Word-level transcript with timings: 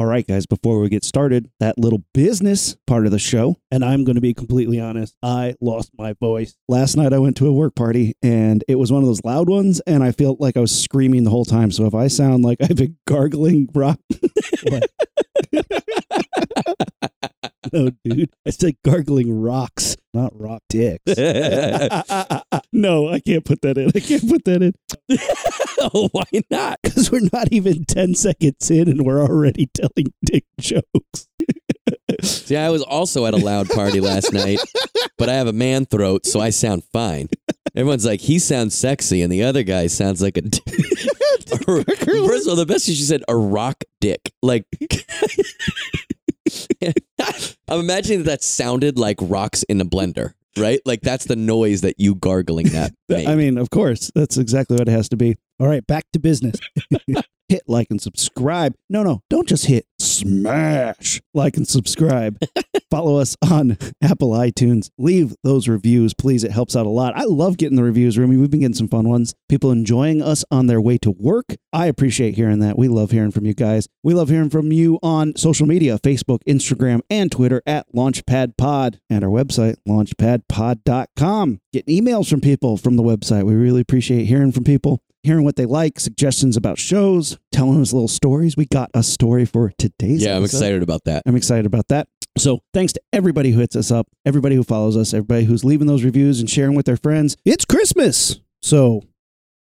All 0.00 0.06
right, 0.06 0.26
guys, 0.26 0.46
before 0.46 0.80
we 0.80 0.88
get 0.88 1.04
started, 1.04 1.50
that 1.60 1.76
little 1.76 2.02
business 2.14 2.74
part 2.86 3.04
of 3.04 3.12
the 3.12 3.18
show, 3.18 3.56
and 3.70 3.84
I'm 3.84 4.02
going 4.02 4.14
to 4.14 4.22
be 4.22 4.32
completely 4.32 4.80
honest, 4.80 5.14
I 5.22 5.56
lost 5.60 5.90
my 5.98 6.14
voice. 6.14 6.56
Last 6.70 6.96
night 6.96 7.12
I 7.12 7.18
went 7.18 7.36
to 7.36 7.46
a 7.46 7.52
work 7.52 7.74
party 7.74 8.14
and 8.22 8.64
it 8.66 8.76
was 8.76 8.90
one 8.90 9.02
of 9.02 9.06
those 9.06 9.22
loud 9.24 9.50
ones, 9.50 9.82
and 9.86 10.02
I 10.02 10.12
felt 10.12 10.40
like 10.40 10.56
I 10.56 10.60
was 10.60 10.74
screaming 10.74 11.24
the 11.24 11.30
whole 11.30 11.44
time. 11.44 11.70
So 11.70 11.84
if 11.84 11.94
I 11.94 12.08
sound 12.08 12.46
like 12.46 12.62
I've 12.62 12.76
been 12.76 12.96
gargling 13.06 13.68
rock. 13.74 14.00
What? 14.62 14.90
no, 17.72 17.90
dude. 18.02 18.30
I 18.46 18.50
said 18.50 18.76
gargling 18.82 19.38
rocks, 19.38 19.98
not 20.14 20.32
rock 20.38 20.62
dicks. 20.70 21.04
no, 22.72 23.08
I 23.08 23.20
can't 23.20 23.44
put 23.44 23.60
that 23.62 23.76
in. 23.76 23.90
I 23.94 24.00
can't 24.00 24.28
put 24.28 24.44
that 24.46 24.62
in 24.62 24.74
oh, 25.94 26.08
why 26.12 26.24
not? 26.50 26.78
because 26.82 27.10
we're 27.10 27.28
not 27.32 27.52
even 27.52 27.84
10 27.84 28.14
seconds 28.14 28.70
in 28.70 28.88
and 28.88 29.04
we're 29.04 29.22
already 29.22 29.66
telling 29.72 30.12
dick 30.24 30.44
jokes. 30.58 31.28
See, 32.22 32.56
I 32.56 32.70
was 32.70 32.82
also 32.82 33.26
at 33.26 33.34
a 33.34 33.38
loud 33.38 33.68
party 33.68 34.00
last 34.00 34.32
night, 34.32 34.60
but 35.16 35.28
I 35.28 35.34
have 35.34 35.46
a 35.46 35.52
man 35.52 35.86
throat, 35.86 36.26
so 36.26 36.40
I 36.40 36.50
sound 36.50 36.84
fine. 36.92 37.28
Everyone's 37.74 38.04
like, 38.04 38.20
he 38.20 38.38
sounds 38.38 38.74
sexy, 38.74 39.22
and 39.22 39.32
the 39.32 39.44
other 39.44 39.62
guy 39.62 39.86
sounds 39.86 40.20
like 40.20 40.36
a. 40.36 40.42
d- 40.42 40.60
First 41.46 42.46
of 42.46 42.50
all, 42.50 42.56
the 42.56 42.66
best 42.66 42.88
is 42.88 42.96
she 42.96 43.02
said 43.04 43.22
a 43.28 43.36
rock 43.36 43.84
dick. 44.00 44.32
Like, 44.42 44.64
I'm 47.68 47.80
imagining 47.80 48.24
that 48.24 48.30
that 48.30 48.42
sounded 48.42 48.98
like 48.98 49.16
rocks 49.20 49.62
in 49.64 49.80
a 49.80 49.84
blender, 49.84 50.32
right? 50.56 50.80
Like 50.84 51.02
that's 51.02 51.26
the 51.26 51.36
noise 51.36 51.82
that 51.82 51.96
you 51.98 52.14
gargling 52.14 52.68
that. 52.68 52.92
Made. 53.08 53.28
I 53.28 53.34
mean, 53.34 53.58
of 53.58 53.70
course, 53.70 54.10
that's 54.14 54.38
exactly 54.38 54.76
what 54.76 54.88
it 54.88 54.92
has 54.92 55.08
to 55.10 55.16
be. 55.16 55.36
All 55.60 55.68
right, 55.68 55.86
back 55.86 56.06
to 56.14 56.18
business. 56.18 56.58
hit 57.50 57.62
like 57.66 57.88
and 57.90 58.00
subscribe. 58.00 58.74
No, 58.88 59.02
no, 59.02 59.22
don't 59.28 59.48
just 59.48 59.66
hit 59.66 59.84
smash 59.98 61.20
like 61.34 61.56
and 61.56 61.66
subscribe. 61.66 62.38
Follow 62.90 63.18
us 63.18 63.36
on 63.50 63.76
Apple 64.00 64.30
iTunes. 64.30 64.90
Leave 64.96 65.34
those 65.42 65.68
reviews, 65.68 66.14
please. 66.14 66.44
It 66.44 66.52
helps 66.52 66.76
out 66.76 66.86
a 66.86 66.90
lot. 66.90 67.16
I 67.16 67.24
love 67.24 67.56
getting 67.56 67.76
the 67.76 67.82
reviews, 67.82 68.16
Rumi. 68.16 68.36
We've 68.36 68.50
been 68.50 68.60
getting 68.60 68.74
some 68.74 68.88
fun 68.88 69.08
ones. 69.08 69.34
People 69.48 69.72
enjoying 69.72 70.22
us 70.22 70.44
on 70.50 70.66
their 70.66 70.80
way 70.80 70.96
to 70.98 71.10
work. 71.10 71.56
I 71.72 71.86
appreciate 71.86 72.36
hearing 72.36 72.60
that. 72.60 72.78
We 72.78 72.88
love 72.88 73.10
hearing 73.10 73.32
from 73.32 73.44
you 73.44 73.54
guys. 73.54 73.88
We 74.02 74.14
love 74.14 74.28
hearing 74.28 74.50
from 74.50 74.72
you 74.72 74.98
on 75.02 75.36
social 75.36 75.66
media 75.66 75.98
Facebook, 75.98 76.40
Instagram, 76.48 77.00
and 77.10 77.30
Twitter 77.30 77.62
at 77.66 77.92
Launchpad 77.92 78.56
Pod 78.56 79.00
and 79.10 79.24
our 79.24 79.30
website, 79.30 79.76
launchpadpod.com. 79.88 81.60
Getting 81.72 82.04
emails 82.04 82.30
from 82.30 82.40
people 82.40 82.76
from 82.76 82.96
the 82.96 83.02
website. 83.02 83.44
We 83.44 83.54
really 83.54 83.80
appreciate 83.80 84.26
hearing 84.26 84.52
from 84.52 84.64
people 84.64 85.02
hearing 85.22 85.44
what 85.44 85.56
they 85.56 85.66
like, 85.66 86.00
suggestions 86.00 86.56
about 86.56 86.78
shows, 86.78 87.38
telling 87.52 87.80
us 87.80 87.92
little 87.92 88.08
stories. 88.08 88.56
We 88.56 88.66
got 88.66 88.90
a 88.94 89.02
story 89.02 89.44
for 89.44 89.72
today's 89.78 90.24
yeah, 90.24 90.36
I'm 90.36 90.44
excited 90.44 90.82
about 90.82 91.04
that. 91.04 91.22
I'm 91.26 91.36
excited 91.36 91.66
about 91.66 91.88
that. 91.88 92.08
So, 92.38 92.60
thanks 92.72 92.92
to 92.94 93.00
everybody 93.12 93.50
who 93.50 93.60
hits 93.60 93.76
us 93.76 93.90
up, 93.90 94.06
everybody 94.24 94.54
who 94.54 94.62
follows 94.62 94.96
us, 94.96 95.12
everybody 95.12 95.44
who's 95.44 95.64
leaving 95.64 95.86
those 95.86 96.04
reviews 96.04 96.40
and 96.40 96.48
sharing 96.48 96.74
with 96.74 96.86
their 96.86 96.96
friends. 96.96 97.36
It's 97.44 97.64
Christmas. 97.64 98.40
So, 98.62 99.02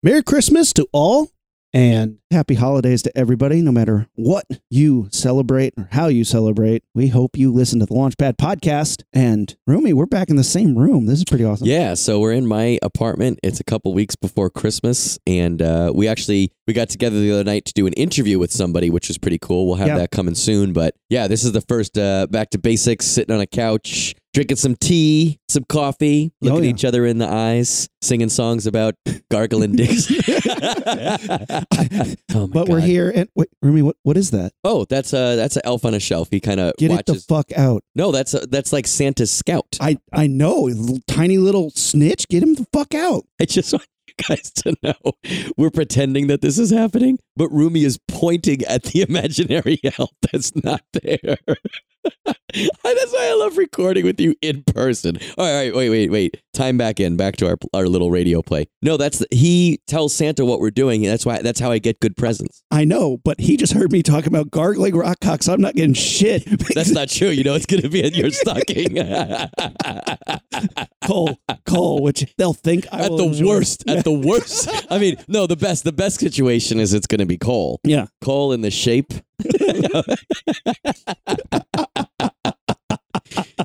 Merry 0.03 0.23
Christmas 0.23 0.73
to 0.73 0.87
all 0.91 1.29
and 1.75 2.19
happy 2.31 2.55
holidays 2.55 3.01
to 3.01 3.11
everybody, 3.17 3.61
no 3.61 3.69
matter 3.71 4.07
what 4.15 4.45
you 4.69 5.09
celebrate 5.11 5.73
or 5.77 5.89
how 5.91 6.07
you 6.07 6.23
celebrate. 6.23 6.83
We 6.93 7.09
hope 7.09 7.37
you 7.37 7.51
listen 7.51 7.81
to 7.81 7.85
the 7.85 7.93
Launchpad 7.93 8.37
podcast. 8.37 9.03
And 9.11 9.53
Rumi, 9.67 9.91
we're 9.91 10.05
back 10.05 10.29
in 10.29 10.37
the 10.37 10.43
same 10.43 10.77
room. 10.77 11.05
This 11.05 11.17
is 11.19 11.25
pretty 11.25 11.43
awesome. 11.43 11.67
Yeah, 11.67 11.93
so 11.95 12.21
we're 12.21 12.31
in 12.31 12.47
my 12.47 12.79
apartment. 12.81 13.39
It's 13.43 13.59
a 13.59 13.63
couple 13.65 13.93
weeks 13.93 14.15
before 14.15 14.49
Christmas, 14.49 15.19
and 15.27 15.61
uh, 15.61 15.91
we 15.93 16.07
actually 16.07 16.49
we 16.65 16.73
got 16.73 16.87
together 16.89 17.19
the 17.19 17.31
other 17.33 17.43
night 17.43 17.65
to 17.65 17.73
do 17.73 17.85
an 17.87 17.93
interview 17.93 18.39
with 18.39 18.51
somebody, 18.53 18.89
which 18.89 19.09
was 19.09 19.17
pretty 19.17 19.37
cool. 19.37 19.67
We'll 19.67 19.75
have 19.75 19.87
Yeah. 19.89 19.97
that 19.97 20.11
coming 20.11 20.33
soon. 20.35 20.71
But 20.71 20.95
yeah, 21.09 21.27
this 21.27 21.43
is 21.43 21.51
the 21.51 21.61
first 21.61 21.97
uh, 21.97 22.27
back 22.27 22.51
to 22.51 22.57
basics, 22.57 23.05
sitting 23.05 23.35
on 23.35 23.41
a 23.41 23.45
couch, 23.47 24.15
drinking 24.33 24.57
some 24.57 24.75
tea, 24.77 25.39
some 25.49 25.65
coffee, 25.65 26.31
Oh, 26.41 26.45
looking 26.45 26.63
yeah. 26.63 26.69
at 26.69 26.75
each 26.75 26.85
other 26.85 27.05
in 27.05 27.17
the 27.17 27.27
eyes, 27.29 27.89
singing 28.01 28.29
songs 28.29 28.65
about 28.65 28.95
gargling 29.29 29.75
dicks. 29.75 30.07
oh 32.33 32.47
But 32.47 32.67
we're 32.67 32.79
here 32.79 33.11
and 33.13 33.29
wait, 33.35 33.49
Rumi, 33.61 33.81
what, 33.81 33.95
what 34.03 34.17
is 34.17 34.31
that? 34.31 34.53
Oh, 34.63 34.85
that's 34.85 35.13
a 35.13 35.35
that's 35.35 35.55
an 35.55 35.61
elf 35.65 35.85
on 35.85 35.93
a 35.93 35.99
shelf. 35.99 36.29
He 36.31 36.39
kind 36.39 36.59
of 36.59 36.73
Get 36.77 36.91
it 36.91 37.05
the 37.05 37.15
fuck 37.15 37.51
out. 37.55 37.83
no, 37.95 38.11
that's 38.11 38.33
a, 38.33 38.39
that's 38.39 38.73
like 38.73 38.87
Santa's 38.87 39.31
scout. 39.31 39.77
I 39.79 39.97
I 40.11 40.27
know, 40.27 40.69
tiny 41.07 41.37
little 41.37 41.69
snitch. 41.71 42.27
Get 42.27 42.43
him 42.43 42.55
the 42.55 42.67
fuck 42.73 42.93
out. 42.95 43.25
I 43.39 43.45
just 43.45 43.73
want 43.73 43.85
you 44.07 44.13
guys 44.27 44.51
to 44.51 44.75
know 44.83 45.13
we're 45.57 45.71
pretending 45.71 46.27
that 46.27 46.41
this 46.41 46.57
is 46.59 46.71
happening, 46.71 47.19
but 47.35 47.49
Rumi 47.49 47.83
is 47.83 47.99
pointing 48.07 48.63
at 48.63 48.83
the 48.83 49.01
imaginary 49.07 49.79
elf 49.97 50.11
that's 50.21 50.55
not 50.55 50.81
there. 50.93 51.37
that's 52.53 53.13
why 53.13 53.27
I 53.29 53.33
love 53.33 53.57
recording 53.57 54.05
with 54.05 54.19
you 54.19 54.35
in 54.41 54.63
person. 54.63 55.17
All 55.37 55.51
right, 55.51 55.73
wait, 55.75 55.89
wait, 55.89 56.11
wait. 56.11 56.41
Time 56.53 56.77
back 56.77 56.99
in, 56.99 57.17
back 57.17 57.35
to 57.37 57.47
our 57.47 57.57
our 57.73 57.87
little 57.87 58.11
radio 58.11 58.41
play. 58.41 58.67
No, 58.81 58.97
that's 58.97 59.19
the, 59.19 59.27
he 59.31 59.79
tells 59.87 60.13
Santa 60.13 60.45
what 60.45 60.59
we're 60.59 60.71
doing. 60.71 61.03
And 61.03 61.11
that's 61.11 61.25
why 61.25 61.41
that's 61.41 61.59
how 61.59 61.71
I 61.71 61.79
get 61.79 61.99
good 61.99 62.15
presents. 62.15 62.63
I 62.71 62.85
know, 62.85 63.17
but 63.25 63.41
he 63.41 63.57
just 63.57 63.73
heard 63.73 63.91
me 63.91 64.03
talking 64.03 64.27
about 64.27 64.51
gargling 64.51 64.95
rock 64.95 65.19
cocks. 65.21 65.49
I'm 65.49 65.59
not 65.59 65.75
getting 65.75 65.95
shit. 65.95 66.45
That's 66.75 66.91
not 66.91 67.09
true. 67.09 67.29
You 67.29 67.43
know 67.43 67.55
it's 67.55 67.65
going 67.65 67.81
to 67.81 67.89
be 67.89 68.05
in 68.05 68.13
your 68.13 68.29
stocking. 68.31 68.95
Cole, 71.05 71.37
Cole, 71.65 72.01
which 72.01 72.25
they'll 72.37 72.53
think 72.53 72.85
I 72.91 73.05
at 73.05 73.11
the 73.11 73.23
enjoy. 73.23 73.47
worst. 73.47 73.89
At 73.89 74.03
the 74.03 74.13
worst. 74.13 74.69
I 74.89 74.99
mean, 74.99 75.17
no, 75.27 75.47
the 75.47 75.57
best. 75.57 75.83
The 75.83 75.91
best 75.91 76.19
situation 76.19 76.79
is 76.79 76.93
it's 76.93 77.07
going 77.07 77.19
to 77.19 77.25
be 77.25 77.37
Cole. 77.37 77.79
Yeah. 77.83 78.05
Cole 78.21 78.53
in 78.53 78.61
the 78.61 78.71
shape. 78.71 79.13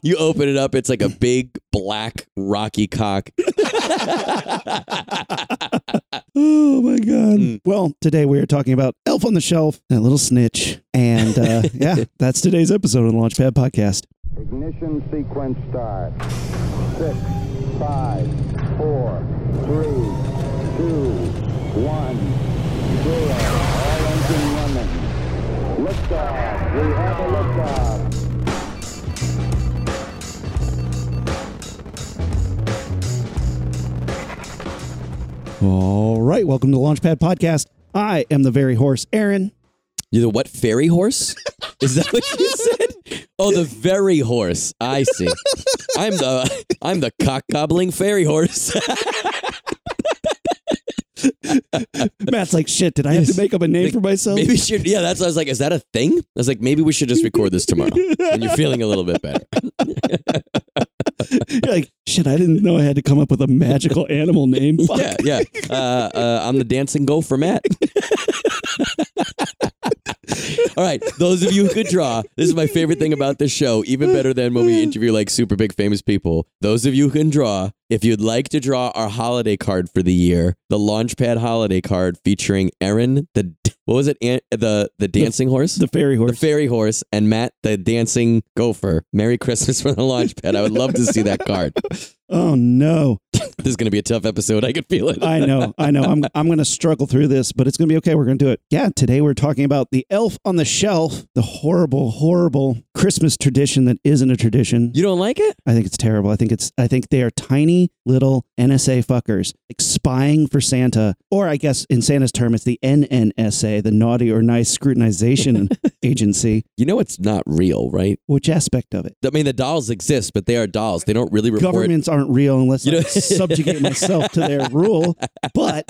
You 0.02 0.16
open 0.16 0.48
it 0.48 0.56
up, 0.56 0.74
it's 0.74 0.88
like 0.88 1.02
a 1.02 1.08
big 1.08 1.58
black 1.72 2.26
rocky 2.36 2.86
cock. 2.86 3.30
Oh 6.42 6.80
my 6.80 6.98
god. 6.98 7.38
Mm. 7.38 7.60
Well, 7.64 7.92
today 8.00 8.24
we 8.24 8.38
are 8.38 8.46
talking 8.46 8.72
about 8.72 8.94
Elf 9.04 9.24
on 9.26 9.34
the 9.34 9.40
Shelf, 9.40 9.80
that 9.88 10.00
little 10.00 10.16
snitch, 10.16 10.78
and 10.94 11.38
uh, 11.38 11.62
yeah, 11.74 12.04
that's 12.18 12.40
today's 12.40 12.70
episode 12.70 13.04
of 13.04 13.12
the 13.12 13.18
Launchpad 13.18 13.50
Podcast. 13.50 14.06
Ignition 14.40 15.02
sequence 15.10 15.58
start. 15.68 16.12
Six, 16.96 17.18
five, 17.78 18.26
four, 18.78 19.22
three, 19.64 20.06
two, 20.78 21.10
one, 21.82 22.16
zero. 23.02 23.34
All 23.76 24.06
engine 24.06 24.46
running. 24.56 24.90
Liftoff. 25.84 26.74
We 26.74 26.92
have 26.94 27.18
a 27.18 27.22
liftoff. 27.34 27.89
All 35.62 36.22
right, 36.22 36.47
welcome 36.47 36.71
to 36.72 36.78
the 36.78 36.82
Launchpad 36.82 37.16
Podcast. 37.16 37.66
I 37.94 38.25
am 38.31 38.44
the 38.44 38.50
very 38.50 38.76
horse, 38.76 39.06
Aaron. 39.12 39.53
You're 40.10 40.22
the 40.22 40.31
what 40.31 40.48
fairy 40.48 40.87
horse? 40.87 41.37
Is 41.82 41.97
that 41.97 42.10
what 42.15 42.25
you 42.38 42.48
said? 42.48 43.26
Oh, 43.38 43.53
the 43.53 43.65
very 43.65 44.21
horse. 44.21 44.72
I 44.81 45.03
see. 45.03 45.28
I'm 45.98 46.12
the 46.12 46.65
I'm 46.81 47.00
the 47.00 47.12
cock 47.22 47.44
gobbling 47.53 47.91
fairy 47.91 48.25
horse. 48.25 48.75
Matt's 52.31 52.54
like, 52.54 52.66
shit, 52.66 52.94
did 52.94 53.06
I 53.06 53.12
have 53.12 53.27
to 53.27 53.37
make 53.37 53.53
up 53.53 53.60
a 53.60 53.69
name 53.69 53.91
for 53.91 54.00
myself? 54.00 54.37
Maybe 54.37 54.56
should. 54.56 54.87
Yeah, 54.87 55.03
that's. 55.03 55.21
I 55.21 55.27
was 55.27 55.37
like, 55.37 55.48
is 55.48 55.59
that 55.59 55.75
a 55.75 55.81
thing? 55.92 56.21
I 56.21 56.25
was 56.37 56.48
like, 56.48 56.62
maybe 56.62 56.81
we 56.81 56.94
should 56.94 57.10
just 57.10 57.22
record 57.22 57.53
this 57.53 57.66
tomorrow 57.66 57.91
when 57.92 58.41
you're 58.41 58.56
feeling 58.56 58.82
a 58.82 58.87
little 58.87 59.04
bit 59.04 59.21
better. 59.21 59.44
You're 61.48 61.72
like, 61.72 61.91
shit, 62.06 62.26
I 62.26 62.36
didn't 62.36 62.62
know 62.62 62.76
I 62.76 62.82
had 62.82 62.97
to 62.97 63.03
come 63.03 63.19
up 63.19 63.31
with 63.31 63.41
a 63.42 63.47
magical 63.47 64.06
animal 64.10 64.47
name. 64.47 64.78
Fuck. 64.78 65.00
Yeah, 65.22 65.41
yeah. 65.53 65.66
Uh, 65.69 66.10
uh, 66.14 66.41
I'm 66.44 66.58
the 66.58 66.64
dancing 66.64 67.04
gopher, 67.04 67.36
Matt. 67.36 67.62
All 70.76 70.84
right, 70.84 71.03
those 71.19 71.43
of 71.43 71.53
you 71.53 71.66
who 71.66 71.72
could 71.75 71.87
draw, 71.87 72.22
this 72.36 72.48
is 72.48 72.54
my 72.54 72.66
favorite 72.66 72.98
thing 72.98 73.12
about 73.12 73.39
this 73.39 73.53
show, 73.53 73.83
even 73.86 74.12
better 74.12 74.33
than 74.33 74.54
when 74.54 74.66
we 74.66 74.83
interview 74.83 75.12
like 75.12 75.30
super 75.30 75.57
big 75.57 75.74
famous 75.74 76.03
people. 76.03 76.47
Those 76.60 76.86
of 76.86 76.95
you 76.95 77.09
who 77.09 77.18
can 77.18 77.30
draw, 77.30 77.71
if 77.89 78.04
you'd 78.04 78.21
like 78.21 78.48
to 78.51 78.60
draw 78.60 78.91
our 78.95 79.09
holiday 79.09 79.57
card 79.57 79.91
for 79.91 80.03
the 80.03 80.12
year, 80.12 80.57
the 80.68 80.78
Launchpad 80.78 81.39
holiday 81.39 81.80
card 81.80 82.18
featuring 82.24 82.71
Aaron, 82.80 83.28
the 83.34 83.54
what 83.86 83.95
was 83.97 84.07
it, 84.09 84.16
An- 84.22 84.41
the 84.53 84.89
the 84.98 85.09
dancing 85.09 85.48
horse, 85.48 85.74
The 85.74 85.89
fairy 85.89 86.16
horse, 86.16 86.30
the 86.33 86.36
fairy 86.36 86.66
horse, 86.66 87.03
and 87.13 87.28
Matt, 87.28 87.54
the 87.65 87.77
dancing 87.77 88.42
gopher. 88.56 89.03
Merry 89.13 89.36
Christmas 89.39 89.80
from 89.83 89.95
the 89.95 90.03
Launchpad. 90.03 90.54
I 90.54 90.63
would 90.63 90.71
love 90.72 90.95
to 90.95 91.04
see 91.04 91.22
that 91.22 91.41
card. 91.45 91.74
Oh 92.30 92.54
no. 92.54 93.18
This 93.60 93.72
is 93.72 93.77
going 93.77 93.86
to 93.86 93.91
be 93.91 93.98
a 93.98 94.03
tough 94.03 94.24
episode. 94.24 94.65
I 94.65 94.72
can 94.72 94.84
feel 94.84 95.10
it. 95.10 95.22
I 95.22 95.41
know, 95.41 95.74
I 95.77 95.91
know. 95.91 96.03
I'm 96.03 96.24
I'm 96.34 96.48
gonna 96.48 96.65
struggle 96.65 97.06
through 97.06 97.28
this, 97.28 97.53
but 97.53 97.66
it's 97.66 97.77
gonna 97.77 97.88
be 97.88 97.97
okay. 97.98 98.15
We're 98.15 98.24
gonna 98.24 98.36
do 98.38 98.48
it. 98.48 98.60
Yeah, 98.71 98.88
today 98.97 99.21
we're 99.21 99.34
talking 99.34 99.65
about 99.65 99.91
the 99.91 100.06
elf 100.09 100.38
on 100.47 100.56
the 100.56 100.65
shelf, 100.65 101.27
the 101.34 101.42
horrible, 101.42 102.10
horrible 102.10 102.78
Christmas 102.94 103.36
tradition 103.36 103.84
that 103.84 103.98
isn't 104.03 104.30
a 104.30 104.36
tradition. 104.36 104.92
You 104.94 105.03
don't 105.03 105.18
like 105.18 105.38
it? 105.38 105.56
I 105.66 105.74
think 105.74 105.84
it's 105.84 105.98
terrible. 105.98 106.30
I 106.30 106.36
think 106.36 106.53
it's 106.53 106.72
I 106.78 106.86
think 106.86 107.10
they 107.10 107.22
are 107.22 107.30
tiny 107.30 107.91
little 108.06 108.47
NSA 108.59 109.04
fuckers 109.04 109.53
like 109.71 109.80
spying 109.80 110.47
for 110.47 110.60
Santa, 110.60 111.15
or 111.30 111.47
I 111.47 111.56
guess 111.56 111.84
in 111.91 112.00
Santa's 112.00 112.32
term, 112.32 112.54
it's 112.54 112.65
the 112.65 112.78
NNSA, 112.82 113.82
the 113.82 113.91
Naughty 113.91 114.32
or 114.32 114.42
Nice 114.42 114.77
Scrutinization 114.77 115.68
Agency. 116.03 116.65
You 116.77 116.86
know 116.86 116.98
it's 116.98 117.21
not 117.21 117.42
real, 117.47 117.91
right? 117.91 118.18
Which 118.27 118.48
aspect 118.48 118.94
of 118.94 119.04
it? 119.06 119.16
I 119.24 119.30
mean, 119.30 119.44
the 119.44 119.53
dolls 119.53 119.91
exist, 119.91 120.32
but 120.32 120.47
they 120.47 120.56
are 120.56 120.66
dolls. 120.66 121.04
They 121.04 121.12
don't 121.12 121.32
really 121.32 121.50
report. 121.50 121.74
Governments 121.74 122.09
aren't 122.20 122.30
real 122.30 122.60
unless 122.60 122.84
You 122.86 122.92
know- 122.92 122.98
I 122.98 123.02
subjugate 123.02 123.80
myself 123.80 124.30
to 124.32 124.40
their 124.40 124.68
rule. 124.70 125.16
But 125.54 125.84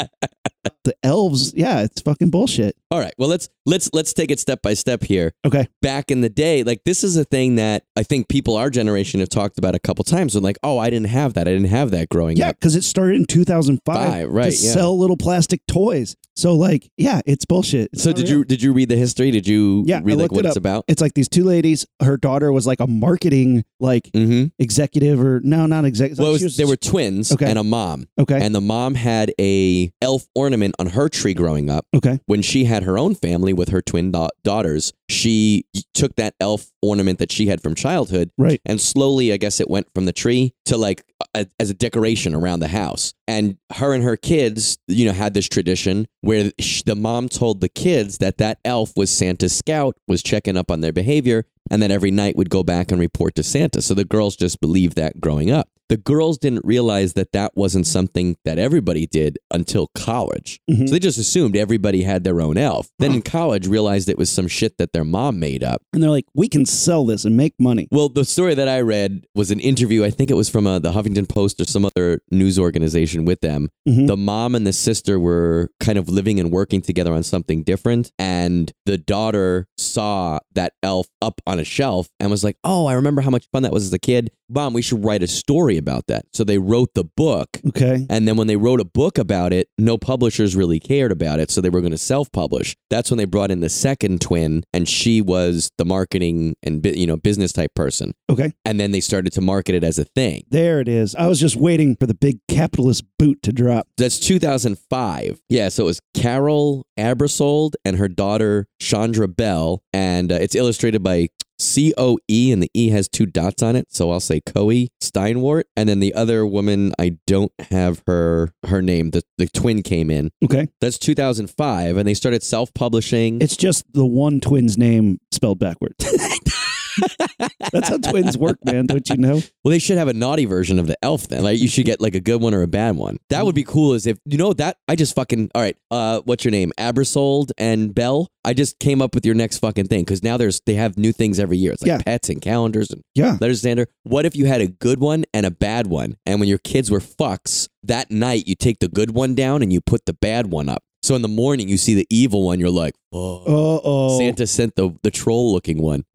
the 0.85 0.95
elves, 1.03 1.53
yeah, 1.55 1.83
it's 1.83 2.01
fucking 2.03 2.31
bullshit. 2.31 2.77
All 2.91 2.99
right. 2.99 3.13
Well, 3.19 3.29
let's 3.29 3.49
let's 3.67 3.91
let's 3.93 4.13
take 4.13 4.31
it 4.31 4.41
step 4.41 4.63
by 4.63 4.75
step 4.75 5.03
here. 5.05 5.33
Okay. 5.45 5.69
Back 5.83 6.11
in 6.11 6.23
the 6.23 6.29
day, 6.29 6.63
like 6.65 6.83
this 6.85 7.05
is 7.05 7.17
a 7.17 7.25
thing 7.25 7.57
that 7.57 7.85
I 7.97 8.03
think 8.03 8.29
people 8.29 8.57
our 8.57 8.71
generation 8.71 9.21
have 9.21 9.29
talked 9.29 9.59
about 9.59 9.75
a 9.75 9.79
couple 9.79 10.03
times. 10.05 10.35
And 10.35 10.43
like, 10.45 10.59
oh, 10.63 10.79
I 10.79 10.91
didn't 10.91 11.09
have 11.09 11.35
that. 11.35 11.47
I 11.47 11.53
didn't 11.53 11.69
have 11.69 11.91
that 11.93 12.09
growing 12.09 12.37
Yeah, 12.37 12.49
up. 12.51 12.57
because 12.57 12.75
it 12.77 12.83
started 12.83 13.17
in 13.17 13.27
2005 13.27 13.81
Five, 13.85 14.29
right, 14.31 14.53
to 14.53 14.57
yeah. 14.65 14.73
sell 14.73 14.99
little 14.99 15.17
plastic 15.17 15.65
toys. 15.67 16.17
So, 16.37 16.55
like, 16.55 16.91
yeah, 16.97 17.21
it's 17.27 17.45
bullshit. 17.45 17.91
It's 17.93 18.03
So 18.03 18.13
did 18.13 18.29
real. 18.29 18.39
you 18.39 18.45
did 18.45 18.63
you 18.63 18.73
read 18.73 18.89
the 18.89 18.97
history? 18.97 19.31
Did 19.31 19.47
you 19.47 19.85
Yeah, 19.87 19.99
I 19.99 20.01
read 20.01 20.17
like 20.17 20.33
what 20.33 20.45
it 20.47 20.49
it's 20.49 20.57
about? 20.57 20.85
It's 20.89 21.03
like 21.03 21.15
these 21.15 21.29
two 21.29 21.45
ladies. 21.45 21.87
Her 22.03 22.17
daughter 22.17 22.51
was 22.51 22.67
like 22.67 22.81
a 22.81 22.87
marketing 22.87 23.65
like 23.79 24.11
Mm-hmm. 24.15 24.47
executive 24.59 25.21
or 25.21 25.41
no, 25.45 25.67
not 25.67 25.85
executive. 25.85 26.19
Well, 26.23 26.35
it 26.35 26.39
she 26.39 26.45
was, 26.45 26.57
they 26.57 26.65
were 26.65 26.77
twins 26.77 27.31
Okay. 27.33 27.49
and 27.49 27.59
a 27.59 27.65
mom, 27.65 28.09
okay. 28.19 28.41
and 28.45 28.55
the 28.55 28.61
mom 28.61 28.95
had 28.95 29.33
a 29.41 29.93
elf 30.03 30.27
ornament 30.35 30.70
on 30.79 30.89
her 30.89 31.09
tree 31.09 31.35
growing 31.35 31.69
up. 31.71 31.87
okay. 31.95 32.21
When 32.27 32.43
she 32.43 32.65
had 32.65 32.83
her 32.85 32.99
own 32.99 33.15
family 33.15 33.53
with 33.53 33.69
her 33.71 33.83
twin 33.83 34.11
da- 34.13 34.29
daughters, 34.43 34.93
she 35.09 35.65
took 35.95 36.17
that 36.17 36.35
elf 36.41 36.71
ornament 36.83 37.19
that 37.19 37.33
she 37.33 37.47
had 37.47 37.61
from 37.63 37.75
childhood 37.75 38.31
Right. 38.39 38.61
and 38.65 38.81
slowly, 38.81 39.33
I 39.33 39.37
guess, 39.37 39.61
it 39.61 39.69
went 39.71 39.89
from 39.95 40.05
the 40.07 40.13
tree 40.13 40.55
to 40.67 40.77
like 40.77 41.05
a, 41.35 41.47
as 41.59 41.71
a 41.71 41.75
decoration 41.75 42.35
around 42.35 42.61
the 42.61 42.69
house. 42.69 43.13
And 43.29 43.57
her 43.75 43.93
and 43.95 44.03
her 44.05 44.17
kids, 44.17 44.79
you 44.89 45.05
know, 45.07 45.13
had 45.13 45.35
this 45.35 45.49
tradition 45.49 46.07
where 46.21 46.51
sh- 46.59 46.83
the 46.85 46.97
mom 46.97 47.29
told 47.29 47.61
the 47.61 47.69
kids 47.69 48.19
that 48.19 48.39
that 48.39 48.59
elf 48.65 48.93
was 48.97 49.11
Santa's 49.11 49.57
scout, 49.57 49.97
was 50.09 50.23
checking 50.23 50.57
up 50.57 50.71
on 50.71 50.81
their 50.81 50.93
behavior, 50.93 51.45
and 51.71 51.81
then 51.83 51.91
every 51.91 52.11
night 52.11 52.37
would 52.37 52.51
go 52.51 52.63
back 52.63 52.91
and 52.91 53.01
report 53.01 53.35
to 53.37 53.43
Santa. 53.43 53.81
So 53.83 53.95
the 53.95 54.05
girls 54.05 54.37
just 54.37 54.61
believed 54.61 54.97
that 54.97 55.21
growing 55.21 55.51
up. 55.51 55.69
The 55.91 55.97
girls 55.99 56.39
didn't 56.39 56.65
realize 56.65 57.13
that 57.15 57.33
that 57.33 57.53
wasn't 57.57 57.87
something 57.87 58.37
that 58.47 58.59
everybody 58.59 59.07
did 59.07 59.39
until 59.51 59.89
college. 59.95 60.59
Mhm. 60.71 60.87
So 60.89 60.93
they 60.93 60.99
just 61.01 61.19
assumed 61.19 61.57
everybody 61.57 62.03
had 62.05 62.25
their 62.25 62.41
own 62.41 62.57
elf. 62.57 62.89
Then 62.99 63.13
in 63.13 63.23
college, 63.23 63.67
realized 63.67 64.09
it 64.09 64.17
was 64.17 64.31
some 64.31 64.49
shit 64.49 64.79
that 64.79 64.93
their 64.93 65.05
mom 65.05 65.39
made 65.39 65.63
up. 65.65 65.83
And 65.93 66.03
they're 66.03 66.09
like, 66.11 66.27
we 66.35 66.49
can 66.49 66.65
sell 66.65 67.05
this 67.05 67.25
and 67.25 67.37
make 67.37 67.55
money. 67.59 67.89
Well, 67.91 68.09
the 68.09 68.25
story 68.25 68.55
that 68.55 68.69
I 68.69 68.81
read 68.81 69.25
was 69.35 69.51
an 69.51 69.61
interview. 69.61 70.05
I 70.05 70.11
think 70.11 70.31
it 70.31 70.35
was 70.35 70.49
from 70.49 70.67
uh, 70.67 70.79
the 70.79 70.93
Huffington 70.93 71.29
Post 71.29 71.61
or 71.61 71.65
some 71.65 71.85
other 71.85 72.21
news 72.31 72.57
organization 72.59 73.25
with 73.25 73.41
them. 73.41 73.69
Mhm. 73.89 74.07
The 74.07 74.17
mom 74.17 74.55
and 74.55 74.65
the 74.67 74.73
sister 74.73 75.19
were 75.19 75.71
kind 75.81 75.99
of 75.99 76.09
living 76.09 76.39
and 76.39 76.53
working 76.53 76.81
together 76.83 77.13
on 77.13 77.25
something 77.25 77.65
different. 77.65 78.13
And 78.19 78.71
the 78.87 78.97
daughter 78.97 79.67
saw 79.77 80.39
that 80.55 80.75
elf 80.85 81.09
up 81.21 81.41
on 81.49 81.59
a 81.59 81.65
shelf 81.65 82.09
and 82.21 82.31
was 82.31 82.45
like, 82.45 82.57
Oh, 82.63 82.87
I 82.87 82.93
remember 82.93 83.23
how 83.23 83.31
much 83.31 83.49
fun 83.51 83.65
that 83.65 83.73
was 83.73 83.85
as 83.87 83.93
a 83.93 83.99
kid. 83.99 84.31
Mom, 84.49 84.73
we 84.73 84.83
should 84.83 85.05
write 85.05 85.23
a 85.23 85.29
story 85.29 85.77
about 85.81 86.07
that. 86.07 86.27
So 86.33 86.45
they 86.45 86.59
wrote 86.59 86.95
the 86.95 87.05
book. 87.05 87.49
Okay. 87.69 88.07
And 88.09 88.29
then 88.29 88.37
when 88.37 88.47
they 88.47 88.57
wrote 88.57 88.81
a 88.81 88.85
book 88.85 89.19
about 89.19 89.53
it, 89.53 89.69
no 89.77 89.99
publishers 89.99 90.55
really 90.55 90.79
cared 90.79 91.11
about 91.11 91.41
it. 91.41 91.51
So 91.51 91.61
they 91.61 91.71
were 91.71 91.81
going 91.81 91.91
to 91.91 91.99
self 91.99 92.31
publish. 92.31 92.77
That's 92.89 93.11
when 93.11 93.19
they 93.19 93.25
brought 93.25 93.51
in 93.51 93.61
the 93.61 93.69
second 93.69 94.21
twin, 94.21 94.63
and 94.73 94.89
she 94.89 95.21
was 95.21 95.71
the 95.79 95.85
marketing 95.85 96.55
and 96.63 96.85
you 96.85 97.07
know 97.07 97.17
business 97.17 97.53
type 97.53 97.75
person. 97.75 98.13
Okay. 98.29 98.53
And 98.65 98.79
then 98.79 98.93
they 98.93 99.01
started 99.01 99.33
to 99.33 99.41
market 99.41 99.75
it 99.75 99.83
as 99.83 99.99
a 99.99 100.05
thing. 100.05 100.45
There 100.51 100.81
it 100.81 100.89
is. 100.89 101.15
I 101.17 101.27
was 101.27 101.41
just 101.41 101.57
waiting 101.57 101.97
for 101.97 102.07
the 102.07 102.15
big 102.15 102.39
capitalist 102.49 103.05
boot 103.21 103.43
to 103.43 103.53
drop. 103.53 103.87
That's 103.99 104.19
2005. 104.19 105.43
Yeah, 105.49 105.69
so 105.69 105.85
it 105.85 105.87
was 105.87 106.01
Carol 106.15 106.87
Aebersold 106.99 107.75
and 107.85 107.97
her 107.99 108.09
daughter 108.09 108.67
Chanda 108.81 109.29
Bell, 109.29 109.83
and 109.93 110.33
uh, 110.33 110.37
it's 110.37 110.55
illustrated 110.55 111.03
by 111.03 111.29
C 111.59 111.93
O 111.99 112.19
E, 112.29 112.51
and 112.51 112.63
the 112.63 112.71
E 112.73 112.89
has 112.89 113.09
two 113.09 113.27
dots 113.27 113.63
on 113.63 113.77
it, 113.77 113.89
so 113.91 114.11
I'll 114.11 114.21
say 114.21 114.41
Coe 114.41 114.87
Steinwart. 115.03 115.67
And 115.77 115.89
then 115.89 116.01
the 116.01 116.15
other 116.15 116.47
woman, 116.47 116.95
I 116.99 117.19
don't 117.27 117.53
have 117.71 118.03
her 118.07 118.55
her 118.67 118.81
name. 118.81 119.11
The 119.11 119.23
the 119.37 119.47
twin 119.47 119.83
came 119.83 120.11
in. 120.11 120.31
Okay. 120.43 120.69
That's 120.81 120.99
2005, 120.99 121.99
and 121.99 122.09
they 122.09 122.15
started 122.15 122.43
self 122.43 122.73
publishing. 122.73 123.43
It's 123.43 123.57
just 123.57 123.85
the 123.93 124.07
one 124.07 124.41
twin's 124.41 124.79
name 124.79 125.21
spelled 125.31 125.59
backwards. 125.59 125.97
That's 127.73 127.89
how 127.89 127.99
twins 127.99 128.37
work, 128.37 128.59
man. 128.65 128.87
Don't 128.87 129.09
you 129.09 129.17
know? 129.17 129.41
Well, 129.63 129.73
they 129.73 129.79
should 129.79 129.99
have 129.99 130.09
a 130.09 130.15
naughty 130.15 130.47
version 130.47 130.79
of 130.79 130.87
the 130.87 130.97
elf 131.05 131.29
then. 131.29 131.43
Like 131.45 131.59
you 131.59 131.69
should 131.69 131.85
get 131.85 132.01
like 132.01 132.15
a 132.15 132.21
good 132.21 132.41
one 132.41 132.55
or 132.55 132.63
a 132.63 132.67
bad 132.67 132.97
one. 132.97 133.19
That 133.29 133.45
would 133.45 133.55
be 133.55 133.63
cool. 133.63 133.93
As 133.93 134.07
if 134.07 134.19
you 134.25 134.39
know 134.39 134.55
that 134.55 134.79
I 134.89 134.97
just 134.97 135.15
fucking 135.15 135.51
all 135.55 135.61
right. 135.61 135.77
Uh, 135.91 136.21
what's 136.25 136.45
your 136.47 136.51
name? 136.53 136.73
Aebersold 136.79 137.51
and 137.59 137.95
Bell. 137.95 138.29
I 138.43 138.55
just 138.55 138.79
came 138.79 139.03
up 139.03 139.15
with 139.15 139.27
your 139.27 139.35
next 139.35 139.59
fucking 139.59 139.89
thing 139.89 140.01
because 140.01 140.23
now 140.23 140.39
there's 140.39 140.63
they 140.65 140.75
have 140.75 140.97
new 140.97 141.13
things 141.13 141.39
every 141.39 141.59
year. 141.59 141.73
It's 141.73 141.83
like 141.83 141.89
Yeah. 141.89 141.99
pets 142.03 142.31
and 142.31 142.41
calendars 142.41 142.91
and 142.91 143.03
Yeah. 143.15 143.37
letters 143.39 143.59
standard. 143.59 143.89
What 144.05 144.25
if 144.25 144.35
you 144.35 144.47
had 144.47 144.63
a 144.63 144.67
good 144.69 144.99
one 144.99 145.27
and 145.35 145.45
a 145.45 145.51
bad 145.51 145.89
one? 145.89 146.17
And 146.25 146.41
when 146.41 146.49
your 146.49 146.59
kids 146.59 146.91
were 146.91 147.01
fucks 147.01 147.69
that 147.83 148.11
night, 148.11 148.47
you 148.49 148.55
take 148.55 148.79
the 148.79 148.89
good 148.89 149.11
one 149.11 149.35
down 149.35 149.63
and 149.63 149.71
you 149.73 149.83
put 149.83 150.07
the 150.07 150.15
bad 150.15 150.47
one 150.51 150.71
up. 150.71 150.83
So 151.03 151.15
in 151.17 151.23
the 151.23 151.29
morning, 151.29 151.69
you 151.69 151.77
see 151.77 151.93
the 151.95 152.07
evil 152.09 152.45
one. 152.47 152.61
You're 152.61 152.71
like, 152.71 152.95
oh, 153.13 153.77
Uh 153.77 153.81
oh. 153.85 154.19
Santa 154.19 154.47
sent 154.47 154.77
the 154.77 154.97
the 155.03 155.11
troll 155.11 155.53
looking 155.53 155.83
one. 155.83 156.05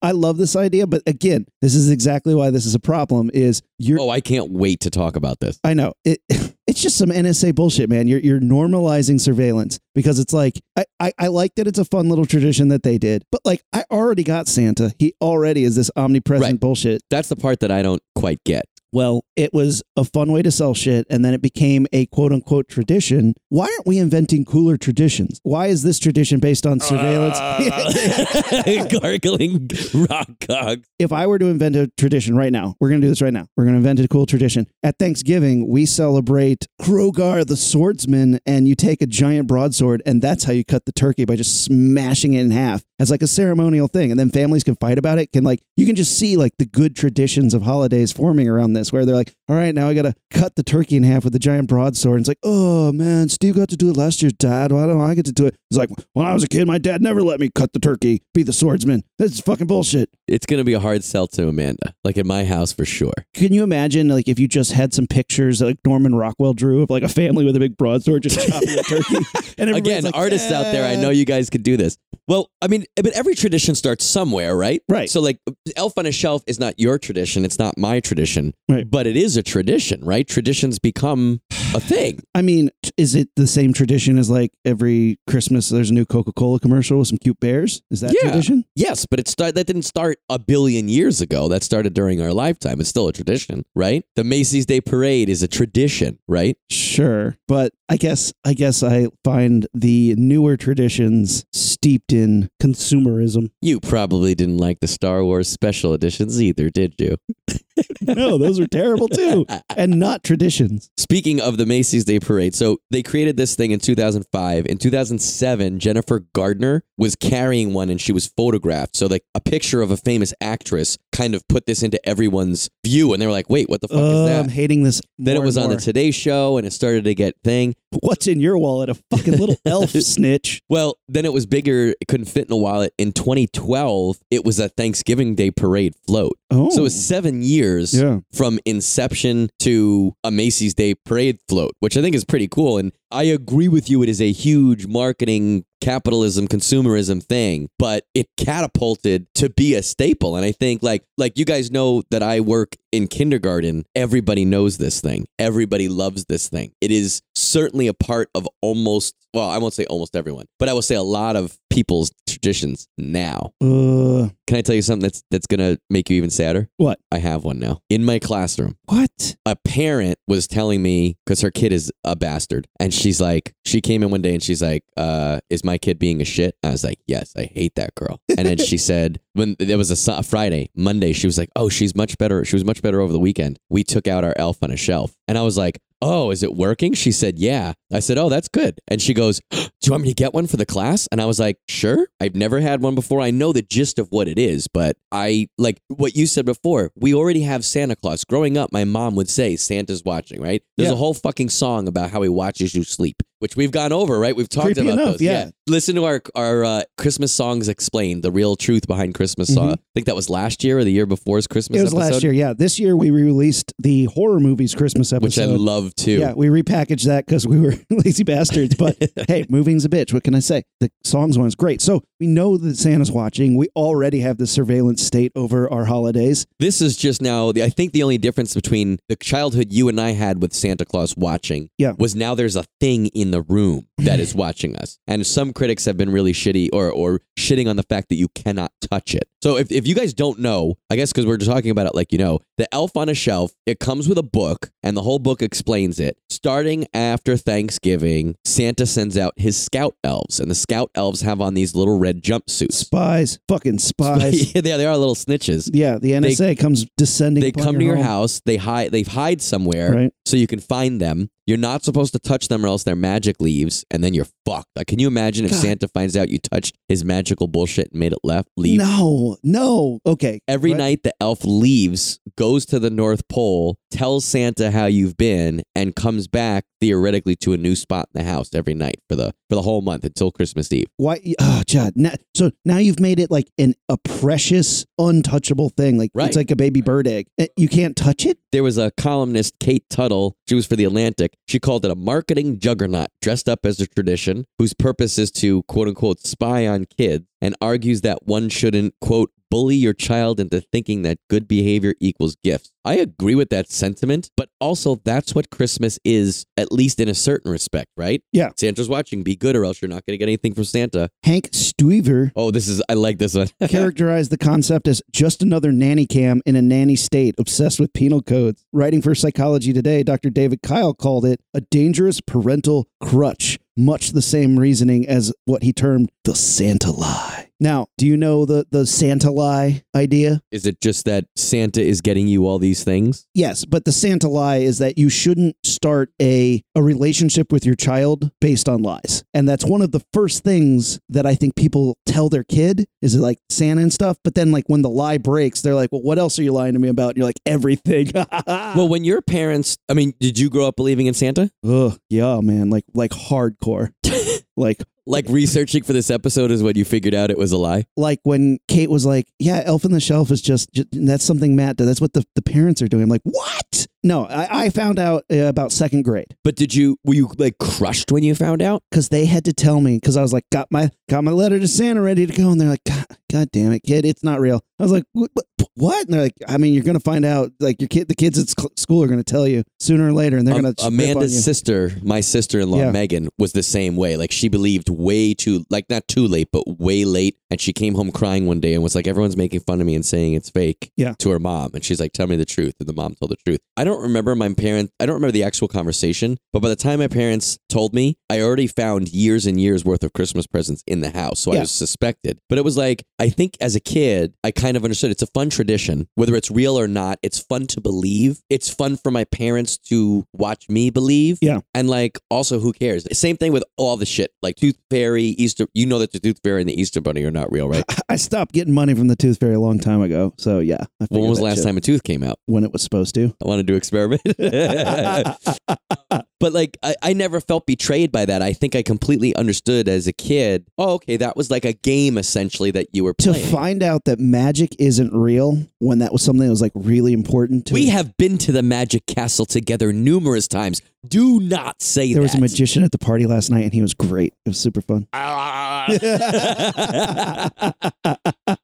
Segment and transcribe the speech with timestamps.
[0.00, 3.30] I love this idea, but again, this is exactly why this is a problem.
[3.34, 5.58] Is you're Oh, I can't wait to talk about this.
[5.64, 6.20] I know it.
[6.68, 8.08] It's just some NSA bullshit, man.
[8.08, 12.10] You're you're normalizing surveillance because it's like I, I I like that it's a fun
[12.10, 14.92] little tradition that they did, but like I already got Santa.
[14.98, 16.60] He already is this omnipresent Right.
[16.60, 17.00] bullshit.
[17.08, 18.66] That's the part that I don't quite get.
[18.92, 22.32] Well, it was a fun way to sell shit, and then it became a quote
[22.32, 23.34] unquote tradition.
[23.50, 25.40] Why aren't we inventing cooler traditions?
[25.42, 27.38] Why is this tradition based on surveillance?
[27.38, 28.88] Uh.
[29.00, 29.68] Gargling
[30.08, 30.88] rock cogs.
[30.98, 33.32] if I were to invent a tradition right now, we're going to do this right
[33.32, 33.46] now.
[33.56, 34.66] We're going to invent a cool tradition.
[34.82, 40.44] At Thanksgiving, we celebrate Krogar the swordsman, and you take a giant broadsword, and that's
[40.44, 43.88] how you cut the turkey by just smashing it in half as like a ceremonial
[43.88, 44.10] thing.
[44.10, 45.32] And then families can fight about it.
[45.32, 48.77] Can like, you can just see like the good traditions of holidays forming around this,
[48.92, 51.34] where they're like, all right, now I got to cut the turkey in half with
[51.34, 52.16] a giant broadsword.
[52.16, 54.72] And it's like, oh man, Steve got to do it last year, Dad.
[54.72, 55.56] Why don't I get to do it?
[55.70, 58.22] It's like, when I was a kid, my dad never let me cut the turkey,
[58.32, 59.02] be the swordsman.
[59.18, 60.10] This is fucking bullshit.
[60.26, 63.12] It's going to be a hard sell to Amanda, like in my house for sure.
[63.34, 66.90] Can you imagine, like, if you just had some pictures like Norman Rockwell drew of
[66.90, 69.16] like a family with a big broadsword just chopping a turkey?
[69.58, 71.96] And Again, like, artists out there, I know you guys could do this.
[72.26, 74.82] Well, I mean, but every tradition starts somewhere, right?
[74.88, 75.08] Right.
[75.08, 75.38] So, like,
[75.76, 77.44] Elf on a Shelf is not your tradition.
[77.44, 78.52] It's not my tradition.
[78.68, 78.88] Right.
[78.88, 80.28] But it is a tradition, right?
[80.28, 81.40] Traditions become
[81.74, 82.20] a thing.
[82.34, 86.32] I mean, is it the same tradition as like every Christmas there's a new Coca
[86.32, 87.80] Cola commercial with some cute bears?
[87.90, 88.30] Is that Yeah.
[88.30, 88.64] tradition?
[88.76, 91.48] Yes, but it start that didn't start a billion years ago.
[91.48, 92.78] That started during our lifetime.
[92.80, 94.04] It's still a tradition, right?
[94.16, 96.56] The Macy's Day Parade is a tradition, right?
[96.70, 103.50] Sure, but I guess I guess I find the newer traditions steeped in consumerism.
[103.62, 107.16] You probably didn't like the Star Wars special editions either, did you?
[108.00, 110.90] no, those are terrible too, and not traditions.
[110.96, 114.66] Speaking of the Macy's Day Parade, so they created this thing in 2005.
[114.66, 118.96] In 2007, Jennifer Gardner was carrying one and she was photographed.
[118.96, 123.12] So, like a picture of a famous actress kind of put this into everyone's view,
[123.12, 125.02] and they were like, "Wait, what the fuck is oh, I'm hating this.
[125.18, 125.80] Then it more was and on the more.
[125.80, 127.74] Today Show, and it started to get thing.
[128.00, 128.88] What's in your wallet?
[128.88, 130.62] A fucking little elf snitch.
[130.68, 131.94] Well, then it was bigger.
[132.00, 132.94] It couldn't fit in a wallet.
[132.98, 136.38] In 2012, it was a Thanksgiving Day parade float.
[136.50, 137.00] Oh, So it was oh.
[137.00, 138.20] seven years yeah.
[138.32, 142.78] from inception to a Macy's Day parade float, which I think is pretty cool.
[142.78, 144.02] And I agree with you.
[144.02, 150.36] It is a huge marketing, capitalism, consumerism thing, but it catapulted to be a staple.
[150.36, 153.84] And I think like like you guys know that I work in kindergarten.
[153.94, 155.26] Everybody knows this thing.
[155.38, 156.72] Everybody loves this thing.
[156.80, 160.72] It is certainly a part of almost well, I won't say almost everyone, but I
[160.72, 163.52] will say a lot of people's traditions now.
[163.60, 166.70] Uh, Can I tell you something that's that's gonna make you even sadder?
[166.78, 166.98] What?
[167.12, 169.36] I have one now in my classroom what?
[169.44, 173.80] a parent was telling me because her kid is a bastard and she's like she
[173.80, 176.70] came in one day and she's like uh is my kid being a shit i
[176.70, 180.12] was like yes i hate that girl and then she said when there was a,
[180.12, 183.12] a friday monday she was like oh she's much better she was much better over
[183.12, 183.58] the weekend.
[183.70, 186.54] We took out our elf on a shelf and i was like oh is it
[186.54, 186.92] working?
[186.94, 187.72] She said yeah.
[187.92, 188.78] I said oh that's good.
[188.86, 191.08] And she goes do you want me to get one for the class?
[191.10, 192.06] And i was like sure.
[192.20, 193.20] I've never had one before.
[193.20, 196.92] I know the gist of what it is but i like what you said before
[196.94, 198.24] we already have santa claus.
[198.24, 200.62] Growing up my mom would say santa's watching right?
[200.76, 200.94] There's Yeah.
[200.94, 204.34] a whole fucking song about how he watches you sleep which we've gone over right
[204.36, 205.50] we've talked Creepy about enough, those yeah.
[205.68, 209.76] listen to our our uh, christmas songs explained the real truth behind christmas song i
[209.94, 211.80] think that was last year or the year before's christmas Mm-hmm.
[211.80, 212.32] It was episode, last year.
[212.32, 215.24] Yeah, this year we released the horror movies Christmas episode.
[215.24, 218.74] which i love too Yeah, we repackaged that because we were lazy bastards.
[218.74, 218.96] But
[219.28, 220.12] hey, moving's a bitch.
[220.12, 220.64] What can I say?
[220.80, 221.80] The songs one's great.
[221.80, 223.56] So we know that Santa's watching.
[223.56, 226.46] We already have the surveillance state over our holidays.
[226.58, 227.52] This is just now.
[227.52, 230.84] The, I think the only difference between the childhood you and I had with Santa
[230.84, 231.92] Claus watching, Yeah.
[231.98, 235.84] was now there's a thing in the room that is watching us, and some critics
[235.84, 239.28] have been really shitty or or shitting on the fact that you cannot touch it.
[239.42, 241.94] So if if you guys don't know, I guess because we're just talking about it
[241.94, 245.02] like you know, the Elf on a Shelf, it comes with a book, and the
[245.02, 246.16] whole book explains it.
[246.42, 251.54] Starting after Thanksgiving, Santa sends out his scout elves, and the scout elves have on
[251.54, 252.74] these little red jumpsuits.
[252.74, 254.54] Spies, fucking spies.
[254.54, 255.68] yeah, they are little snitches.
[255.72, 257.42] yeah, the NSA comes descending.
[257.42, 258.04] They come to your home.
[258.04, 258.40] house.
[258.46, 258.92] They hide.
[258.92, 260.12] They hide somewhere, Right.
[260.26, 261.28] so you can find them.
[261.48, 264.68] You're not supposed to touch them, or else their magic leaves, and then you're fucked.
[264.76, 265.60] Like, can you imagine if God.
[265.62, 268.78] Santa finds out you touched his magical bullshit and made it left leave?
[268.78, 269.98] No, no.
[270.04, 270.40] Okay.
[270.46, 275.62] Every night, the elf leaves, goes to the North Pole, tells Santa how you've been,
[275.74, 279.32] and comes back theoretically to a new spot in the house every night for the
[279.48, 280.86] for the whole month until Christmas Eve.
[280.98, 281.18] Why?
[281.40, 281.94] Oh, God.
[281.96, 285.96] Now, so now you've made it like an a precious, untouchable thing.
[285.96, 286.26] Like Right.
[286.28, 287.26] it's like a baby bird egg.
[287.38, 288.38] Eh, You can't touch it.
[288.52, 290.36] There was a columnist, Kate Tuttle.
[290.48, 291.36] She was for The Atlantic.
[291.46, 295.62] She called it a marketing juggernaut dressed up as a tradition whose purpose is to,
[295.64, 300.60] quote unquote, spy on kids and argues that one shouldn't, quote, bully your child into
[300.60, 302.70] thinking that good behavior equals gifts.
[302.84, 307.14] I agree with that sentiment, but also that's what Christmas is, at least in a
[307.14, 308.22] certain respect, right?
[308.32, 308.50] Yeah.
[308.56, 309.22] Santa's watching.
[309.22, 311.10] Be good or else you're not going to get anything from Santa.
[311.22, 313.48] Hank Stuever Oh, this is, I like this one.
[313.68, 318.22] characterized the concept as just another nanny cam in a nanny state obsessed with penal
[318.22, 318.64] codes.
[318.72, 320.30] Writing for Psychology Today, Dr.
[320.30, 325.72] David Kyle called it a dangerous parental crutch, much the same reasoning as what he
[325.72, 327.47] termed the Santa lie.
[327.60, 330.40] Now, do you know the, the Santa lie idea?
[330.52, 333.26] is it just that Santa is getting you all these things?
[333.34, 337.74] Yes, but the Santa lie is that you shouldn't start a a relationship with your
[337.74, 339.24] child based on lies.
[339.34, 343.14] And that's one of the first things that I think people tell their kid is
[343.14, 346.02] it like Santa and stuff, but then like when the lie breaks, they're like, "Well,
[346.02, 348.12] what else are you lying to me about?" And you're like, "Everything."
[348.48, 351.50] Well, when your parents, I mean, did you grow up believing in Santa?
[351.66, 353.92] Ugh, yeah, man, like like hardcore.
[354.56, 357.86] like Like researching for this episode is when you figured out it was a lie.
[357.96, 361.56] like when Kate was like, "Yeah, Elf on the Shelf is just, just that's something
[361.56, 361.86] Matt did.
[361.86, 365.24] That's what the, the parents are doing." I'm like, "What?" No, I, I found out
[365.32, 366.36] uh, about second grade.
[366.44, 368.82] But did you were you like crushed when you found out?
[368.90, 371.58] because they had to tell me because I was like, got my got my letter
[371.58, 374.40] to Santa ready to go, and they're like, God, God damn it, kid, it's not
[374.40, 374.62] real.
[374.78, 376.04] I was like, what?
[376.04, 377.50] And they're like, I mean, you're gonna find out.
[377.60, 380.36] Like your kid, the kids at sc- school are gonna tell you sooner or later,
[380.36, 382.90] and they're Um, gonna rip on Amanda's sister, my sister-in-law Yeah.
[382.90, 384.16] Megan, was the same way.
[384.16, 387.36] Like she believed way too, like not too late, but way late.
[387.50, 389.94] And she came home crying one day and was like, "Everyone's making fun of me
[389.94, 391.14] and saying it's fake." Yeah.
[391.18, 393.36] To her mom, and she's like, "Tell me the truth." And the mom told the
[393.36, 393.60] truth.
[393.76, 394.92] I don't remember my parents.
[395.00, 398.40] I don't remember the actual conversation, but by the time my parents told me, I
[398.42, 401.60] already found years and years worth of Christmas presents in in the house, so I
[401.60, 402.38] was suspected.
[402.48, 405.26] But it was like I think as a kid, I kind of understood it's a
[405.26, 407.18] fun tradition, whether it's real or not.
[407.22, 408.40] It's fun to believe.
[408.50, 411.38] It's fun for my parents to watch me believe.
[411.40, 411.60] Yeah.
[411.74, 413.06] and like also who cares?
[413.18, 415.66] Same thing with all the shit like Tooth Fairy, Easter.
[415.74, 417.84] You know that the Tooth Fairy and the Easter Bunny are not real, right?
[418.08, 420.34] I stopped getting money from the Tooth Fairy a long time ago.
[420.38, 420.84] So yeah.
[421.08, 422.38] When was the last shit- time a tooth came out?
[422.46, 423.34] when it was supposed to?
[423.44, 424.22] I want to do experiment.
[426.40, 428.42] but like I, I never felt betrayed by that.
[428.42, 430.66] I think I completely understood as a kid.
[430.78, 433.54] Oh, okay, that was like a game essentially that you were playing to playing.
[433.54, 437.66] find out that magic isn't real when that was something that was like really important
[437.66, 440.82] to we have been to the Magic Castle together numerous times.
[441.06, 442.22] Do not say there that.
[442.22, 444.34] was a magician at the party last night and he was great.
[444.44, 445.06] It was super fun.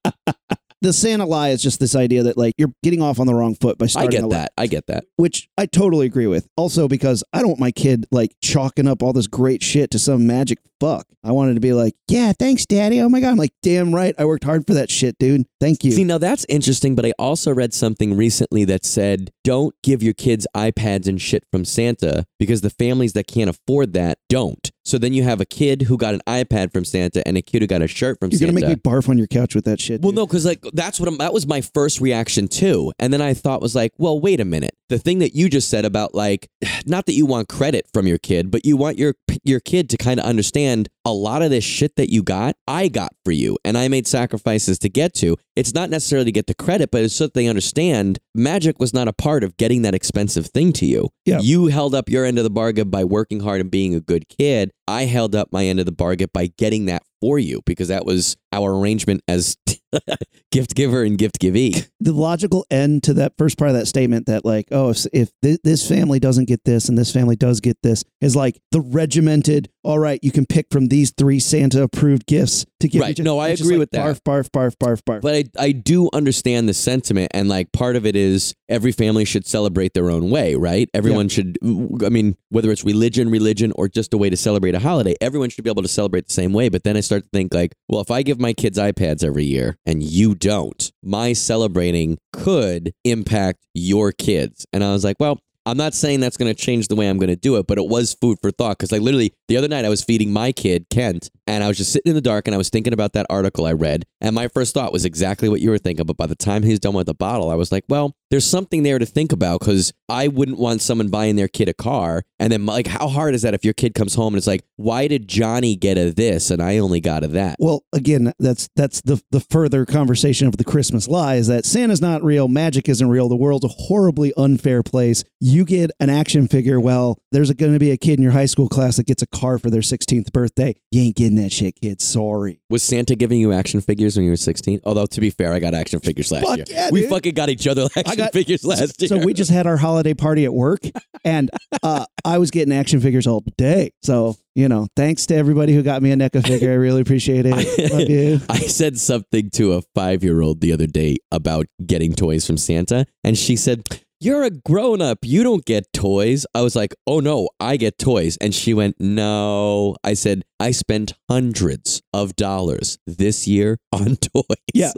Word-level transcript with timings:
the 0.84 0.92
Santa 0.92 1.24
lie 1.24 1.48
is 1.48 1.62
just 1.62 1.80
this 1.80 1.96
idea 1.96 2.24
that 2.24 2.36
like 2.36 2.54
you're 2.58 2.72
getting 2.82 3.00
off 3.00 3.18
on 3.18 3.26
the 3.26 3.34
wrong 3.34 3.54
foot 3.54 3.78
by 3.78 3.86
starting. 3.86 4.18
I 4.18 4.20
get 4.20 4.30
that. 4.30 4.52
I 4.58 4.66
get 4.66 4.86
that. 4.88 5.04
which 5.16 5.48
I 5.56 5.64
totally 5.64 6.04
agree 6.04 6.26
with. 6.26 6.46
Also 6.56 6.88
because 6.88 7.24
I 7.32 7.38
don't 7.38 7.48
want 7.48 7.60
my 7.60 7.70
kid 7.70 8.06
like 8.10 8.32
chalking 8.42 8.86
up 8.86 9.02
all 9.02 9.14
this 9.14 9.26
great 9.26 9.62
shit 9.62 9.90
to 9.92 9.98
some 9.98 10.26
magic 10.26 10.58
fuck. 10.84 11.06
I 11.24 11.32
wanted 11.32 11.54
to 11.54 11.60
be 11.60 11.72
like, 11.72 11.94
yeah, 12.08 12.32
thanks, 12.38 12.66
daddy. 12.66 13.00
Oh 13.00 13.08
my 13.08 13.20
god, 13.20 13.30
I'm 13.30 13.36
like, 13.36 13.54
damn 13.62 13.94
right, 13.94 14.14
I 14.18 14.26
worked 14.26 14.44
hard 14.44 14.66
for 14.66 14.74
that 14.74 14.90
shit, 14.90 15.18
dude. 15.18 15.46
Thank 15.58 15.82
you. 15.82 15.90
See, 15.92 16.04
now 16.04 16.18
that's 16.18 16.44
interesting, 16.50 16.94
but 16.94 17.06
I 17.06 17.12
also 17.18 17.54
read 17.54 17.72
something 17.72 18.14
recently 18.14 18.66
that 18.66 18.84
said 18.84 19.30
don't 19.42 19.74
give 19.82 20.02
your 20.02 20.12
kids 20.12 20.46
iPads 20.54 21.06
and 21.06 21.20
shit 21.20 21.44
from 21.50 21.64
Santa 21.64 22.26
because 22.38 22.60
the 22.60 22.68
families 22.68 23.14
that 23.14 23.26
can't 23.26 23.48
afford 23.48 23.94
that 23.94 24.18
don't. 24.28 24.70
So 24.84 24.98
then 24.98 25.14
you 25.14 25.22
have 25.22 25.40
a 25.40 25.46
kid 25.46 25.82
who 25.82 25.96
got 25.96 26.12
an 26.12 26.20
iPad 26.26 26.70
from 26.70 26.84
Santa 26.84 27.26
and 27.26 27.38
a 27.38 27.42
kid 27.42 27.62
who 27.62 27.66
got 27.66 27.80
a 27.80 27.88
shirt 27.88 28.20
from 28.20 28.30
Santa. 28.30 28.44
you're 28.44 28.52
gonna 28.52 28.68
make 28.68 28.84
me 28.84 28.90
barf 28.90 29.08
on 29.08 29.16
your 29.16 29.26
couch 29.26 29.54
with 29.54 29.64
that 29.64 29.80
shit. 29.80 30.02
Well, 30.02 30.10
dude. 30.10 30.16
no, 30.16 30.26
because 30.26 30.44
like 30.44 30.62
that's 30.74 31.00
what 31.00 31.08
I'm, 31.08 31.16
that 31.18 31.32
was 31.32 31.46
my 31.46 31.62
first 31.62 32.02
reaction 32.02 32.48
too, 32.48 32.92
and 32.98 33.10
then 33.10 33.22
I 33.22 33.32
thought 33.32 33.62
was 33.62 33.74
like, 33.74 33.92
well, 33.96 34.20
wait 34.20 34.40
a 34.40 34.44
minute. 34.44 34.74
The 34.90 34.98
thing 34.98 35.20
that 35.20 35.34
you 35.34 35.48
just 35.48 35.70
said 35.70 35.86
about 35.86 36.14
like, 36.14 36.50
not 36.86 37.06
that 37.06 37.14
you 37.14 37.24
want 37.24 37.48
credit 37.48 37.86
from 37.94 38.06
your 38.06 38.18
kid, 38.18 38.50
but 38.50 38.66
you 38.66 38.76
want 38.76 38.98
your 38.98 39.14
your 39.42 39.60
kid 39.60 39.88
to 39.90 39.96
kind 39.96 40.20
of 40.20 40.26
understand 40.26 40.73
a 41.04 41.12
lot 41.12 41.42
of 41.42 41.50
this 41.50 41.64
shit 41.64 41.96
that 41.96 42.10
you 42.10 42.22
got, 42.22 42.56
I 42.66 42.88
got 42.88 43.14
for 43.24 43.32
you, 43.32 43.58
and 43.64 43.76
I 43.78 43.88
made 43.88 44.06
sacrifices 44.06 44.78
to 44.80 44.88
get 44.88 45.14
to. 45.14 45.36
It's 45.56 45.74
not 45.74 45.90
necessarily 45.90 46.26
to 46.26 46.32
get 46.32 46.46
the 46.46 46.54
credit, 46.54 46.90
but 46.90 47.02
it's 47.02 47.14
so 47.14 47.24
that 47.24 47.34
they 47.34 47.46
understand 47.46 48.18
magic 48.34 48.78
was 48.78 48.92
not 48.92 49.08
a 49.08 49.12
part 49.12 49.44
of 49.44 49.56
getting 49.56 49.82
that 49.82 49.94
expensive 49.94 50.46
thing 50.46 50.72
to 50.74 50.86
you. 50.86 51.10
Yeah. 51.24 51.40
You 51.40 51.66
held 51.66 51.94
up 51.94 52.08
your 52.08 52.24
end 52.24 52.38
of 52.38 52.44
the 52.44 52.50
bargain 52.50 52.90
by 52.90 53.04
working 53.04 53.40
hard 53.40 53.60
and 53.60 53.70
being 53.70 53.94
a 53.94 54.00
good 54.00 54.28
kid. 54.28 54.70
I 54.88 55.04
held 55.04 55.34
up 55.34 55.52
my 55.52 55.64
end 55.64 55.80
of 55.80 55.86
the 55.86 55.92
bargain 55.92 56.28
by 56.32 56.48
getting 56.58 56.86
that 56.86 57.02
for 57.20 57.38
you 57.38 57.62
because 57.64 57.88
that 57.88 58.04
was 58.04 58.36
our 58.54 58.74
arrangement 58.78 59.22
as 59.28 59.56
gift 60.50 60.74
giver 60.74 61.02
and 61.02 61.18
gift 61.18 61.38
givee. 61.40 61.84
the 62.00 62.12
logical 62.12 62.66
end 62.70 63.02
to 63.04 63.14
that 63.14 63.32
first 63.38 63.58
part 63.58 63.70
of 63.70 63.76
that 63.76 63.86
statement 63.86 64.26
that 64.26 64.44
like 64.44 64.66
oh 64.72 64.90
if, 64.90 65.06
if 65.12 65.30
thi- 65.42 65.58
this 65.64 65.86
family 65.88 66.18
doesn't 66.18 66.46
get 66.46 66.64
this 66.64 66.88
and 66.88 66.98
this 66.98 67.12
family 67.12 67.36
does 67.36 67.60
get 67.60 67.76
this 67.82 68.04
is 68.20 68.34
like 68.34 68.58
the 68.72 68.80
regimented 68.80 69.68
all 69.84 69.98
right 69.98 70.18
you 70.22 70.32
can 70.32 70.46
pick 70.46 70.66
from 70.70 70.86
these 70.88 71.12
three 71.16 71.38
santa 71.38 71.82
approved 71.82 72.26
gifts 72.26 72.64
to 72.80 72.88
give 72.88 73.00
Right. 73.00 73.18
each- 73.18 73.24
No, 73.24 73.38
I 73.38 73.48
agree 73.48 73.72
like 73.76 73.78
with 73.78 73.90
that. 73.92 74.04
barf 74.04 74.20
barf 74.22 74.50
barf 74.50 74.76
barf 74.76 75.02
barf 75.02 75.20
But 75.22 75.34
I, 75.34 75.44
I 75.58 75.72
do 75.72 76.10
understand 76.12 76.68
the 76.68 76.74
sentiment, 76.74 77.30
and 77.34 77.48
like 77.48 77.72
part 77.72 77.96
of 77.96 78.04
it 78.04 78.14
is 78.16 78.54
every 78.68 78.92
family 78.92 79.24
should 79.24 79.46
celebrate 79.46 79.94
their 79.94 80.10
own 80.10 80.28
way, 80.30 80.54
right? 80.54 80.88
Everyone 80.92 81.28
should, 81.28 81.56
I 82.04 82.08
mean, 82.10 82.36
whether 82.50 82.70
it's 82.70 82.84
religion, 82.84 83.30
religion, 83.30 83.72
or 83.76 83.88
just 83.88 84.12
a 84.12 84.18
way 84.18 84.28
to 84.30 84.36
celebrate 84.36 84.74
a 84.74 84.78
holiday, 84.80 85.14
everyone 85.20 85.48
should 85.50 85.64
be 85.64 85.70
able 85.70 85.82
to 85.82 85.88
celebrate 85.88 86.26
the 86.26 86.32
same 86.32 86.52
way. 86.52 86.68
But 86.68 86.82
then 86.84 86.96
I 86.96 87.00
start 87.00 87.22
to 87.24 87.28
think, 87.32 87.54
like, 87.54 87.74
well, 87.88 88.00
if 88.02 88.10
I 88.10 88.22
give 88.22 88.38
my 88.44 88.52
kids 88.52 88.78
iPads 88.78 89.24
every 89.24 89.44
year 89.44 89.78
and 89.86 90.02
you 90.02 90.34
don't, 90.34 90.92
my 91.02 91.32
celebrating 91.32 92.18
could 92.30 92.92
impact 93.02 93.66
your 93.72 94.12
kids. 94.12 94.66
And 94.70 94.84
I 94.84 94.92
was 94.92 95.02
like, 95.02 95.16
well, 95.18 95.40
I'm 95.64 95.78
not 95.78 95.94
saying 95.94 96.20
that's 96.20 96.36
going 96.36 96.54
to 96.54 96.62
change 96.62 96.88
the 96.88 96.94
way 96.94 97.08
I'm 97.08 97.16
going 97.16 97.30
to 97.30 97.36
do 97.36 97.56
it, 97.56 97.66
but 97.66 97.78
it 97.78 97.88
was 97.88 98.12
food 98.12 98.36
for 98.42 98.50
thought 98.50 98.76
because, 98.76 98.92
like, 98.92 99.00
literally 99.00 99.32
the 99.48 99.56
other 99.56 99.66
night 99.66 99.86
I 99.86 99.88
was 99.88 100.04
feeding 100.04 100.30
my 100.30 100.52
kid 100.52 100.90
Kent, 100.90 101.30
and 101.46 101.64
I 101.64 101.68
was 101.68 101.78
just 101.78 101.90
sitting 101.90 102.10
in 102.10 102.14
the 102.14 102.20
dark 102.20 102.46
and 102.46 102.54
I 102.54 102.58
was 102.58 102.68
thinking 102.68 102.92
about 102.92 103.14
that 103.14 103.24
article 103.30 103.64
I 103.64 103.72
read, 103.72 104.04
and 104.20 104.34
my 104.34 104.48
first 104.48 104.74
thought 104.74 104.92
was 104.92 105.06
exactly 105.06 105.48
what 105.48 105.62
you 105.62 105.70
were 105.70 105.78
thinking. 105.78 106.04
But 106.04 106.18
by 106.18 106.26
the 106.26 106.34
time 106.34 106.64
he 106.64 106.70
was 106.70 106.80
done 106.80 106.92
with 106.92 107.06
the 107.06 107.14
bottle, 107.14 107.50
I 107.50 107.54
was 107.54 107.72
like, 107.72 107.84
well, 107.88 108.14
there's 108.34 108.44
something 108.44 108.82
there 108.82 108.98
to 108.98 109.06
think 109.06 109.30
about 109.32 109.60
because 109.60 109.92
I 110.08 110.26
wouldn't 110.28 110.58
want 110.58 110.82
someone 110.82 111.08
buying 111.08 111.36
their 111.36 111.46
kid 111.48 111.68
a 111.68 111.72
car, 111.74 112.22
and 112.40 112.52
then 112.52 112.66
like, 112.66 112.88
how 112.88 113.06
hard 113.06 113.34
is 113.34 113.42
that 113.42 113.54
if 113.54 113.64
your 113.64 113.74
kid 113.74 113.94
comes 113.94 114.14
home 114.14 114.34
and 114.34 114.38
it's 114.38 114.46
like, 114.48 114.64
why 114.76 115.06
did 115.06 115.28
Johnny 115.28 115.76
get 115.76 115.96
a 115.98 116.10
this 116.10 116.50
and 116.50 116.60
I 116.60 116.78
only 116.78 117.00
got 117.00 117.22
a 117.22 117.28
that? 117.28 117.56
well 117.60 117.84
again 117.92 118.32
that's 118.40 118.68
that's 118.74 119.00
the 119.02 119.22
the 119.30 119.38
further 119.38 119.86
conversation 119.86 120.48
of 120.48 120.56
the 120.56 120.64
christmas 120.64 121.06
lie 121.06 121.36
is 121.36 121.46
that 121.46 121.64
santa's 121.64 122.00
not 122.00 122.22
real 122.24 122.48
magic 122.48 122.88
isn't 122.88 123.08
real 123.08 123.28
the 123.28 123.36
world's 123.36 123.64
a 123.64 123.68
horribly 123.68 124.32
unfair 124.36 124.82
place 124.82 125.22
you 125.40 125.64
get 125.64 125.90
an 126.00 126.10
action 126.10 126.48
figure 126.48 126.80
well 126.80 127.16
there's 127.30 127.52
going 127.52 127.72
to 127.72 127.78
be 127.78 127.92
a 127.92 127.96
kid 127.96 128.14
in 128.18 128.22
your 128.22 128.32
high 128.32 128.46
school 128.46 128.68
class 128.68 128.96
that 128.96 129.06
gets 129.06 129.22
a 129.22 129.26
car 129.28 129.58
for 129.58 129.70
their 129.70 129.80
16th 129.82 130.32
birthday 130.32 130.74
you 130.90 131.02
ain't 131.02 131.16
getting 131.16 131.36
that 131.36 131.52
shit 131.52 131.74
kid 131.80 132.00
sorry 132.02 132.58
Was 132.68 132.82
Santa 132.82 133.14
giving 133.14 133.38
you 133.40 133.52
action 133.52 133.80
figures 133.80 134.16
when 134.16 134.24
you 134.24 134.32
were 134.32 134.36
16? 134.36 134.80
Although 134.84 135.06
to 135.06 135.20
be 135.20 135.30
fair, 135.30 135.52
I 135.52 135.60
got 135.60 135.74
action 135.74 136.00
figures 136.00 136.32
last 136.32 136.44
Fuck 136.46 136.56
year. 136.56 136.64
yeah, 136.68 136.90
we 136.90 137.02
dude. 137.02 137.10
fucking 137.10 137.34
got 137.34 137.48
each 137.48 137.66
other 137.68 137.86
action 137.96 138.16
got- 138.16 138.23
figures 138.32 138.64
last 138.64 139.00
year. 139.00 139.08
So 139.08 139.18
we 139.18 139.34
just 139.34 139.50
had 139.50 139.66
our 139.66 139.76
holiday 139.76 140.14
party 140.14 140.44
at 140.44 140.52
work, 140.52 140.80
and 141.24 141.50
uh, 141.82 142.06
I 142.24 142.38
was 142.38 142.50
getting 142.50 142.72
action 142.74 143.00
figures 143.00 143.26
all 143.26 143.44
day. 143.56 143.92
So 144.02 144.36
you 144.54 144.68
know, 144.68 144.86
thanks 144.94 145.26
to 145.26 145.34
everybody 145.34 145.74
who 145.74 145.82
got 145.82 146.02
me 146.02 146.12
a 146.12 146.16
NECA 146.16 146.46
figure. 146.46 146.70
I 146.70 146.74
really 146.74 147.00
appreciate 147.00 147.44
it. 147.46 147.52
I, 147.52 147.94
Love 147.98 148.08
you. 148.08 148.40
I 148.48 148.58
said 148.60 148.98
something 148.98 149.50
to 149.50 149.72
a 149.72 149.82
five 149.94 150.22
year 150.22 150.40
old 150.40 150.60
the 150.60 150.72
other 150.72 150.86
day 150.86 151.16
about 151.32 151.66
getting 151.84 152.12
toys 152.14 152.46
from 152.46 152.56
Santa, 152.56 153.06
and 153.24 153.36
she 153.36 153.56
said, 153.56 153.84
You're 154.24 154.44
a 154.44 154.50
grown 154.50 155.02
up. 155.02 155.18
You 155.22 155.42
don't 155.42 155.66
get 155.66 155.92
toys. 155.92 156.46
I 156.54 156.62
was 156.62 156.74
like, 156.74 156.94
Oh 157.06 157.20
no, 157.20 157.50
I 157.60 157.76
get 157.76 157.98
toys. 157.98 158.38
And 158.38 158.54
she 158.54 158.72
went, 158.72 158.96
No. 158.98 159.96
I 160.02 160.14
said, 160.14 160.44
I 160.58 160.70
spent 160.70 161.12
hundreds 161.28 162.00
of 162.14 162.34
dollars 162.34 162.96
this 163.06 163.46
year 163.46 163.78
on 163.92 164.16
toys. 164.16 164.44
Yeah. 164.72 164.92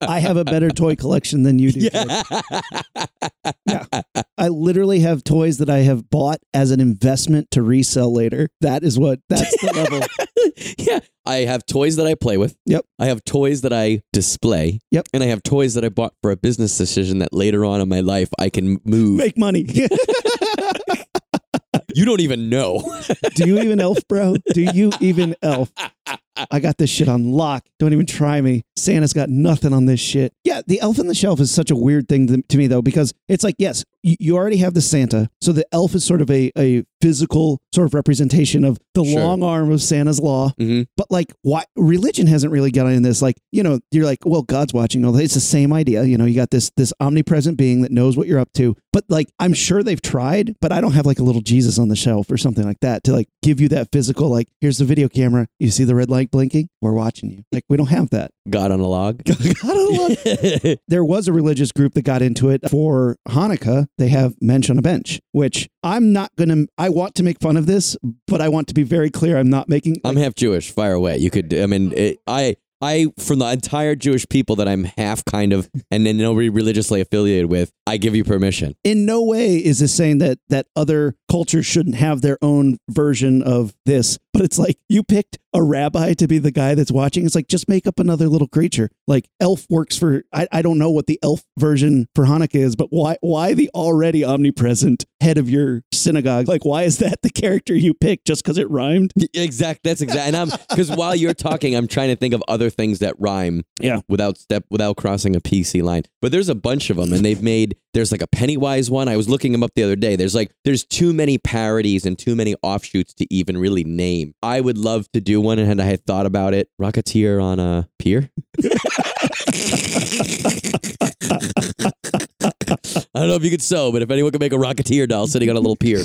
I 0.00 0.18
have 0.18 0.36
a 0.36 0.44
better 0.44 0.68
toy 0.70 0.96
collection 0.96 1.44
than 1.44 1.60
you 1.60 1.70
do. 1.70 1.90
kid. 1.90 2.10
yeah. 3.68 4.02
I 4.36 4.48
literally 4.48 4.98
have 4.98 5.22
toys 5.22 5.58
that 5.58 5.70
I 5.70 5.78
have 5.78 6.10
bought 6.10 6.40
as 6.52 6.72
an 6.72 6.80
investment 6.80 7.52
to 7.52 7.62
resell 7.62 8.12
later. 8.12 8.48
That 8.62 8.82
is 8.82 8.98
what. 8.98 9.20
That's 9.28 9.60
the 9.60 9.72
level. 9.74 10.00
yeah. 10.78 11.00
I 11.24 11.38
have 11.38 11.66
toys 11.66 11.96
that 11.96 12.06
I 12.06 12.14
play 12.14 12.36
with. 12.36 12.56
Yep. 12.66 12.84
I 12.98 13.06
have 13.06 13.24
toys 13.24 13.62
that 13.62 13.72
I 13.72 14.02
display. 14.12 14.80
Yep. 14.90 15.08
And 15.12 15.22
I 15.22 15.26
have 15.26 15.42
toys 15.42 15.74
that 15.74 15.84
I 15.84 15.88
bought 15.88 16.14
for 16.22 16.30
a 16.30 16.36
business 16.36 16.76
decision 16.76 17.18
that 17.18 17.32
later 17.32 17.64
on 17.64 17.80
in 17.80 17.88
my 17.88 18.00
life 18.00 18.28
I 18.38 18.48
can 18.48 18.80
move. 18.84 19.18
Make 19.18 19.36
money. 19.36 19.66
You 21.94 22.04
don't 22.04 22.20
even 22.20 22.50
know. 22.50 22.82
do 23.36 23.46
you 23.46 23.58
even 23.58 23.80
elf, 23.80 23.98
bro? 24.06 24.36
Do 24.52 24.60
you 24.60 24.92
even 25.00 25.34
elf? 25.40 25.72
I 26.50 26.60
got 26.60 26.76
this 26.76 26.90
shit 26.90 27.08
on 27.08 27.32
lock. 27.32 27.64
Don't 27.78 27.92
even 27.94 28.04
try 28.06 28.40
me. 28.42 28.62
Santa's 28.76 29.14
got 29.14 29.30
nothing 29.30 29.72
on 29.72 29.86
this 29.86 30.00
shit. 30.00 30.34
Yeah, 30.44 30.60
the 30.66 30.80
elf 30.80 30.98
on 31.00 31.06
the 31.06 31.14
shelf 31.14 31.40
is 31.40 31.50
such 31.50 31.70
a 31.70 31.76
weird 31.76 32.08
thing 32.08 32.26
to, 32.26 32.42
to 32.42 32.58
me, 32.58 32.66
though, 32.66 32.82
because 32.82 33.14
it's 33.26 33.42
like, 33.42 33.54
yes, 33.58 33.84
you, 34.02 34.16
you 34.20 34.36
already 34.36 34.58
have 34.58 34.74
the 34.74 34.82
Santa. 34.82 35.30
So 35.40 35.52
the 35.52 35.66
elf 35.72 35.94
is 35.94 36.04
sort 36.04 36.20
of 36.20 36.30
a, 36.30 36.52
a 36.58 36.84
physical 37.00 37.58
sort 37.74 37.86
of 37.86 37.94
representation 37.94 38.64
of 38.64 38.78
the 38.94 39.04
Sure. 39.04 39.20
long 39.20 39.42
arm 39.42 39.70
of 39.72 39.80
Santa's 39.82 40.20
law. 40.20 40.50
hmm 40.58 40.82
But 40.98 41.10
like, 41.10 41.32
why 41.42 41.64
religion 41.74 42.26
hasn't 42.26 42.52
really 42.52 42.70
gotten 42.70 42.92
in 42.92 43.02
this? 43.02 43.22
Like, 43.22 43.36
you 43.50 43.62
know, 43.62 43.80
you're 43.90 44.04
like, 44.04 44.18
well, 44.26 44.42
God's 44.42 44.74
watching. 44.74 45.00
No, 45.00 45.16
it's 45.16 45.34
the 45.34 45.40
same 45.40 45.72
idea. 45.72 46.04
You 46.04 46.18
know, 46.18 46.26
you 46.26 46.34
got 46.36 46.50
this 46.50 46.70
this 46.76 46.92
omnipresent 47.00 47.56
being 47.56 47.80
that 47.82 47.90
knows 47.92 48.16
what 48.16 48.26
you're 48.26 48.38
up 48.38 48.52
to. 48.54 48.76
But 48.92 49.04
like, 49.08 49.28
I'm 49.38 49.54
sure 49.54 49.82
they've 49.82 50.00
tried, 50.02 50.54
but 50.60 50.70
I 50.72 50.80
don't 50.82 50.92
have 50.92 51.06
like 51.06 51.18
a 51.18 51.22
little 51.22 51.40
Jesus 51.42 51.78
on 51.78 51.88
the 51.88 51.96
shelf 51.96 52.30
or 52.30 52.36
something 52.36 52.64
like 52.64 52.80
that 52.80 53.04
to 53.04 53.12
like 53.12 53.28
give 53.42 53.60
you 53.60 53.68
that 53.70 53.88
physical. 53.92 54.28
Like, 54.28 54.48
here's 54.60 54.78
the 54.78 54.84
video 54.84 55.08
camera. 55.08 55.46
You 55.58 55.70
see 55.70 55.84
the 55.84 55.94
red 55.96 56.10
light 56.10 56.30
blinking? 56.30 56.68
We're 56.80 56.92
watching 56.92 57.30
you. 57.30 57.42
Like, 57.52 57.64
we 57.68 57.76
don't 57.76 57.88
have 57.88 58.10
that. 58.10 58.30
God 58.50 58.70
on 58.70 58.80
a 58.80 58.86
log. 58.86 59.24
God, 59.24 59.36
I 59.64 60.66
love- 60.66 60.78
there 60.88 61.04
was 61.04 61.26
a 61.28 61.32
religious 61.32 61.72
group 61.72 61.94
that 61.94 62.02
got 62.02 62.22
into 62.22 62.50
it 62.50 62.68
for 62.70 63.16
Hanukkah. 63.28 63.86
They 63.98 64.08
have 64.08 64.34
mensch 64.40 64.70
on 64.70 64.78
a 64.78 64.82
bench, 64.82 65.20
which 65.32 65.68
I'm 65.82 66.12
not 66.12 66.30
gonna. 66.36 66.66
I 66.78 66.88
want 66.88 67.14
to 67.16 67.22
make 67.22 67.40
fun 67.40 67.56
of 67.56 67.66
this, 67.66 67.96
but 68.26 68.40
I 68.40 68.48
want 68.48 68.68
to 68.68 68.74
be 68.74 68.82
very 68.82 69.10
clear. 69.10 69.36
I'm 69.38 69.50
not 69.50 69.68
making. 69.68 69.96
I'm 70.04 70.16
half 70.16 70.34
Jewish. 70.34 70.70
Fire 70.70 70.92
away. 70.92 71.16
You 71.18 71.30
could. 71.30 71.52
I 71.54 71.66
mean, 71.66 71.92
it, 71.92 72.18
I 72.26 72.56
I, 72.80 73.06
from 73.18 73.38
the 73.38 73.50
entire 73.50 73.94
Jewish 73.94 74.28
people 74.28 74.56
that 74.56 74.68
I'm 74.68 74.84
half 74.84 75.24
kind 75.24 75.52
of 75.52 75.70
and 75.90 76.06
then 76.06 76.16
nobody 76.16 76.48
religiously 76.48 77.00
affiliated 77.00 77.46
with, 77.46 77.72
I 77.86 77.96
give 77.96 78.14
you 78.14 78.24
permission. 78.24 78.74
In 78.84 79.06
no 79.06 79.22
way 79.22 79.56
is 79.56 79.78
this 79.78 79.94
saying 79.94 80.18
that 80.18 80.38
that 80.48 80.66
other 80.76 81.16
cultures 81.30 81.66
shouldn't 81.66 81.96
have 81.96 82.20
their 82.20 82.38
own 82.42 82.78
version 82.88 83.42
of 83.42 83.74
this, 83.86 84.18
but 84.32 84.42
it's 84.42 84.58
like 84.58 84.78
you 84.88 85.02
picked 85.02 85.38
a 85.54 85.62
rabbi 85.62 86.12
to 86.12 86.28
be 86.28 86.38
the 86.38 86.50
guy 86.50 86.74
that's 86.74 86.92
watching. 86.92 87.24
It's 87.24 87.34
like 87.34 87.48
just 87.48 87.68
make 87.68 87.86
up 87.86 87.98
another 87.98 88.28
little 88.28 88.48
creature. 88.48 88.90
Like 89.06 89.28
elf 89.40 89.66
works 89.70 89.96
for 89.96 90.24
I, 90.32 90.46
I 90.52 90.62
don't 90.62 90.78
know 90.78 90.90
what 90.90 91.06
the 91.06 91.18
elf 91.22 91.42
version 91.58 92.08
for 92.14 92.24
Hanukkah 92.24 92.56
is, 92.56 92.76
but 92.76 92.88
why 92.90 93.16
why 93.20 93.54
the 93.54 93.70
already 93.74 94.24
omnipresent 94.24 95.06
head 95.20 95.38
of 95.38 95.48
your 95.48 95.82
synagogue? 95.92 96.48
Like 96.48 96.64
why 96.64 96.82
is 96.82 96.98
that 96.98 97.22
the 97.22 97.30
character 97.30 97.74
you 97.74 97.94
picked 97.94 98.26
just 98.26 98.44
because 98.44 98.58
it 98.58 98.70
rhymed? 98.70 99.12
Exact. 99.32 99.80
That's 99.84 100.02
exact. 100.02 100.26
And 100.26 100.36
I'm 100.36 100.50
because 100.68 100.90
while 100.90 101.14
you're 101.14 101.34
talking, 101.34 101.74
I'm 101.74 101.88
trying 101.88 102.08
to 102.08 102.16
think 102.16 102.34
of 102.34 102.42
other 102.48 102.65
things 102.70 102.98
that 103.00 103.14
rhyme. 103.18 103.64
Yeah. 103.80 104.00
Without 104.08 104.38
step, 104.38 104.64
without 104.70 104.96
crossing 104.96 105.36
a 105.36 105.40
PC 105.40 105.82
line. 105.82 106.02
But 106.20 106.32
there's 106.32 106.48
a 106.48 106.54
bunch 106.54 106.90
of 106.90 106.96
them, 106.96 107.12
and 107.12 107.24
they've 107.24 107.42
made. 107.42 107.76
There's 107.94 108.12
like 108.12 108.22
a 108.22 108.26
Pennywise 108.26 108.90
one. 108.90 109.08
I 109.08 109.16
was 109.16 109.28
looking 109.28 109.52
them 109.52 109.62
up 109.62 109.70
the 109.74 109.82
other 109.82 109.96
day. 109.96 110.16
There's 110.16 110.34
like 110.34 110.52
there's 110.64 110.84
too 110.84 111.12
many 111.12 111.38
parodies 111.38 112.04
and 112.04 112.18
too 112.18 112.34
many 112.34 112.54
offshoots 112.62 113.14
to 113.14 113.32
even 113.32 113.56
really 113.56 113.84
name. 113.84 114.34
I 114.42 114.60
would 114.60 114.78
love 114.78 115.10
to 115.12 115.20
do 115.20 115.40
one, 115.40 115.58
and 115.58 115.80
I 115.80 115.84
had 115.84 116.04
thought 116.04 116.26
about 116.26 116.54
it. 116.54 116.68
Rocketeer 116.80 117.42
on 117.42 117.58
a 117.58 117.88
pier. 117.98 118.30
I 123.14 123.20
don't 123.20 123.28
know 123.28 123.36
if 123.36 123.44
you 123.44 123.50
could 123.50 123.62
sew, 123.62 123.92
but 123.92 124.02
if 124.02 124.10
anyone 124.10 124.30
could 124.30 124.40
make 124.40 124.52
a 124.52 124.56
Rocketeer 124.56 125.08
doll 125.08 125.26
sitting 125.26 125.48
on 125.48 125.56
a 125.56 125.60
little 125.60 125.76
pier. 125.76 126.02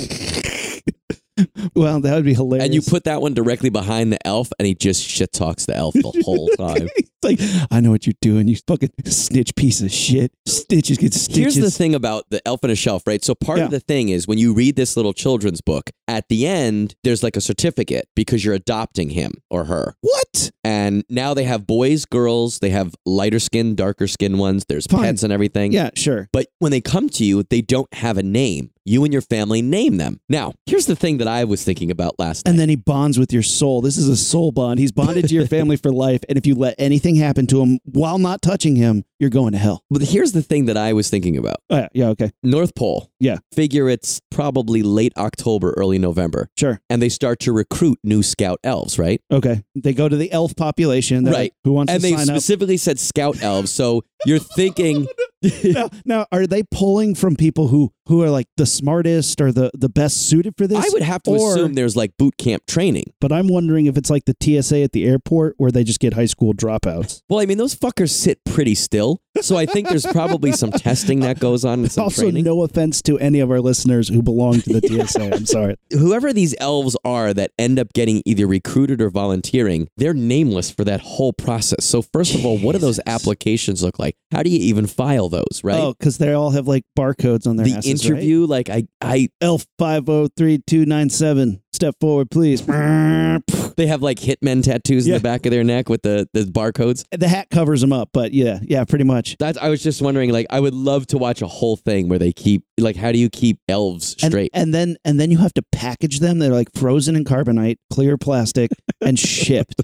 Well, 1.74 2.00
that 2.00 2.14
would 2.14 2.24
be 2.24 2.34
hilarious. 2.34 2.64
And 2.64 2.74
you 2.74 2.82
put 2.82 3.04
that 3.04 3.22
one 3.22 3.34
directly 3.34 3.70
behind 3.70 4.12
the 4.12 4.26
elf, 4.26 4.50
and 4.58 4.66
he 4.66 4.74
just 4.74 5.02
shit 5.04 5.32
talks 5.32 5.66
the 5.66 5.76
elf 5.76 5.94
the 5.94 6.22
whole 6.24 6.48
time. 6.58 6.88
It's 7.22 7.40
like 7.60 7.66
I 7.70 7.80
know 7.80 7.90
what 7.90 8.06
you're 8.06 8.14
doing. 8.20 8.48
You 8.48 8.56
fucking 8.66 8.90
snitch 9.06 9.54
piece 9.54 9.80
of 9.80 9.90
shit. 9.92 10.32
Stitches 10.46 10.98
get 10.98 11.14
stitches. 11.14 11.36
Here's 11.36 11.54
the 11.56 11.70
thing 11.70 11.94
about 11.94 12.24
the 12.30 12.40
elf 12.46 12.64
on 12.64 12.70
a 12.70 12.74
shelf, 12.76 13.02
right? 13.06 13.22
So 13.24 13.34
part 13.34 13.58
Yeah. 13.58 13.66
of 13.66 13.70
the 13.70 13.80
thing 13.80 14.08
is 14.08 14.26
when 14.26 14.38
you 14.38 14.52
read 14.54 14.76
this 14.76 14.96
little 14.96 15.12
children's 15.12 15.60
book, 15.60 15.90
at 16.08 16.28
the 16.28 16.46
end 16.46 16.94
there's 17.04 17.22
like 17.22 17.36
a 17.36 17.40
certificate 17.40 18.08
because 18.16 18.44
you're 18.44 18.54
adopting 18.54 19.10
him 19.10 19.32
or 19.50 19.64
her. 19.64 19.94
What? 20.00 20.50
And 20.64 21.04
now 21.08 21.34
they 21.34 21.44
have 21.44 21.66
boys, 21.66 22.04
girls, 22.04 22.58
they 22.60 22.70
have 22.70 22.94
lighter 23.04 23.38
skin, 23.40 23.74
darker 23.74 24.06
skin 24.06 24.38
ones. 24.38 24.64
There's 24.68 24.86
Fine. 24.86 25.02
pets 25.04 25.22
and 25.22 25.32
everything. 25.32 25.72
Yeah, 25.72 25.90
sure. 25.94 26.28
But 26.32 26.46
when 26.58 26.70
they 26.72 26.80
come 26.80 27.08
to 27.10 27.24
you, 27.24 27.42
they 27.42 27.60
don't 27.62 27.92
have 27.94 28.16
a 28.18 28.22
name. 28.22 28.70
You 28.84 29.04
and 29.04 29.12
your 29.12 29.22
family 29.22 29.62
name 29.62 29.96
them. 29.98 30.20
Now, 30.28 30.54
here's 30.66 30.86
the 30.86 30.96
thing 30.96 31.18
that 31.18 31.28
I 31.28 31.44
was 31.44 31.62
thinking 31.62 31.90
about 31.92 32.18
last 32.18 32.46
And 32.48 32.56
night. 32.56 32.62
then 32.62 32.68
he 32.68 32.74
bonds 32.76 33.16
with 33.16 33.32
your 33.32 33.42
soul. 33.44 33.80
This 33.80 33.96
is 33.96 34.08
a 34.08 34.16
soul 34.16 34.50
bond. 34.50 34.80
He's 34.80 34.90
bonded 34.90 35.28
to 35.28 35.34
your 35.34 35.46
family 35.56 35.76
for 35.76 35.92
life. 35.92 36.20
And 36.28 36.36
if 36.36 36.46
you 36.48 36.56
let 36.56 36.74
anything 36.78 37.11
happen 37.16 37.46
to 37.48 37.60
him 37.62 37.78
while 37.84 38.18
not 38.18 38.42
touching 38.42 38.76
him, 38.76 39.04
you're 39.18 39.30
going 39.30 39.52
to 39.52 39.58
hell. 39.58 39.84
But 39.90 40.02
here's 40.02 40.32
the 40.32 40.42
thing 40.42 40.66
that 40.66 40.76
I 40.76 40.92
was 40.92 41.08
thinking 41.10 41.36
about. 41.36 41.56
Oh, 41.70 41.76
yeah, 41.78 41.88
yeah, 41.94 42.08
okay. 42.08 42.32
North 42.42 42.74
Pole. 42.74 43.10
Yeah. 43.20 43.38
Figure 43.54 43.88
it's 43.88 44.20
probably 44.30 44.82
late 44.82 45.12
October, 45.16 45.72
early 45.76 45.98
November. 45.98 46.48
Sure. 46.58 46.80
And 46.90 47.00
they 47.00 47.08
start 47.08 47.38
to 47.40 47.52
recruit 47.52 47.98
new 48.02 48.22
scout 48.22 48.58
elves, 48.64 48.98
right? 48.98 49.20
Okay. 49.30 49.62
They 49.74 49.92
go 49.94 50.08
to 50.08 50.16
the 50.16 50.32
elf 50.32 50.56
population. 50.56 51.24
They're 51.24 51.32
Right. 51.32 51.40
like, 51.40 51.54
Who 51.64 51.72
wants 51.72 51.92
and 51.92 52.02
to 52.02 52.08
sign 52.08 52.14
up? 52.14 52.20
And 52.20 52.28
they 52.28 52.34
specifically 52.34 52.76
said 52.76 52.98
scout 52.98 53.42
elves. 53.42 53.70
So 53.70 54.02
you're 54.26 54.38
thinking 54.40 55.06
now, 55.64 55.88
now, 56.04 56.26
are 56.32 56.46
they 56.46 56.62
pulling 56.62 57.14
from 57.14 57.36
people 57.36 57.68
who 57.68 57.92
who 58.06 58.20
are 58.22 58.30
like 58.30 58.46
the 58.56 58.66
smartest 58.66 59.40
or 59.40 59.52
the 59.52 59.70
the 59.74 59.88
best 59.88 60.28
suited 60.28 60.54
for 60.56 60.66
this? 60.66 60.78
I 60.84 60.88
would 60.92 61.02
have 61.02 61.22
to 61.24 61.30
Or- 61.32 61.52
assume 61.52 61.74
there's 61.74 61.96
like 61.96 62.12
boot 62.18 62.36
camp 62.36 62.66
training. 62.66 63.12
But 63.20 63.32
I'm 63.32 63.48
wondering 63.48 63.86
if 63.86 63.96
it's 63.96 64.10
like 64.10 64.24
the 64.24 64.34
TSA 64.40 64.82
at 64.82 64.92
the 64.92 65.04
airport 65.06 65.54
where 65.58 65.70
they 65.70 65.84
just 65.84 66.00
get 66.00 66.14
high 66.14 66.26
school 66.26 66.52
dropouts. 66.54 67.22
Well, 67.28 67.40
I 67.40 67.46
mean, 67.46 67.58
those 67.58 67.74
fuckers 67.74 68.10
sit 68.10 68.44
pretty 68.44 68.74
still. 68.74 69.20
So 69.40 69.56
I 69.56 69.64
think 69.64 69.88
there's 69.88 70.04
probably 70.04 70.52
some 70.52 70.70
testing 70.72 71.20
that 71.20 71.38
goes 71.40 71.64
on 71.64 71.80
and 71.84 71.98
also, 71.98 72.22
training. 72.22 72.44
no 72.44 72.62
offense 72.62 73.00
to 73.02 73.18
any 73.18 73.40
of 73.40 73.50
our 73.50 73.60
listeners 73.60 74.08
who 74.08 74.20
belong 74.20 74.60
to 74.60 74.78
the 74.80 75.06
TSA. 75.06 75.34
I'm 75.34 75.46
sorry. 75.46 75.76
Whoever 75.90 76.34
these 76.34 76.54
elves 76.60 76.96
are 77.04 77.32
that 77.32 77.50
end 77.58 77.78
up 77.78 77.94
getting 77.94 78.22
either 78.26 78.46
recruited 78.46 79.00
or 79.00 79.08
volunteering, 79.08 79.88
they're 79.96 80.12
nameless 80.12 80.70
for 80.70 80.84
that 80.84 81.00
whole 81.00 81.32
process. 81.32 81.86
So 81.86 82.02
first 82.02 82.34
of 82.34 82.44
all, 82.44 82.58
what 82.58 82.72
do 82.72 82.78
those 82.78 83.00
applications 83.06 83.82
look 83.82 83.98
like? 83.98 84.16
How 84.32 84.42
do 84.42 84.50
you 84.50 84.58
even 84.58 84.86
file 84.86 85.30
those, 85.32 85.62
right? 85.64 85.78
Oh, 85.80 85.94
because 85.98 86.18
they 86.18 86.32
all 86.32 86.50
have 86.50 86.68
like 86.68 86.84
barcodes 86.96 87.46
on 87.48 87.56
their 87.56 87.66
the 87.66 87.72
asses, 87.74 88.08
right? 88.08 88.18
interview, 88.18 88.46
like 88.46 88.70
I, 88.70 88.84
I, 89.00 89.28
Elf 89.40 89.66
five 89.78 90.06
zero 90.06 90.28
three 90.36 90.62
two 90.66 90.86
nine 90.86 91.10
seven. 91.10 91.60
Step 91.72 91.94
forward, 92.00 92.30
please. 92.30 92.64
they 93.76 93.86
have 93.86 94.02
like 94.02 94.18
hitmen 94.18 94.62
tattoos 94.62 95.06
in 95.06 95.14
the 95.14 95.20
back 95.20 95.46
of 95.46 95.50
their 95.52 95.64
neck 95.64 95.88
with 95.88 96.02
the 96.02 96.28
the 96.32 96.42
barcodes. 96.42 97.04
The 97.10 97.28
hat 97.28 97.48
covers 97.50 97.80
them 97.80 97.92
up, 97.92 98.10
but 98.12 98.32
yeah, 98.32 98.58
yeah, 98.62 98.84
pretty 98.84 99.04
much. 99.04 99.36
That's 99.38 99.58
I 99.58 99.68
was 99.68 99.82
just 99.82 100.02
wondering, 100.02 100.30
like, 100.30 100.46
I 100.50 100.60
would 100.60 100.74
love 100.74 101.06
to 101.08 101.18
watch 101.18 101.40
a 101.42 101.46
whole 101.46 101.76
thing 101.76 102.08
where 102.08 102.18
they 102.18 102.32
keep, 102.32 102.62
like, 102.78 102.96
how 102.96 103.10
do 103.10 103.18
you 103.18 103.30
keep 103.30 103.58
elves 103.68 104.16
And, 104.22 104.30
straight? 104.30 104.50
and 104.54 104.74
then 104.74 104.96
and 105.04 105.18
then 105.18 105.30
you 105.30 105.38
have 105.38 105.54
to 105.54 105.62
package 105.72 106.20
them. 106.20 106.38
They're 106.38 106.52
like 106.52 106.68
frozen 106.74 107.16
in 107.16 107.24
carbonite, 107.24 107.78
clear 107.90 108.16
plastic, 108.18 108.70
and 109.00 109.18
shipped. 109.18 109.82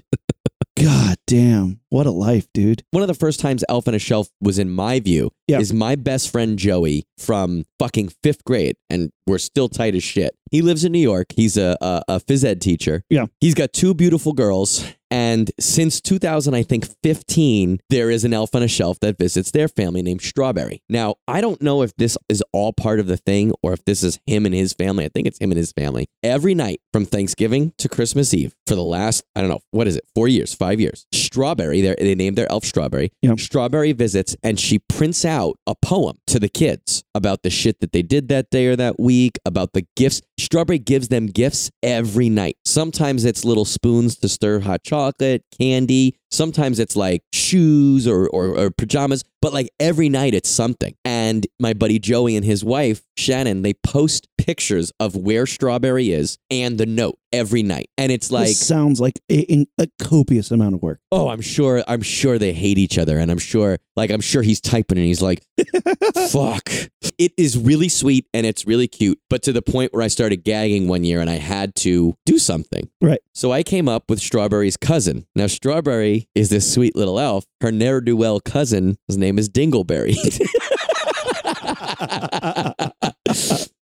God 0.77 1.17
damn, 1.27 1.81
what 1.89 2.05
a 2.05 2.11
life, 2.11 2.47
dude. 2.53 2.83
One 2.91 3.03
of 3.03 3.07
the 3.07 3.13
first 3.13 3.41
times 3.41 3.65
Elf 3.67 3.87
on 3.89 3.93
a 3.95 3.99
Shelf 3.99 4.29
was 4.39 4.57
in 4.57 4.69
my 4.69 5.01
view 5.01 5.31
Is 5.57 5.73
my 5.73 5.95
best 5.95 6.31
friend 6.31 6.59
Joey 6.59 7.05
from 7.17 7.65
fucking 7.79 8.09
fifth 8.21 8.43
grade, 8.43 8.75
and 8.89 9.11
we're 9.25 9.37
still 9.37 9.69
tight 9.69 9.95
as 9.95 10.03
shit. 10.03 10.35
He 10.51 10.61
lives 10.61 10.83
in 10.83 10.91
New 10.91 10.99
York. 10.99 11.27
He's 11.35 11.57
a, 11.57 11.77
a, 11.81 12.03
a 12.07 12.19
phys 12.19 12.43
ed 12.43 12.61
teacher. 12.61 13.03
Yeah. 13.09 13.27
He's 13.39 13.53
got 13.53 13.73
two 13.73 13.93
beautiful 13.93 14.33
girls. 14.33 14.83
And 15.11 15.49
since 15.59 16.01
2000, 16.01 16.53
I 16.53 16.61
think 16.61 16.87
15, 17.03 17.79
there 17.89 18.11
is 18.11 18.23
an 18.25 18.33
elf 18.33 18.53
on 18.53 18.61
a 18.61 18.67
shelf 18.67 18.99
that 18.99 19.17
visits 19.17 19.49
their 19.49 19.67
family 19.67 20.03
named 20.03 20.21
Strawberry. 20.21 20.83
Now, 20.87 21.15
I 21.27 21.41
don't 21.41 21.61
know 21.63 21.81
if 21.81 21.95
this 21.95 22.15
is 22.29 22.43
all 22.53 22.73
part 22.73 22.99
of 22.99 23.07
the 23.07 23.17
thing 23.17 23.53
or 23.63 23.73
if 23.73 23.83
this 23.85 24.03
is 24.03 24.19
him 24.27 24.45
and 24.45 24.53
his 24.53 24.73
family. 24.73 25.05
I 25.05 25.09
think 25.09 25.25
it's 25.25 25.39
him 25.39 25.51
and 25.51 25.57
his 25.57 25.71
family. 25.71 26.07
Every 26.21 26.53
night 26.53 26.81
from 26.93 27.05
Thanksgiving 27.05 27.73
to 27.79 27.89
Christmas 27.89 28.35
Eve 28.35 28.53
for 28.67 28.75
the 28.75 28.83
last, 28.83 29.23
I 29.35 29.41
don't 29.41 29.49
know, 29.49 29.61
what 29.71 29.87
is 29.87 29.95
it, 29.95 30.05
four 30.13 30.27
years, 30.27 30.53
five 30.53 30.79
years, 30.79 31.07
Strawberry, 31.11 31.81
they 31.81 32.15
named 32.15 32.37
their 32.37 32.51
elf 32.51 32.63
Strawberry. 32.63 33.11
Yeah. 33.23 33.33
Strawberry 33.35 33.93
visits 33.93 34.35
and 34.43 34.59
she 34.59 34.77
prints 34.77 35.25
out 35.25 35.38
a 35.67 35.75
poem 35.81 36.17
to 36.27 36.39
the 36.39 36.49
kids 36.49 37.03
about 37.15 37.43
the 37.43 37.49
shit 37.49 37.79
that 37.79 37.91
they 37.91 38.01
did 38.01 38.27
that 38.29 38.49
day 38.49 38.67
or 38.67 38.75
that 38.75 38.99
week, 38.99 39.37
about 39.45 39.73
the 39.73 39.85
gifts. 39.95 40.21
Strawberry 40.37 40.79
gives 40.79 41.09
them 41.09 41.27
gifts 41.27 41.71
every 41.83 42.29
night. 42.29 42.57
Sometimes 42.65 43.25
it's 43.25 43.43
little 43.45 43.65
spoons 43.65 44.17
to 44.17 44.29
stir 44.29 44.59
hot 44.59 44.83
chocolate, 44.83 45.43
candy. 45.57 46.15
Sometimes 46.31 46.79
it's 46.79 46.95
like 46.95 47.23
shoes 47.33 48.07
or, 48.07 48.27
or, 48.29 48.57
or 48.57 48.71
pajamas, 48.71 49.23
but 49.41 49.53
like 49.53 49.69
every 49.79 50.09
night 50.09 50.33
it's 50.33 50.49
something. 50.49 50.95
And 51.03 51.47
my 51.59 51.73
buddy 51.73 51.99
Joey 51.99 52.35
and 52.35 52.45
his 52.45 52.63
wife, 52.63 53.01
Shannon, 53.17 53.61
they 53.61 53.73
post 53.73 54.27
pictures 54.37 54.91
of 54.99 55.15
where 55.15 55.45
Strawberry 55.45 56.11
is 56.11 56.37
and 56.49 56.77
the 56.77 56.85
note 56.85 57.17
every 57.31 57.63
night. 57.63 57.89
And 57.97 58.11
it's 58.11 58.31
like, 58.31 58.47
this 58.47 58.65
sounds 58.65 58.99
like 58.99 59.19
a, 59.31 59.65
a 59.77 59.87
copious 59.99 60.51
amount 60.51 60.75
of 60.75 60.81
work. 60.81 60.99
oh, 61.11 61.29
I'm 61.29 61.41
sure, 61.41 61.83
I'm 61.87 62.01
sure 62.01 62.37
they 62.37 62.53
hate 62.53 62.77
each 62.77 62.97
other. 62.97 63.17
And 63.17 63.31
I'm 63.31 63.37
sure, 63.39 63.77
like, 63.95 64.09
I'm 64.09 64.21
sure 64.21 64.41
he's 64.41 64.61
typing 64.61 64.97
and 64.97 65.05
he's 65.05 65.21
like, 65.21 65.43
fuck. 66.29 66.69
It 67.17 67.33
is 67.37 67.57
really 67.57 67.89
sweet 67.89 68.27
and 68.33 68.45
it's 68.45 68.65
really 68.65 68.87
cute, 68.87 69.19
but 69.29 69.41
to 69.43 69.51
the 69.51 69.61
point 69.61 69.93
where 69.93 70.03
I 70.03 70.07
started 70.07 70.43
gagging 70.43 70.87
one 70.87 71.03
year 71.03 71.21
and 71.21 71.29
I 71.29 71.35
had 71.35 71.75
to 71.75 72.15
do 72.25 72.39
something. 72.39 72.89
Right. 73.01 73.19
So 73.33 73.51
I 73.51 73.63
came 73.63 73.87
up 73.87 74.09
with 74.09 74.19
Strawberry's 74.19 74.77
cousin. 74.77 75.25
Now, 75.35 75.47
Strawberry 75.47 76.18
is 76.35 76.49
this 76.49 76.71
sweet 76.71 76.95
little 76.95 77.19
elf. 77.19 77.45
Her 77.61 77.71
ne'er 77.71 78.01
do 78.01 78.15
well 78.15 78.39
cousin, 78.39 78.97
his 79.07 79.17
name 79.17 79.37
is 79.37 79.49
Dingleberry. 79.49 80.15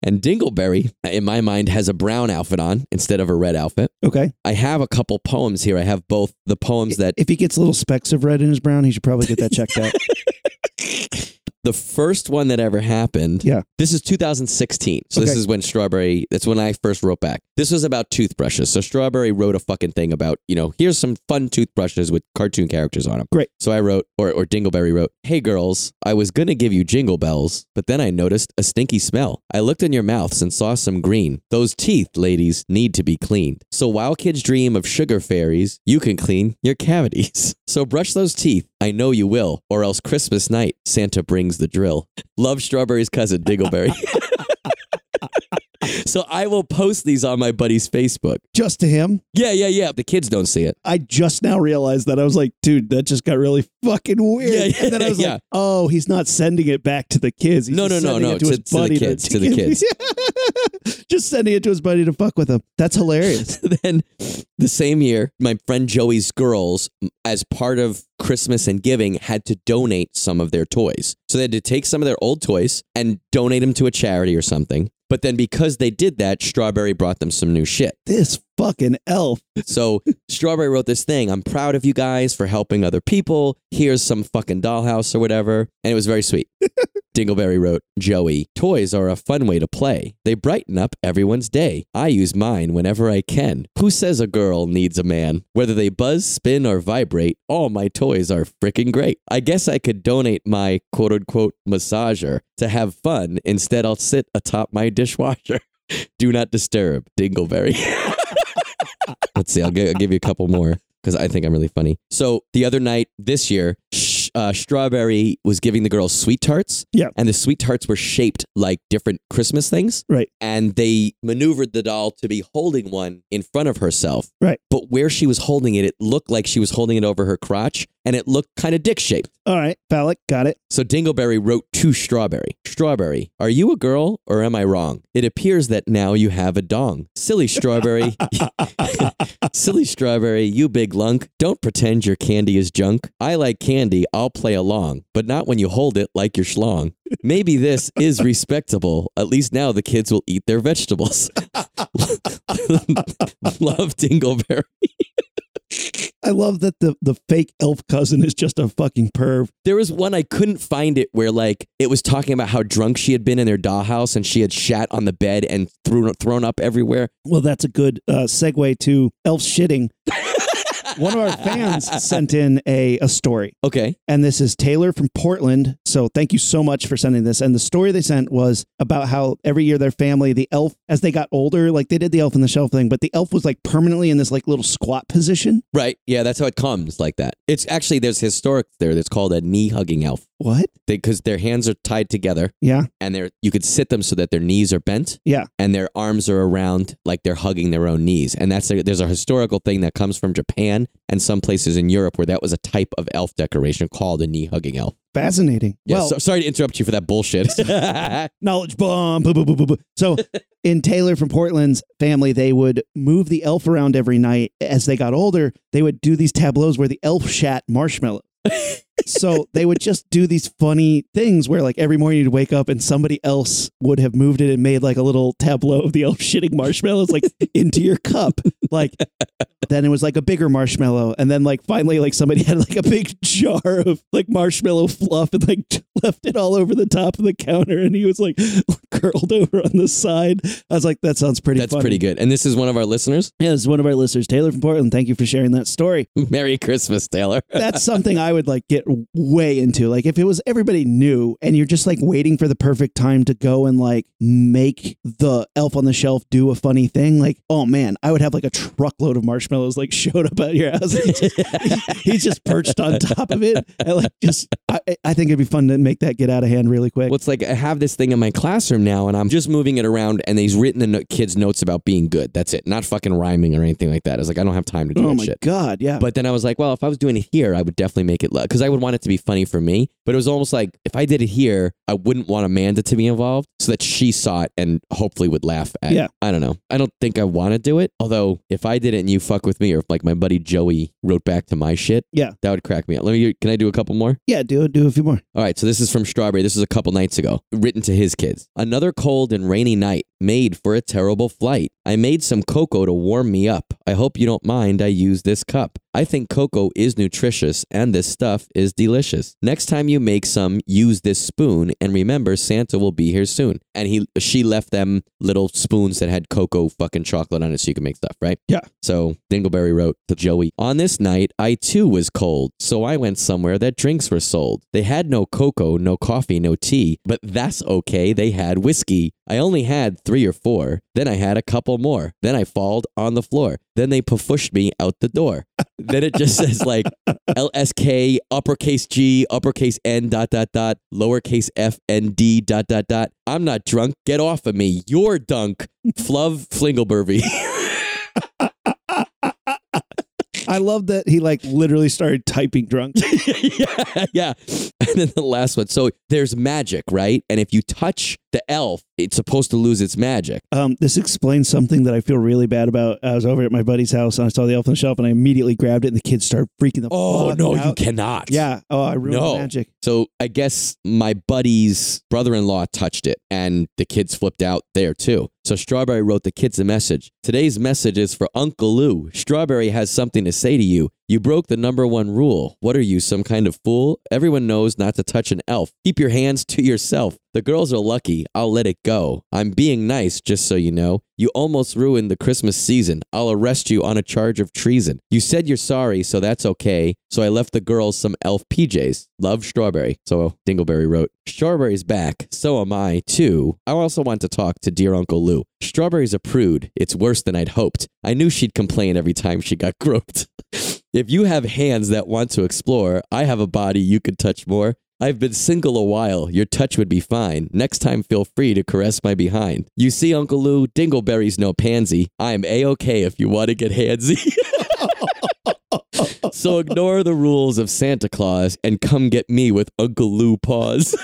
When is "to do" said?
274.88-275.04, 287.54-287.78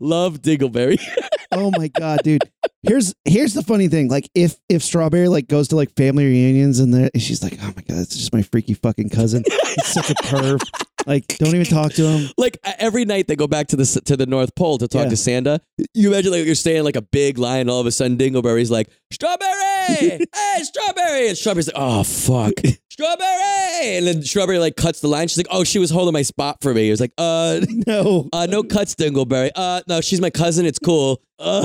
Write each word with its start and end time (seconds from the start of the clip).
Love 0.00 0.42
Dingleberry. 0.42 1.00
Oh 1.50 1.70
my 1.70 1.88
god, 1.88 2.20
dude. 2.22 2.42
Here's 2.82 3.14
here's 3.24 3.54
the 3.54 3.62
funny 3.62 3.88
thing. 3.88 4.08
Like 4.08 4.28
if 4.34 4.58
if 4.68 4.82
Strawberry 4.82 5.28
like 5.28 5.48
goes 5.48 5.68
to 5.68 5.76
like 5.76 5.96
family 5.96 6.26
reunions 6.26 6.78
and 6.78 6.94
and 6.94 7.22
she's 7.22 7.42
like, 7.42 7.54
oh 7.62 7.72
my 7.74 7.82
god, 7.88 8.00
it's 8.00 8.14
just 8.14 8.34
my 8.34 8.42
freaky 8.42 8.74
fucking 8.74 9.08
cousin. 9.08 9.44
He's 9.46 9.86
such 9.86 10.10
a 10.10 10.14
perv. 10.14 10.60
Like, 11.08 11.38
don't 11.38 11.54
even 11.54 11.64
talk 11.64 11.92
to 11.94 12.06
him. 12.06 12.30
like 12.38 12.58
every 12.78 13.04
night 13.06 13.28
they 13.28 13.34
go 13.34 13.46
back 13.46 13.68
to 13.68 13.76
the 13.76 14.02
to 14.04 14.14
the 14.16 14.26
North 14.26 14.54
Pole 14.54 14.76
to 14.78 14.86
talk 14.86 15.04
Yeah. 15.04 15.08
to 15.08 15.16
Santa. 15.16 15.60
You 15.94 16.08
imagine 16.12 16.32
like 16.32 16.44
you're 16.44 16.54
staying 16.54 16.84
like 16.84 16.96
a 16.96 17.02
big 17.02 17.38
line, 17.38 17.70
all 17.70 17.80
of 17.80 17.86
a 17.86 17.90
sudden 17.90 18.18
Dingleberry's 18.18 18.70
like, 18.70 18.90
"Strawberry, 19.10 19.46
hey, 20.34 20.58
Strawberry," 20.62 21.28
and 21.28 21.38
Strawberry's 21.38 21.66
like, 21.68 21.76
"Oh 21.78 22.02
fuck, 22.04 22.52
Strawberry," 22.90 23.96
and 23.96 24.06
then 24.06 24.22
Strawberry 24.22 24.58
like 24.58 24.76
cuts 24.76 25.00
the 25.00 25.08
line. 25.08 25.28
She's 25.28 25.38
like, 25.38 25.46
"Oh, 25.50 25.64
she 25.64 25.78
was 25.78 25.90
holding 25.90 26.12
my 26.12 26.20
spot 26.22 26.58
for 26.60 26.74
me." 26.74 26.88
It 26.88 26.90
was 26.90 27.00
like, 27.00 27.12
"Uh, 27.16 27.60
No. 27.86 28.28
uh, 28.32 28.46
no 28.46 28.62
cuts, 28.62 28.94
Dingleberry. 28.94 29.50
Uh, 29.56 29.80
no, 29.88 30.02
she's 30.02 30.20
my 30.20 30.30
cousin. 30.30 30.66
It's 30.66 30.78
cool." 30.78 31.22
Uh, 31.38 31.64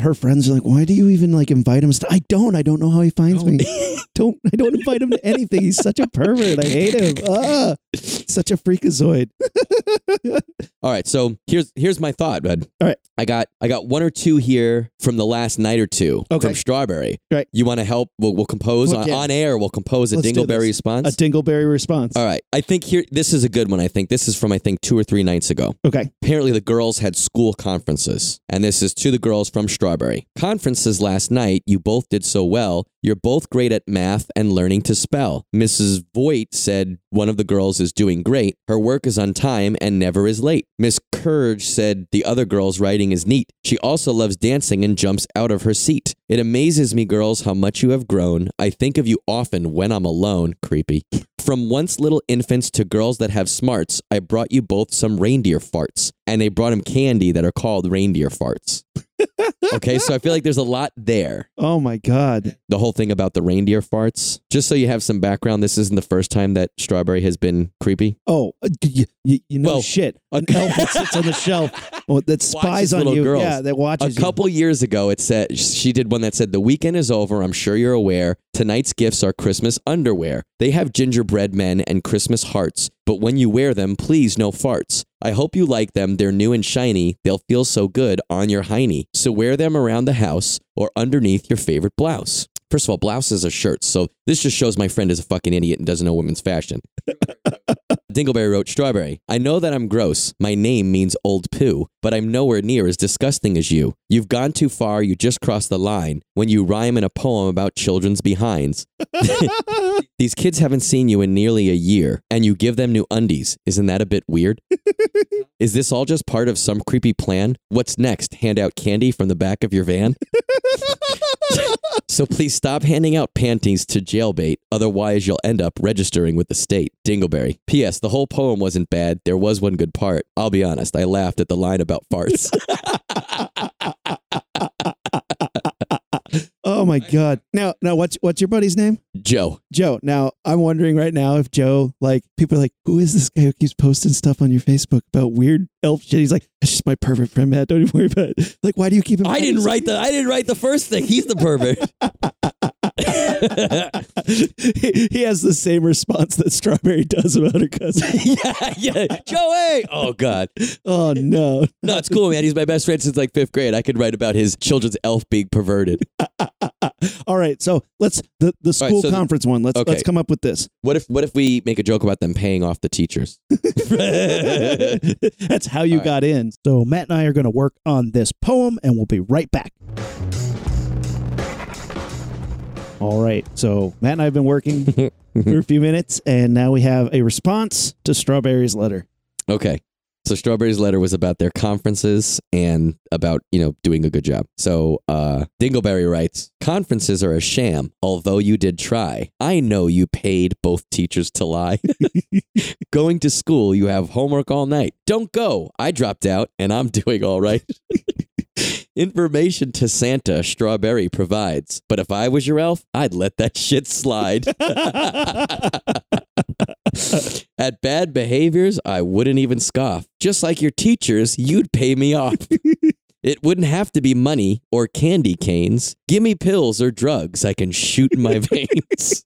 Her 0.00 0.14
friends 0.14 0.48
are 0.48 0.54
like, 0.54 0.64
why 0.64 0.84
do 0.84 0.94
you 0.94 1.08
even 1.08 1.32
like 1.32 1.50
invite 1.50 1.82
him? 1.82 1.90
I 2.10 2.20
don't. 2.28 2.54
I 2.54 2.62
don't 2.62 2.80
know 2.80 2.90
how 2.90 3.00
he 3.00 3.10
finds 3.10 3.44
me. 3.44 3.58
don't 4.14 4.38
I 4.52 4.56
don't 4.56 4.74
invite 4.74 5.02
him 5.02 5.10
to 5.10 5.26
anything. 5.26 5.62
He's 5.62 5.76
such 5.76 5.98
a 5.98 6.06
pervert. 6.06 6.64
I 6.64 6.68
hate 6.68 6.94
him. 6.94 7.24
Ah, 7.28 7.76
such 7.94 8.50
a 8.50 8.56
freakazoid. 8.56 9.30
All 10.80 10.92
right, 10.92 11.06
so 11.08 11.36
here's 11.48 11.72
here's 11.74 11.98
my 11.98 12.12
thought, 12.12 12.42
bud. 12.44 12.68
All 12.80 12.86
right. 12.86 12.96
I 13.20 13.24
got 13.24 13.48
I 13.60 13.66
got 13.66 13.88
one 13.88 14.00
or 14.04 14.10
two 14.10 14.36
here 14.36 14.90
from 15.00 15.16
the 15.16 15.26
last 15.26 15.58
night 15.58 15.80
or 15.80 15.88
two 15.88 16.24
Okay. 16.30 16.46
from 16.48 16.54
Strawberry. 16.54 17.18
Right. 17.32 17.48
You 17.52 17.64
want 17.64 17.80
to 17.80 17.84
help? 17.84 18.10
We'll, 18.20 18.32
we'll 18.36 18.46
compose 18.46 18.90
Well, 18.92 19.00
on, 19.00 19.08
yeah. 19.08 19.14
on 19.16 19.30
air. 19.32 19.58
We'll 19.58 19.70
compose 19.70 20.12
a 20.12 20.16
Let's 20.16 20.28
Dingleberry 20.28 20.60
response. 20.68 21.08
A 21.08 21.10
dingleberry 21.16 21.68
response. 21.68 22.16
All 22.16 22.24
right. 22.24 22.40
I 22.52 22.60
think 22.60 22.84
here 22.84 23.04
this 23.10 23.32
is 23.32 23.42
a 23.42 23.48
good 23.48 23.68
one. 23.68 23.80
I 23.80 23.88
think 23.88 24.08
this 24.08 24.28
is 24.28 24.38
from 24.38 24.52
I 24.52 24.58
think 24.58 24.80
two 24.80 24.96
or 24.96 25.02
three 25.02 25.24
nights 25.24 25.50
ago. 25.50 25.74
Okay. 25.84 26.12
Apparently 26.22 26.52
the 26.52 26.60
girls 26.60 27.00
had 27.00 27.16
school 27.16 27.54
conferences, 27.54 28.38
and 28.48 28.62
this 28.62 28.80
is 28.80 28.94
to 28.94 29.10
the 29.10 29.18
girls 29.18 29.50
from 29.50 29.66
Strawberry. 29.68 30.28
Conferences 30.38 31.00
last 31.00 31.32
night. 31.32 31.62
You 31.66 31.80
both 31.80 32.08
did 32.08 32.24
so 32.24 32.44
well. 32.44 32.86
You're 33.00 33.14
both 33.14 33.48
great 33.48 33.70
at 33.70 33.86
math 33.86 34.28
and 34.34 34.52
learning 34.52 34.82
to 34.82 34.94
spell. 34.94 35.46
Mrs. 35.54 36.04
Voigt 36.12 36.52
said 36.52 36.98
one 37.10 37.28
of 37.28 37.36
the 37.36 37.44
girls 37.44 37.78
is 37.78 37.92
doing 37.92 38.24
great. 38.24 38.56
Her 38.66 38.78
work 38.78 39.06
is 39.06 39.18
on 39.18 39.34
time 39.34 39.76
and 39.80 40.00
never 40.00 40.26
is 40.26 40.42
late. 40.42 40.66
Miss 40.80 40.98
Courage 41.12 41.64
said 41.64 42.08
the 42.10 42.24
other 42.24 42.44
girl's 42.44 42.80
writing 42.80 43.12
is 43.12 43.26
neat. 43.26 43.52
She 43.64 43.78
also 43.78 44.12
loves 44.12 44.36
dancing 44.36 44.84
and 44.84 44.98
jumps 44.98 45.28
out 45.36 45.52
of 45.52 45.62
her 45.62 45.74
seat. 45.74 46.14
It 46.28 46.40
amazes 46.40 46.92
me, 46.92 47.04
girls, 47.04 47.42
how 47.42 47.54
much 47.54 47.82
you 47.84 47.90
have 47.90 48.08
grown. 48.08 48.48
I 48.58 48.70
think 48.70 48.98
of 48.98 49.06
you 49.06 49.18
often 49.28 49.72
when 49.72 49.92
I'm 49.92 50.04
alone. 50.04 50.54
Creepy. 50.60 51.02
From 51.38 51.70
once 51.70 52.00
little 52.00 52.22
infants 52.26 52.70
to 52.72 52.84
girls 52.84 53.18
that 53.18 53.30
have 53.30 53.48
smarts, 53.48 54.02
I 54.10 54.18
brought 54.18 54.52
you 54.52 54.60
both 54.60 54.92
some 54.92 55.18
reindeer 55.18 55.60
farts. 55.60 56.10
And 56.26 56.40
they 56.40 56.48
brought 56.48 56.72
him 56.72 56.82
candy 56.82 57.32
that 57.32 57.44
are 57.44 57.52
called 57.52 57.90
reindeer 57.90 58.28
farts. 58.28 58.82
Okay, 59.74 59.98
so 59.98 60.14
I 60.14 60.18
feel 60.18 60.32
like 60.32 60.42
there's 60.42 60.56
a 60.56 60.62
lot 60.62 60.92
there. 60.96 61.50
Oh 61.56 61.80
my 61.80 61.96
god. 61.98 62.56
The 62.68 62.78
whole 62.78 62.92
thing 62.92 63.10
about 63.10 63.34
the 63.34 63.42
reindeer 63.42 63.80
farts. 63.80 64.40
Just 64.50 64.68
so 64.68 64.74
you 64.74 64.86
have 64.88 65.02
some 65.02 65.20
background, 65.20 65.62
this 65.62 65.78
isn't 65.78 65.96
the 65.96 66.02
first 66.02 66.30
time 66.30 66.54
that 66.54 66.70
Strawberry 66.78 67.22
has 67.22 67.36
been 67.36 67.70
creepy. 67.80 68.18
Oh, 68.26 68.52
uh, 68.62 68.68
you, 68.82 69.06
you, 69.24 69.38
you 69.48 69.58
know 69.58 69.68
Well, 69.74 69.82
shit. 69.82 70.16
An 70.32 70.44
elf 70.54 70.76
that 70.76 70.88
sits 70.90 71.16
on 71.16 71.24
the 71.24 71.32
shelf 71.32 71.70
oh, 72.08 72.20
that 72.20 72.42
spies 72.42 72.92
on 72.92 73.08
you. 73.08 73.22
girls. 73.22 73.42
Yeah, 73.42 73.60
that 73.62 73.76
watches. 73.76 74.16
A 74.16 74.20
couple 74.20 74.48
years 74.48 74.82
ago, 74.82 75.10
it 75.10 75.20
said 75.20 75.58
she 75.58 75.92
did 75.92 76.10
one 76.10 76.20
that 76.22 76.34
said, 76.34 76.52
The 76.52 76.60
weekend 76.60 76.96
is 76.96 77.10
over. 77.10 77.42
I'm 77.42 77.52
sure 77.52 77.76
you're 77.76 77.92
aware. 77.92 78.36
Tonight's 78.52 78.92
gifts 78.92 79.22
are 79.22 79.32
Christmas 79.32 79.78
underwear. 79.86 80.42
They 80.58 80.72
have 80.72 80.92
gingerbread 80.92 81.54
men 81.54 81.80
and 81.82 82.02
Christmas 82.02 82.42
hearts, 82.42 82.90
but 83.08 83.22
when 83.22 83.38
you 83.38 83.48
wear 83.48 83.72
them, 83.72 83.96
please 83.96 84.36
no 84.36 84.52
farts. 84.52 85.02
I 85.22 85.30
hope 85.30 85.56
you 85.56 85.64
like 85.64 85.94
them. 85.94 86.18
They're 86.18 86.30
new 86.30 86.52
and 86.52 86.62
shiny. 86.62 87.16
They'll 87.24 87.40
feel 87.48 87.64
so 87.64 87.88
good 87.88 88.20
on 88.28 88.50
your 88.50 88.64
hiney. 88.64 89.04
So 89.14 89.32
wear 89.32 89.56
them 89.56 89.74
around 89.74 90.04
the 90.04 90.12
house 90.12 90.60
or 90.76 90.90
underneath 90.94 91.48
your 91.48 91.56
favorite 91.56 91.94
blouse. 91.96 92.48
First 92.70 92.84
of 92.84 92.90
all, 92.90 92.98
blouses 92.98 93.46
are 93.46 93.50
shirts, 93.50 93.86
so 93.86 94.08
this 94.26 94.42
just 94.42 94.58
shows 94.58 94.76
my 94.76 94.88
friend 94.88 95.10
is 95.10 95.20
a 95.20 95.22
fucking 95.22 95.54
idiot 95.54 95.78
and 95.78 95.86
doesn't 95.86 96.04
know 96.04 96.12
women's 96.12 96.42
fashion. 96.42 96.82
Dingleberry 98.12 98.52
wrote 98.52 98.68
Strawberry. 98.68 99.22
I 99.26 99.38
know 99.38 99.58
that 99.58 99.72
I'm 99.72 99.88
gross. 99.88 100.34
My 100.38 100.54
name 100.54 100.92
means 100.92 101.16
old 101.24 101.50
poo, 101.50 101.86
but 102.02 102.14
I'm 102.14 102.30
nowhere 102.30 102.62
near 102.62 102.86
as 102.86 102.96
disgusting 102.96 103.56
as 103.58 103.70
you. 103.70 103.94
You've 104.08 104.28
gone 104.28 104.52
too 104.52 104.68
far. 104.68 105.02
You 105.02 105.16
just 105.16 105.40
crossed 105.40 105.68
the 105.68 105.78
line 105.78 106.22
when 106.34 106.48
you 106.48 106.64
rhyme 106.64 106.96
in 106.96 107.04
a 107.04 107.10
poem 107.10 107.48
about 107.48 107.74
children's 107.74 108.20
behinds. 108.20 108.86
These 110.18 110.34
kids 110.34 110.58
haven't 110.58 110.80
seen 110.80 111.08
you 111.08 111.20
in 111.20 111.34
nearly 111.34 111.70
a 111.70 111.74
year, 111.74 112.22
and 112.30 112.44
you 112.44 112.54
give 112.54 112.76
them 112.76 112.92
new 112.92 113.06
undies. 113.10 113.56
Isn't 113.66 113.86
that 113.86 114.02
a 114.02 114.06
bit 114.06 114.24
weird? 114.26 114.60
Is 115.60 115.74
this 115.74 115.90
all 115.90 116.04
just 116.04 116.26
part 116.26 116.48
of 116.48 116.58
some 116.58 116.80
creepy 116.86 117.12
plan? 117.12 117.56
What's 117.68 117.98
next? 117.98 118.34
Hand 118.34 118.58
out 118.58 118.74
candy 118.74 119.10
from 119.10 119.28
the 119.28 119.36
back 119.36 119.64
of 119.64 119.72
your 119.72 119.84
van? 119.84 120.16
so 122.08 122.26
please 122.26 122.54
stop 122.54 122.82
handing 122.82 123.16
out 123.16 123.34
panties 123.34 123.84
to 123.86 124.00
jailbait, 124.00 124.56
otherwise 124.70 125.26
you'll 125.26 125.40
end 125.42 125.60
up 125.60 125.74
registering 125.80 126.36
with 126.36 126.48
the 126.48 126.54
state. 126.54 126.92
Dingleberry. 127.06 127.58
P.S. 127.66 128.00
The 128.00 128.10
whole 128.10 128.26
poem 128.26 128.60
wasn't 128.60 128.90
bad. 128.90 129.20
There 129.24 129.36
was 129.36 129.60
one 129.60 129.76
good 129.76 129.94
part. 129.94 130.26
I'll 130.36 130.50
be 130.50 130.64
honest, 130.64 130.96
I 130.96 131.04
laughed 131.04 131.40
at 131.40 131.48
the 131.48 131.56
line 131.56 131.80
about 131.80 131.87
farts. 132.12 132.50
oh 136.64 136.84
my 136.84 136.98
god. 136.98 137.40
Now, 137.52 137.74
now, 137.82 137.94
what's 137.96 138.16
what's 138.20 138.40
your 138.40 138.48
buddy's 138.48 138.76
name? 138.76 138.98
Joe. 139.20 139.60
Joe. 139.72 139.98
Now, 140.02 140.32
I'm 140.44 140.60
wondering 140.60 140.96
right 140.96 141.12
now 141.12 141.36
if 141.36 141.50
Joe, 141.50 141.92
like, 142.00 142.24
people 142.36 142.58
are 142.58 142.60
like, 142.60 142.72
who 142.84 142.98
is 142.98 143.14
this 143.14 143.28
guy 143.30 143.42
who 143.42 143.52
keeps 143.52 143.74
posting 143.74 144.12
stuff 144.12 144.40
on 144.42 144.50
your 144.50 144.60
Facebook 144.60 145.02
about 145.12 145.32
weird 145.32 145.68
elf 145.82 146.02
shit? 146.02 146.20
He's 146.20 146.32
like, 146.32 146.48
that's 146.60 146.72
just 146.72 146.86
my 146.86 146.94
perfect 146.94 147.32
friend, 147.32 147.50
Matt. 147.50 147.68
Don't 147.68 147.82
even 147.82 147.98
worry 147.98 148.06
about 148.06 148.30
it. 148.36 148.56
Like, 148.62 148.76
why 148.76 148.88
do 148.88 148.96
you 148.96 149.02
keep 149.02 149.20
him? 149.20 149.26
I 149.26 149.40
didn't 149.40 149.64
write 149.64 149.84
the 149.84 149.98
I 149.98 150.10
didn't 150.10 150.28
write 150.28 150.46
the 150.46 150.54
first 150.54 150.88
thing. 150.88 151.04
He's 151.06 151.26
the 151.26 151.36
pervert. 151.36 151.78
he, 154.26 155.08
he 155.10 155.22
has 155.22 155.42
the 155.42 155.54
same 155.54 155.84
response 155.84 156.36
that 156.36 156.52
Strawberry 156.52 157.04
does 157.04 157.36
about 157.36 157.60
her 157.60 157.68
cousin. 157.68 158.08
yeah, 158.24 158.74
yeah. 158.76 159.06
Joey. 159.26 159.84
Oh 159.90 160.14
God. 160.16 160.48
Oh 160.84 161.12
no. 161.16 161.66
No, 161.82 161.98
it's 161.98 162.08
cool, 162.08 162.30
man. 162.30 162.44
He's 162.44 162.54
my 162.54 162.64
best 162.64 162.84
friend 162.86 163.02
since 163.02 163.16
like 163.16 163.32
fifth 163.32 163.52
grade. 163.52 163.74
I 163.74 163.82
could 163.82 163.98
write 163.98 164.14
about 164.14 164.34
his 164.34 164.56
children's 164.56 164.96
elf 165.04 165.28
being 165.30 165.48
perverted. 165.50 166.02
All 167.26 167.36
right, 167.36 167.60
so 167.62 167.84
let's 167.98 168.22
the, 168.40 168.54
the 168.62 168.70
All 168.80 168.88
right, 168.88 168.88
school 168.88 169.02
so 169.02 169.10
conference 169.10 169.46
one. 169.46 169.62
Let's 169.62 169.78
okay. 169.78 169.90
let's 169.90 170.02
come 170.02 170.16
up 170.16 170.30
with 170.30 170.40
this. 170.40 170.68
What 170.82 170.96
if 170.96 171.06
what 171.08 171.24
if 171.24 171.34
we 171.34 171.62
make 171.64 171.78
a 171.78 171.82
joke 171.82 172.02
about 172.02 172.20
them 172.20 172.34
paying 172.34 172.62
off 172.64 172.80
the 172.80 172.88
teachers? 172.88 173.38
That's 175.48 175.66
how 175.66 175.82
you 175.82 175.94
All 175.94 175.98
right. 175.98 176.04
got 176.04 176.24
in. 176.24 176.52
So 176.64 176.84
Matt 176.84 177.08
and 177.08 177.18
I 177.18 177.24
are 177.24 177.32
going 177.32 177.44
to 177.44 177.50
work 177.50 177.74
on 177.84 178.12
this 178.12 178.32
poem, 178.32 178.78
and 178.82 178.96
we'll 178.96 179.06
be 179.06 179.20
right 179.20 179.50
back. 179.50 179.72
All 183.00 183.22
right. 183.22 183.46
So 183.54 183.94
Matt 184.00 184.12
and 184.12 184.22
I 184.22 184.24
have 184.24 184.34
been 184.34 184.44
working 184.44 184.84
for 185.42 185.58
a 185.58 185.62
few 185.62 185.80
minutes, 185.80 186.20
and 186.26 186.54
now 186.54 186.72
we 186.72 186.80
have 186.82 187.12
a 187.12 187.22
response 187.22 187.94
to 188.04 188.14
Strawberry's 188.14 188.74
letter. 188.74 189.06
Okay. 189.48 189.80
So 190.26 190.34
Strawberry's 190.34 190.78
letter 190.78 191.00
was 191.00 191.14
about 191.14 191.38
their 191.38 191.50
conferences 191.50 192.38
and 192.52 192.96
about, 193.10 193.40
you 193.50 193.60
know, 193.60 193.74
doing 193.82 194.04
a 194.04 194.10
good 194.10 194.24
job. 194.24 194.44
So 194.58 195.00
uh 195.08 195.46
Dingleberry 195.58 196.10
writes, 196.10 196.50
Conferences 196.60 197.24
are 197.24 197.32
a 197.32 197.40
sham, 197.40 197.92
although 198.02 198.36
you 198.36 198.58
did 198.58 198.78
try. 198.78 199.30
I 199.40 199.60
know 199.60 199.86
you 199.86 200.06
paid 200.06 200.54
both 200.62 200.88
teachers 200.90 201.30
to 201.32 201.46
lie. 201.46 201.80
Going 202.92 203.20
to 203.20 203.30
school, 203.30 203.74
you 203.74 203.86
have 203.86 204.10
homework 204.10 204.50
all 204.50 204.66
night. 204.66 204.94
Don't 205.06 205.32
go. 205.32 205.70
I 205.78 205.92
dropped 205.92 206.26
out 206.26 206.50
and 206.58 206.74
I'm 206.74 206.88
doing 206.88 207.24
all 207.24 207.40
right. 207.40 207.64
Information 208.98 209.70
to 209.70 209.86
Santa 209.86 210.42
Strawberry 210.42 211.08
provides. 211.08 211.80
But 211.88 212.00
if 212.00 212.10
I 212.10 212.26
was 212.26 212.48
your 212.48 212.58
elf, 212.58 212.84
I'd 212.92 213.14
let 213.14 213.36
that 213.36 213.56
shit 213.56 213.86
slide. 213.86 214.48
At 217.58 217.80
bad 217.80 218.12
behaviors, 218.12 218.80
I 218.84 219.02
wouldn't 219.02 219.38
even 219.38 219.60
scoff. 219.60 220.08
Just 220.18 220.42
like 220.42 220.60
your 220.60 220.72
teachers, 220.72 221.38
you'd 221.38 221.70
pay 221.70 221.94
me 221.94 222.12
off. 222.12 222.34
It 223.28 223.42
wouldn't 223.42 223.66
have 223.66 223.92
to 223.92 224.00
be 224.00 224.14
money 224.14 224.62
or 224.72 224.86
candy 224.86 225.34
canes. 225.34 225.94
Give 226.08 226.22
me 226.22 226.34
pills 226.34 226.80
or 226.80 226.90
drugs 226.90 227.44
I 227.44 227.52
can 227.52 227.72
shoot 227.72 228.14
in 228.14 228.22
my 228.22 228.38
veins. 228.38 229.22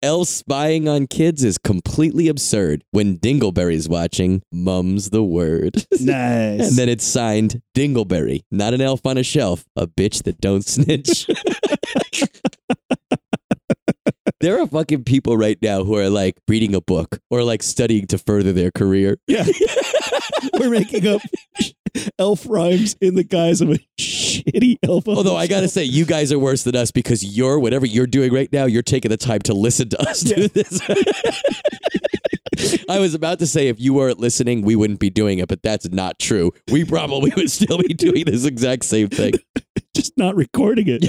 Elves 0.00 0.30
spying 0.30 0.86
on 0.86 1.08
kids 1.08 1.42
is 1.42 1.58
completely 1.58 2.28
absurd. 2.28 2.84
When 2.92 3.18
Dingleberry's 3.18 3.88
watching, 3.88 4.42
mum's 4.52 5.10
the 5.10 5.24
word. 5.24 5.84
nice. 6.00 6.68
And 6.68 6.78
then 6.78 6.88
it's 6.88 7.04
signed 7.04 7.60
Dingleberry, 7.76 8.42
not 8.52 8.72
an 8.72 8.80
elf 8.80 9.04
on 9.04 9.18
a 9.18 9.24
shelf, 9.24 9.64
a 9.74 9.88
bitch 9.88 10.22
that 10.22 10.40
don't 10.40 10.64
snitch. 10.64 11.28
there 14.40 14.60
are 14.62 14.68
fucking 14.68 15.02
people 15.02 15.36
right 15.36 15.58
now 15.60 15.82
who 15.82 15.96
are 15.96 16.08
like 16.08 16.36
reading 16.46 16.72
a 16.72 16.80
book 16.80 17.18
or 17.32 17.42
like 17.42 17.64
studying 17.64 18.06
to 18.06 18.16
further 18.16 18.52
their 18.52 18.70
career. 18.70 19.16
yeah, 19.26 19.44
we're 20.52 20.70
making 20.70 21.08
up 21.08 21.20
elf 22.18 22.46
rhymes 22.48 22.96
in 23.00 23.14
the 23.14 23.24
guise 23.24 23.60
of 23.60 23.70
a 23.70 23.78
shitty 23.98 24.78
elf. 24.82 25.08
Although 25.08 25.36
I 25.36 25.46
gotta 25.46 25.68
say, 25.68 25.84
you 25.84 26.04
guys 26.04 26.32
are 26.32 26.38
worse 26.38 26.64
than 26.64 26.76
us 26.76 26.90
because 26.90 27.24
you're 27.24 27.58
whatever 27.58 27.86
you're 27.86 28.06
doing 28.06 28.32
right 28.32 28.52
now, 28.52 28.66
you're 28.66 28.82
taking 28.82 29.10
the 29.10 29.16
time 29.16 29.40
to 29.40 29.54
listen 29.54 29.88
to 29.90 30.08
us 30.08 30.20
do 30.20 30.48
this. 30.48 30.80
I 32.88 32.98
was 32.98 33.14
about 33.14 33.38
to 33.40 33.46
say 33.46 33.68
if 33.68 33.80
you 33.80 33.94
weren't 33.94 34.20
listening, 34.20 34.62
we 34.62 34.76
wouldn't 34.76 35.00
be 35.00 35.10
doing 35.10 35.38
it, 35.38 35.48
but 35.48 35.62
that's 35.62 35.90
not 35.90 36.18
true. 36.18 36.52
We 36.70 36.84
probably 36.84 37.32
would 37.36 37.50
still 37.50 37.78
be 37.78 37.94
doing 37.94 38.24
this 38.26 38.44
exact 38.44 38.84
same 38.84 39.08
thing. 39.08 39.32
Just 39.94 40.16
not 40.16 40.34
recording 40.36 40.86
it. 40.88 41.04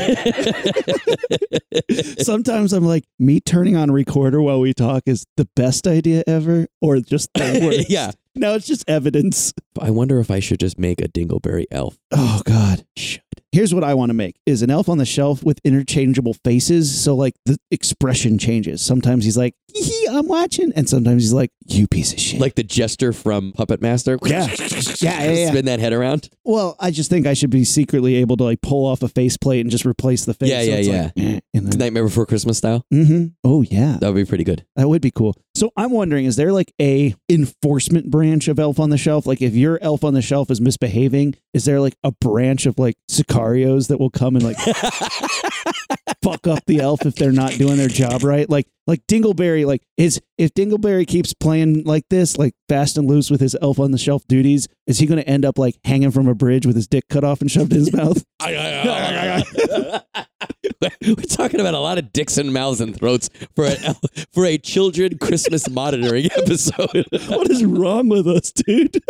Sometimes 2.26 2.74
I'm 2.74 2.86
like, 2.86 3.04
me 3.20 3.40
turning 3.40 3.76
on 3.76 3.92
recorder 3.92 4.42
while 4.42 4.60
we 4.60 4.74
talk 4.74 5.04
is 5.06 5.26
the 5.38 5.48
best 5.56 5.88
idea 5.88 6.24
ever, 6.28 6.68
or 6.82 7.00
just 7.00 7.30
the 7.34 7.60
worst. 7.64 7.90
yeah. 7.90 8.12
Now 8.38 8.54
it's 8.54 8.68
just 8.68 8.84
evidence. 8.90 9.54
I 9.80 9.92
wonder 9.92 10.20
if 10.20 10.30
I 10.30 10.40
should 10.40 10.60
just 10.60 10.78
make 10.78 11.00
a 11.02 11.08
Dingleberry 11.08 11.66
elf. 11.72 11.98
Oh 12.12 12.42
God. 12.46 12.86
Should. 12.98 13.22
Here's 13.56 13.74
what 13.74 13.86
I 13.86 13.94
want 13.94 14.10
to 14.10 14.14
make 14.14 14.36
is 14.46 14.62
an 14.64 14.70
elf 14.70 14.90
on 14.90 14.98
the 14.98 15.06
shelf 15.06 15.42
with 15.42 15.62
interchangeable 15.64 16.34
faces. 16.34 17.02
So 17.02 17.16
like 17.16 17.36
the 17.46 17.58
expression 17.72 18.38
changes. 18.38 18.82
Sometimes 18.82 19.24
he's 19.24 19.38
like, 19.38 19.56
I'm 20.10 20.28
watching. 20.28 20.74
And 20.76 20.90
sometimes 20.90 21.24
he's 21.24 21.32
like, 21.32 21.52
you 21.66 21.88
piece 21.88 22.12
of 22.14 22.20
shit. 22.20 22.40
Like 22.40 22.56
the 22.56 22.64
jester 22.64 23.14
from 23.14 23.54
Puppet 23.54 23.82
Master. 23.82 24.20
Yeah. 24.26 24.48
Yeah, 25.00 25.24
yeah, 25.24 25.32
yeah. 25.32 25.50
Spin 25.50 25.66
that 25.66 25.80
head 25.80 25.94
around. 25.94 26.30
well, 26.44 26.76
I 26.80 26.92
just 26.92 27.10
think 27.10 27.28
I 27.28 27.34
should 27.34 27.50
be 27.50 27.64
secretly 27.64 28.16
able 28.16 28.38
to 28.38 28.44
like 28.44 28.62
pull 28.62 28.86
off 28.86 29.04
a 29.04 29.08
faceplate 29.08 29.62
and 29.62 29.70
just 29.72 29.86
replace 29.86 30.26
the 30.26 30.34
face. 30.34 30.50
Yeah, 30.50 30.62
So 30.62 30.66
yeah, 30.66 30.76
it's 30.76 30.88
yeah. 30.88 31.02
like, 31.04 31.12
eh, 31.18 31.40
and 31.54 31.68
then, 31.68 31.80
Nightmare 31.80 32.04
Before 32.04 32.26
Christmas 32.26 32.58
style. 32.58 32.86
Mm-hmm. 32.94 33.28
Oh 33.44 33.62
yeah. 33.62 33.98
That 34.00 34.08
would 34.08 34.16
be 34.16 34.26
pretty 34.26 34.44
good. 34.44 34.66
That 34.76 34.90
would 34.90 35.02
be 35.02 35.12
cool. 35.12 35.36
So 35.56 35.72
I'm 35.78 35.92
wondering, 35.92 36.26
is 36.26 36.36
there 36.36 36.52
like 36.52 36.74
a 36.82 37.16
enforcement 37.30 38.12
branch 38.12 38.48
of 38.48 38.60
Elf 38.60 38.80
on 38.80 38.90
the 38.90 38.98
Shelf? 38.98 39.26
Like 39.26 39.42
if 39.42 39.54
your 39.54 39.80
Elf 39.82 40.04
on 40.04 40.14
the 40.14 40.22
Shelf 40.22 40.52
is 40.52 40.60
misbehaving, 40.60 41.36
is 41.54 41.66
there 41.66 41.80
like 41.80 41.96
a 42.04 42.12
branch 42.12 42.66
of 42.66 42.78
like 42.78 42.96
Sicarios 43.46 43.88
that 43.88 44.00
will 44.00 44.10
come 44.10 44.36
and 44.36 44.44
like 44.44 44.58
fuck 46.24 46.48
up 46.48 46.66
the 46.66 46.80
elf 46.80 47.06
if 47.06 47.16
they're 47.16 47.32
not 47.32 47.52
doing 47.54 47.78
their 47.78 47.88
job 47.88 48.24
right? 48.24 48.50
Like 48.50 48.68
like 48.88 49.06
Dingleberry, 49.08 49.66
like 49.66 49.82
is 49.98 50.22
if 50.38 50.54
Dingleberry 50.54 51.08
keeps 51.08 51.34
playing 51.34 51.84
like 51.86 52.08
this, 52.10 52.38
like 52.38 52.54
fast 52.70 52.98
and 52.98 53.08
loose 53.08 53.32
with 53.32 53.42
his 53.42 53.56
Elf 53.62 53.80
on 53.80 53.92
the 53.92 53.98
Shelf 53.98 54.28
duties, 54.28 54.68
is 54.86 55.00
he 55.00 55.08
going 55.08 55.20
to 55.20 55.28
end 55.28 55.44
up 55.44 55.58
like 55.58 55.76
hanging 55.84 56.12
from 56.12 56.28
a 56.28 56.36
bridge 56.36 56.66
with 56.66 56.76
his 56.76 56.88
dick 56.88 57.08
cut 57.10 57.24
off 57.24 57.42
and 57.42 57.50
shoved 57.50 57.74
in 57.74 57.80
his 57.80 57.94
mouth? 57.94 58.24
We're 61.02 61.16
talking 61.16 61.60
about 61.60 61.74
a 61.74 61.80
lot 61.80 61.98
of 61.98 62.14
dicks 62.14 62.38
and 62.38 62.54
mouths 62.54 62.82
and 62.82 62.96
throats 62.96 63.30
for 63.56 63.66
a 63.66 63.96
for 64.34 64.46
a 64.46 64.58
children 64.58 65.18
Christmas 65.18 65.70
monitoring 65.70 66.26
episode. 66.38 67.06
what 67.28 67.50
is 67.50 67.66
wrong 67.66 68.10
with 68.10 68.28
us, 68.28 68.52
dude? 68.52 69.02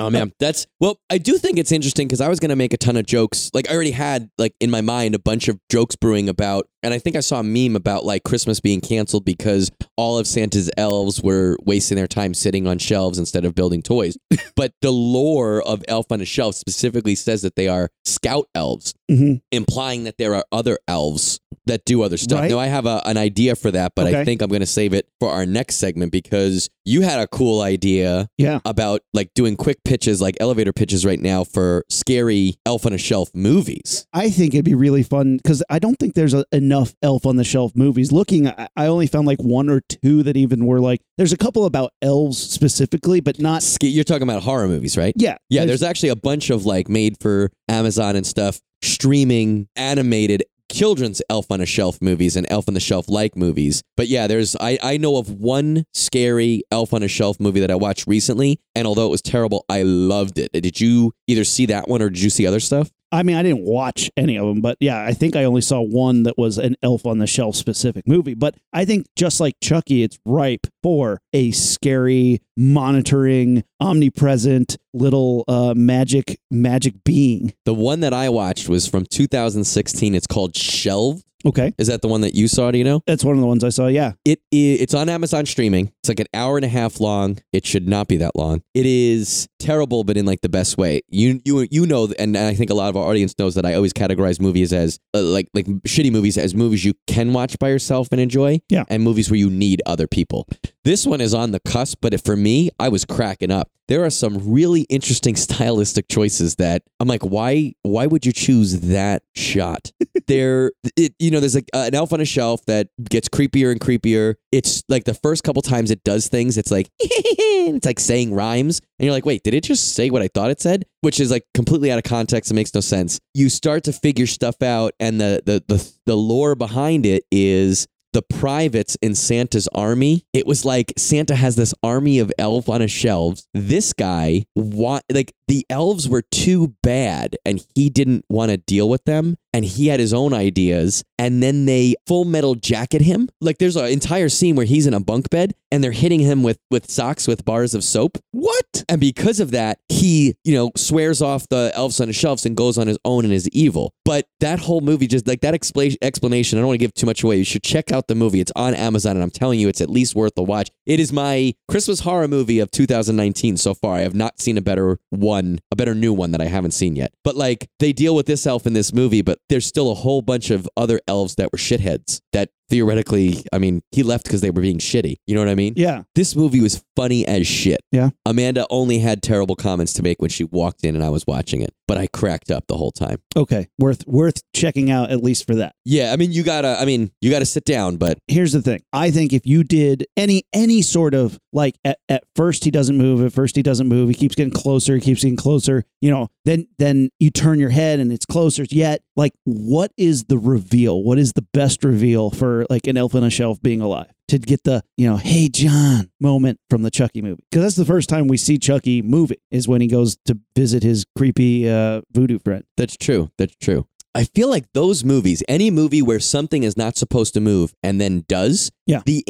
Oh 0.00 0.10
man, 0.10 0.32
that's 0.40 0.66
well. 0.80 0.98
I 1.08 1.18
do 1.18 1.38
think 1.38 1.58
it's 1.58 1.70
interesting 1.70 2.08
because 2.08 2.20
I 2.20 2.28
was 2.28 2.40
gonna 2.40 2.56
make 2.56 2.72
a 2.72 2.76
ton 2.76 2.96
of 2.96 3.06
jokes. 3.06 3.50
Like 3.54 3.70
I 3.70 3.74
already 3.74 3.92
had 3.92 4.30
like 4.38 4.54
in 4.60 4.70
my 4.70 4.80
mind 4.80 5.14
a 5.14 5.18
bunch 5.18 5.48
of 5.48 5.58
jokes 5.68 5.94
brewing 5.96 6.28
about, 6.28 6.66
and 6.82 6.94
I 6.94 6.98
think 6.98 7.16
I 7.16 7.20
saw 7.20 7.40
a 7.40 7.42
meme 7.42 7.76
about 7.76 8.04
like 8.04 8.22
Christmas 8.24 8.60
being 8.60 8.80
canceled 8.80 9.24
because 9.24 9.70
all 9.96 10.18
of 10.18 10.26
Santa's 10.26 10.70
elves 10.76 11.22
were 11.22 11.56
wasting 11.64 11.96
their 11.96 12.06
time 12.06 12.34
sitting 12.34 12.66
on 12.66 12.78
shelves 12.78 13.18
instead 13.18 13.44
of 13.44 13.54
building 13.54 13.82
toys. 13.82 14.16
but 14.56 14.72
the 14.82 14.90
lore 14.90 15.62
of 15.62 15.84
Elf 15.88 16.10
on 16.10 16.20
a 16.20 16.24
Shelf 16.24 16.54
specifically 16.54 17.14
says 17.14 17.42
that 17.42 17.56
they 17.56 17.68
are 17.68 17.90
scout 18.04 18.46
elves, 18.54 18.94
hmm 19.08 19.34
implying 19.52 20.04
that 20.04 20.16
there 20.18 20.34
are 20.34 20.44
other 20.52 20.78
elves 20.86 21.40
that 21.66 21.84
do 21.84 22.02
other 22.02 22.16
stuff. 22.16 22.40
Right. 22.40 22.50
Now 22.50 22.58
I 22.58 22.66
have 22.66 22.86
a, 22.86 23.00
an 23.04 23.16
idea 23.16 23.54
for 23.54 23.70
that, 23.70 23.92
but 23.94 24.06
I 24.06 24.24
think 24.24 24.42
I'm 24.42 24.48
going 24.48 24.60
to 24.60 24.66
save 24.66 24.92
it 24.94 25.06
for 25.20 25.30
our 25.30 25.44
next 25.46 25.76
segment 25.76 26.10
because 26.12 26.68
you 26.84 27.02
had 27.02 27.20
a 27.20 27.26
cool 27.28 27.60
idea 27.60 28.28
Yeah. 28.38 28.60
about 28.64 29.02
like 29.12 29.32
doing 29.34 29.56
quick 29.56 29.82
pitches, 29.84 30.20
like 30.20 30.36
elevator 30.40 30.72
pitches 30.72 31.04
right 31.04 31.20
now 31.20 31.44
for 31.44 31.84
scary 31.88 32.54
Elf 32.66 32.86
on 32.86 32.92
a 32.92 32.98
Shelf 32.98 33.30
movies. 33.34 34.06
I 34.12 34.30
think 34.30 34.54
it'd 34.54 34.64
be 34.64 34.74
really 34.74 35.02
fun 35.02 35.36
because 35.36 35.62
I 35.70 35.78
don't 35.78 35.96
think 35.96 36.14
there's 36.14 36.34
a, 36.34 36.44
enough 36.70 36.94
Elf 37.02 37.26
on 37.26 37.36
the 37.36 37.44
Shelf 37.44 37.72
movies. 37.74 38.12
Looking, 38.12 38.48
I, 38.48 38.68
only 38.86 39.06
found 39.06 39.26
like 39.26 39.40
one 39.40 39.68
or 39.68 39.80
two 39.80 40.22
that 40.22 40.36
even 40.36 40.66
were 40.66 40.80
like. 40.80 41.00
There's 41.18 41.32
a 41.32 41.36
couple 41.36 41.64
about 41.66 41.92
elves 42.00 42.38
specifically, 42.38 43.20
but 43.20 43.38
not. 43.40 43.66
You're 43.82 44.04
talking 44.04 44.22
about 44.22 44.42
horror 44.42 44.68
movies, 44.68 44.96
right? 44.96 45.12
Yeah, 45.16 45.38
Yeah, 45.48 45.64
there's 45.64 45.82
actually 45.82 46.10
a 46.10 46.16
bunch 46.16 46.50
of 46.50 46.66
like 46.66 46.88
made 46.88 47.20
for 47.20 47.50
Amazon 47.68 48.16
and 48.16 48.26
stuff, 48.26 48.60
streaming 48.82 49.68
animated 49.76 50.44
children's 50.70 51.20
Elf 51.28 51.50
on 51.50 51.60
a 51.60 51.66
Shelf 51.66 52.00
movies 52.00 52.36
and 52.36 52.46
Elf 52.48 52.68
on 52.68 52.74
the 52.74 52.80
Shelf 52.80 53.08
like 53.08 53.36
movies. 53.36 53.82
But 53.96 54.06
yeah, 54.06 54.28
there's 54.28 54.54
I, 54.60 54.78
I 54.82 54.96
know 54.96 55.16
of 55.16 55.28
one 55.28 55.84
scary 55.92 56.62
Elf 56.70 56.94
on 56.94 57.02
a 57.02 57.08
Shelf 57.08 57.40
movie 57.40 57.60
that 57.60 57.70
I 57.72 57.74
watched 57.74 58.06
recently, 58.06 58.60
and 58.76 58.86
although 58.86 59.06
it 59.06 59.10
was 59.10 59.22
terrible, 59.22 59.64
I 59.68 59.82
loved 59.82 60.38
it. 60.38 60.52
Did 60.52 60.80
you 60.80 61.12
either 61.26 61.44
see 61.44 61.66
that 61.66 61.88
one 61.88 62.00
or 62.00 62.08
did 62.08 62.22
you 62.22 62.30
see 62.30 62.46
other 62.46 62.60
stuff? 62.60 62.90
I 63.12 63.22
mean, 63.22 63.36
I 63.36 63.42
didn't 63.42 63.64
watch 63.64 64.10
any 64.16 64.38
of 64.38 64.46
them, 64.46 64.60
but 64.60 64.76
yeah, 64.80 65.02
I 65.02 65.12
think 65.12 65.34
I 65.34 65.44
only 65.44 65.60
saw 65.60 65.80
one 65.80 66.22
that 66.22 66.38
was 66.38 66.58
an 66.58 66.76
Elf 66.82 67.06
on 67.06 67.18
the 67.18 67.26
Shelf 67.26 67.56
specific 67.56 68.06
movie. 68.06 68.34
But 68.34 68.54
I 68.72 68.84
think 68.84 69.06
just 69.16 69.40
like 69.40 69.56
Chucky, 69.60 70.02
it's 70.02 70.18
ripe 70.24 70.66
for 70.82 71.20
a 71.32 71.50
scary, 71.50 72.40
monitoring, 72.56 73.64
omnipresent 73.80 74.76
little 74.92 75.44
uh, 75.48 75.74
magic 75.76 76.38
magic 76.50 77.02
being. 77.04 77.52
The 77.64 77.74
one 77.74 78.00
that 78.00 78.14
I 78.14 78.28
watched 78.28 78.68
was 78.68 78.86
from 78.86 79.06
2016. 79.06 80.14
It's 80.14 80.26
called 80.26 80.56
Shelved. 80.56 81.24
Okay, 81.46 81.72
Is 81.78 81.86
that 81.88 82.02
the 82.02 82.08
one 82.08 82.20
that 82.20 82.34
you 82.34 82.48
saw? 82.48 82.70
Do 82.70 82.76
you 82.78 82.84
know? 82.84 83.02
that's 83.06 83.24
one 83.24 83.34
of 83.34 83.40
the 83.40 83.46
ones 83.46 83.64
I 83.64 83.70
saw. 83.70 83.86
Yeah, 83.86 84.12
It 84.24 84.40
i- 84.52 84.56
it's 84.82 84.92
on 84.94 85.08
Amazon 85.08 85.46
streaming. 85.46 85.90
It's 86.02 86.08
like 86.08 86.20
an 86.20 86.26
hour 86.34 86.56
and 86.56 86.64
a 86.64 86.68
half 86.68 87.00
long. 87.00 87.38
It 87.52 87.64
should 87.64 87.88
not 87.88 88.08
be 88.08 88.16
that 88.18 88.36
long. 88.36 88.62
It 88.74 88.84
is 88.86 89.48
terrible, 89.58 90.04
but 90.04 90.16
in 90.16 90.26
like 90.26 90.42
the 90.42 90.48
best 90.50 90.76
way. 90.76 91.00
You 91.08 91.40
you 91.44 91.66
you 91.70 91.86
know, 91.86 92.08
and 92.18 92.36
I 92.36 92.54
think 92.54 92.70
a 92.70 92.74
lot 92.74 92.90
of 92.90 92.96
our 92.96 93.08
audience 93.08 93.34
knows 93.38 93.54
that 93.54 93.64
I 93.64 93.74
always 93.74 93.92
categorize 93.92 94.40
movies 94.40 94.72
as 94.72 94.98
uh, 95.14 95.22
like 95.22 95.48
like 95.54 95.66
shitty 95.66 96.12
movies 96.12 96.36
as 96.36 96.54
movies 96.54 96.84
you 96.84 96.94
can 97.06 97.32
watch 97.32 97.58
by 97.58 97.68
yourself 97.70 98.08
and 98.12 98.20
enjoy. 98.20 98.60
Yeah. 98.68 98.84
and 98.88 99.02
movies 99.02 99.30
where 99.30 99.38
you 99.38 99.48
need 99.50 99.80
other 99.86 100.06
people. 100.06 100.46
This 100.84 101.06
one 101.06 101.20
is 101.20 101.32
on 101.34 101.52
the 101.52 101.60
cusp, 101.60 101.98
but 102.02 102.18
for 102.24 102.36
me, 102.36 102.70
I 102.78 102.88
was 102.88 103.04
cracking 103.04 103.50
up. 103.50 103.68
There 103.90 104.04
are 104.04 104.10
some 104.10 104.50
really 104.50 104.82
interesting 104.82 105.36
stylistic 105.46 106.08
choices 106.08 106.54
that 106.54 106.82
I'm 107.00 107.08
like, 107.08 107.22
why 107.22 107.74
why 107.82 108.06
would 108.06 108.24
you 108.24 108.32
choose 108.32 108.80
that 108.80 109.22
shot? 109.34 109.92
there 110.28 110.72
it 110.96 111.14
you 111.18 111.30
know, 111.30 111.40
there's 111.40 111.56
like 111.56 111.68
uh, 111.74 111.84
an 111.88 111.94
elf 111.94 112.12
on 112.12 112.20
a 112.20 112.24
shelf 112.24 112.64
that 112.66 112.88
gets 113.10 113.28
creepier 113.28 113.70
and 113.70 113.80
creepier. 113.80 114.36
It's 114.52 114.82
like 114.88 115.04
the 115.04 115.14
first 115.14 115.44
couple 115.44 115.60
times 115.60 115.90
it 115.90 116.02
does 116.04 116.28
things, 116.28 116.56
it's 116.56 116.70
like 116.70 116.88
it's 117.00 117.84
like 117.84 118.00
saying 118.00 118.32
rhymes. 118.32 118.80
And 118.98 119.06
you're 119.06 119.14
like, 119.14 119.26
wait, 119.26 119.42
did 119.42 119.54
it 119.54 119.64
just 119.64 119.94
say 119.94 120.10
what 120.10 120.22
I 120.22 120.28
thought 120.28 120.50
it 120.50 120.60
said? 120.60 120.84
Which 121.00 121.18
is 121.18 121.30
like 121.30 121.44
completely 121.54 121.90
out 121.90 121.98
of 121.98 122.04
context. 122.04 122.50
It 122.50 122.54
makes 122.54 122.72
no 122.74 122.80
sense. 122.80 123.18
You 123.34 123.48
start 123.48 123.84
to 123.84 123.92
figure 123.92 124.26
stuff 124.26 124.62
out, 124.62 124.94
and 125.00 125.20
the 125.20 125.42
the 125.44 125.64
the, 125.66 125.92
the 126.06 126.16
lore 126.16 126.54
behind 126.54 127.06
it 127.06 127.24
is 127.32 127.88
the 128.12 128.22
privates 128.22 128.96
in 129.02 129.14
Santa's 129.14 129.68
army. 129.74 130.24
It 130.32 130.46
was 130.46 130.64
like 130.64 130.92
Santa 130.96 131.36
has 131.36 131.56
this 131.56 131.74
army 131.82 132.18
of 132.18 132.32
elves 132.38 132.68
on 132.68 132.80
his 132.80 132.90
shelves. 132.90 133.46
This 133.54 133.92
guy 133.92 134.46
want 134.54 135.04
like 135.12 135.32
the 135.48 135.66
elves 135.70 136.08
were 136.08 136.22
too 136.22 136.74
bad 136.82 137.36
and 137.44 137.64
he 137.74 137.90
didn't 137.90 138.24
want 138.28 138.50
to 138.50 138.56
deal 138.56 138.88
with 138.88 139.04
them 139.04 139.36
and 139.52 139.64
he 139.64 139.88
had 139.88 140.00
his 140.00 140.14
own 140.14 140.32
ideas 140.32 141.02
and 141.18 141.42
then 141.42 141.66
they 141.66 141.94
full 142.06 142.24
metal 142.24 142.54
jacket 142.54 143.02
him. 143.02 143.28
Like 143.40 143.58
there's 143.58 143.76
an 143.76 143.86
entire 143.86 144.28
scene 144.28 144.56
where 144.56 144.66
he's 144.66 144.86
in 144.86 144.94
a 144.94 145.00
bunk 145.00 145.30
bed 145.30 145.54
and 145.72 145.82
they're 145.82 145.92
hitting 145.92 146.20
him 146.20 146.42
with 146.42 146.58
with 146.70 146.90
socks 146.90 147.28
with 147.28 147.44
bars 147.44 147.74
of 147.74 147.84
soap. 147.84 148.18
What? 148.32 148.84
And 148.88 149.00
because 149.00 149.40
of 149.40 149.50
that, 149.50 149.78
he, 149.88 150.34
you 150.44 150.54
know, 150.54 150.70
swears 150.76 151.20
off 151.20 151.48
the 151.48 151.72
elves 151.74 152.00
on 152.00 152.08
the 152.08 152.12
shelves 152.12 152.46
and 152.46 152.56
goes 152.56 152.78
on 152.78 152.86
his 152.86 152.98
own 153.04 153.24
and 153.24 153.34
is 153.34 153.48
evil. 153.50 153.92
But 154.04 154.26
that 154.40 154.60
whole 154.60 154.80
movie 154.80 155.06
just 155.06 155.26
like 155.26 155.40
that 155.42 155.54
expla- 155.54 155.96
explanation, 156.02 156.58
I 156.58 156.62
don't 156.62 156.68
want 156.68 156.80
to 156.80 156.84
give 156.84 156.94
too 156.94 157.06
much 157.06 157.22
away. 157.22 157.36
You 157.36 157.44
should 157.44 157.62
check 157.62 157.92
out 157.92 158.08
the 158.08 158.14
movie. 158.14 158.40
It's 158.40 158.52
on 158.56 158.74
Amazon 158.74 159.16
and 159.16 159.22
I'm 159.22 159.30
telling 159.30 159.60
you 159.60 159.68
it's 159.68 159.80
at 159.80 159.90
least 159.90 160.14
worth 160.14 160.32
a 160.36 160.42
watch. 160.42 160.70
It 160.86 161.00
is 161.00 161.12
my 161.12 161.54
Christmas 161.68 162.00
horror 162.00 162.28
movie 162.28 162.60
of 162.60 162.70
2019 162.70 163.56
so 163.56 163.74
far. 163.74 163.96
I 163.96 164.00
have 164.00 164.14
not 164.14 164.40
seen 164.40 164.56
a 164.56 164.62
better 164.62 164.98
one, 165.10 165.60
a 165.70 165.76
better 165.76 165.94
new 165.94 166.12
one 166.12 166.32
that 166.32 166.40
I 166.40 166.46
haven't 166.46 166.72
seen 166.72 166.96
yet. 166.96 167.12
But 167.24 167.36
like 167.36 167.68
they 167.78 167.92
deal 167.92 168.14
with 168.14 168.26
this 168.26 168.46
elf 168.46 168.66
in 168.66 168.72
this 168.72 168.92
movie, 168.92 169.22
but 169.22 169.38
there's 169.50 169.66
still 169.66 169.90
a 169.90 169.94
whole 169.94 170.22
bunch 170.22 170.50
of 170.50 170.68
other 170.76 171.00
elves 171.06 171.34
that 171.34 171.52
were 171.52 171.58
shitheads 171.58 172.20
that 172.32 172.50
theoretically, 172.70 173.44
I 173.52 173.58
mean, 173.58 173.82
he 173.90 174.02
left 174.02 174.24
because 174.24 174.40
they 174.40 174.50
were 174.50 174.62
being 174.62 174.78
shitty. 174.78 175.16
You 175.26 175.34
know 175.34 175.40
what 175.40 175.48
I 175.48 175.54
mean? 175.54 175.74
Yeah. 175.76 176.02
This 176.14 176.34
movie 176.34 176.60
was 176.60 176.82
funny 176.96 177.26
as 177.26 177.46
shit. 177.46 177.80
Yeah. 177.92 178.10
Amanda 178.24 178.66
only 178.70 178.98
had 179.00 179.22
terrible 179.22 179.56
comments 179.56 179.92
to 179.94 180.02
make 180.02 180.20
when 180.22 180.30
she 180.30 180.44
walked 180.44 180.84
in 180.84 180.94
and 180.94 181.04
I 181.04 181.10
was 181.10 181.26
watching 181.26 181.62
it, 181.62 181.74
but 181.88 181.98
I 181.98 182.06
cracked 182.06 182.50
up 182.50 182.66
the 182.68 182.76
whole 182.76 182.92
time. 182.92 183.20
Okay. 183.36 183.68
Worth 183.78 184.06
worth 184.06 184.42
checking 184.54 184.90
out 184.90 185.10
at 185.10 185.22
least 185.22 185.46
for 185.46 185.56
that. 185.56 185.74
Yeah, 185.84 186.12
I 186.12 186.16
mean, 186.16 186.32
you 186.32 186.42
gotta, 186.42 186.76
I 186.80 186.84
mean, 186.84 187.10
you 187.20 187.30
gotta 187.30 187.46
sit 187.46 187.64
down, 187.64 187.96
but 187.96 188.18
Here's 188.28 188.52
the 188.52 188.62
thing. 188.62 188.82
I 188.92 189.10
think 189.10 189.32
if 189.32 189.44
you 189.44 189.64
did 189.64 190.06
any 190.16 190.44
any 190.52 190.82
sort 190.82 191.14
of 191.14 191.38
like 191.52 191.76
at, 191.84 191.98
at 192.08 192.22
first 192.36 192.64
he 192.64 192.70
doesn't 192.70 192.96
move, 192.96 193.24
at 193.24 193.32
first 193.32 193.56
he 193.56 193.62
doesn't 193.62 193.88
move, 193.88 194.08
he 194.08 194.14
keeps 194.14 194.36
getting 194.36 194.52
closer, 194.52 194.94
he 194.94 195.00
keeps 195.00 195.22
getting 195.22 195.36
closer, 195.36 195.84
you 196.00 196.10
know, 196.10 196.28
then 196.44 196.68
then 196.78 197.10
you 197.18 197.30
turn 197.30 197.58
your 197.58 197.70
head 197.70 197.98
and 197.98 198.12
it's 198.12 198.26
closer 198.26 198.64
yet. 198.70 199.02
Like 199.16 199.32
what 199.44 199.90
is 199.96 200.24
the 200.24 200.38
reveal? 200.38 201.02
What 201.02 201.18
is 201.18 201.32
the 201.32 201.44
best 201.52 201.82
reveal 201.82 202.30
for 202.30 202.59
like 202.68 202.86
an 202.86 202.96
elf 202.96 203.14
on 203.14 203.24
a 203.24 203.30
shelf 203.30 203.62
being 203.62 203.80
alive? 203.80 204.10
To 204.28 204.38
get 204.38 204.62
the, 204.64 204.82
you 204.96 205.08
know, 205.08 205.16
hey 205.16 205.48
John 205.48 206.10
moment 206.20 206.60
from 206.68 206.82
the 206.82 206.90
Chucky 206.90 207.20
movie. 207.22 207.42
Because 207.50 207.64
that's 207.64 207.76
the 207.76 207.84
first 207.84 208.08
time 208.08 208.28
we 208.28 208.36
see 208.36 208.58
Chucky 208.58 209.02
moving 209.02 209.38
is 209.50 209.66
when 209.66 209.80
he 209.80 209.86
goes 209.88 210.16
to 210.26 210.38
visit 210.54 210.82
his 210.82 211.04
creepy 211.16 211.68
uh, 211.68 212.02
voodoo 212.12 212.38
friend. 212.38 212.64
that's 212.76 212.96
true. 212.96 213.30
That's 213.38 213.56
true. 213.56 213.86
I 214.12 214.24
feel 214.24 214.48
like 214.50 214.64
those 214.74 215.04
movies, 215.04 215.40
any 215.48 215.70
movie 215.70 216.02
where 216.02 216.18
something 216.18 216.64
is 216.64 216.76
not 216.76 216.96
supposed 216.96 217.32
to 217.34 217.40
move 217.40 217.72
and 217.80 218.00
then 218.00 218.24
does, 218.28 218.72
Yeah. 218.84 219.02
the 219.06 219.22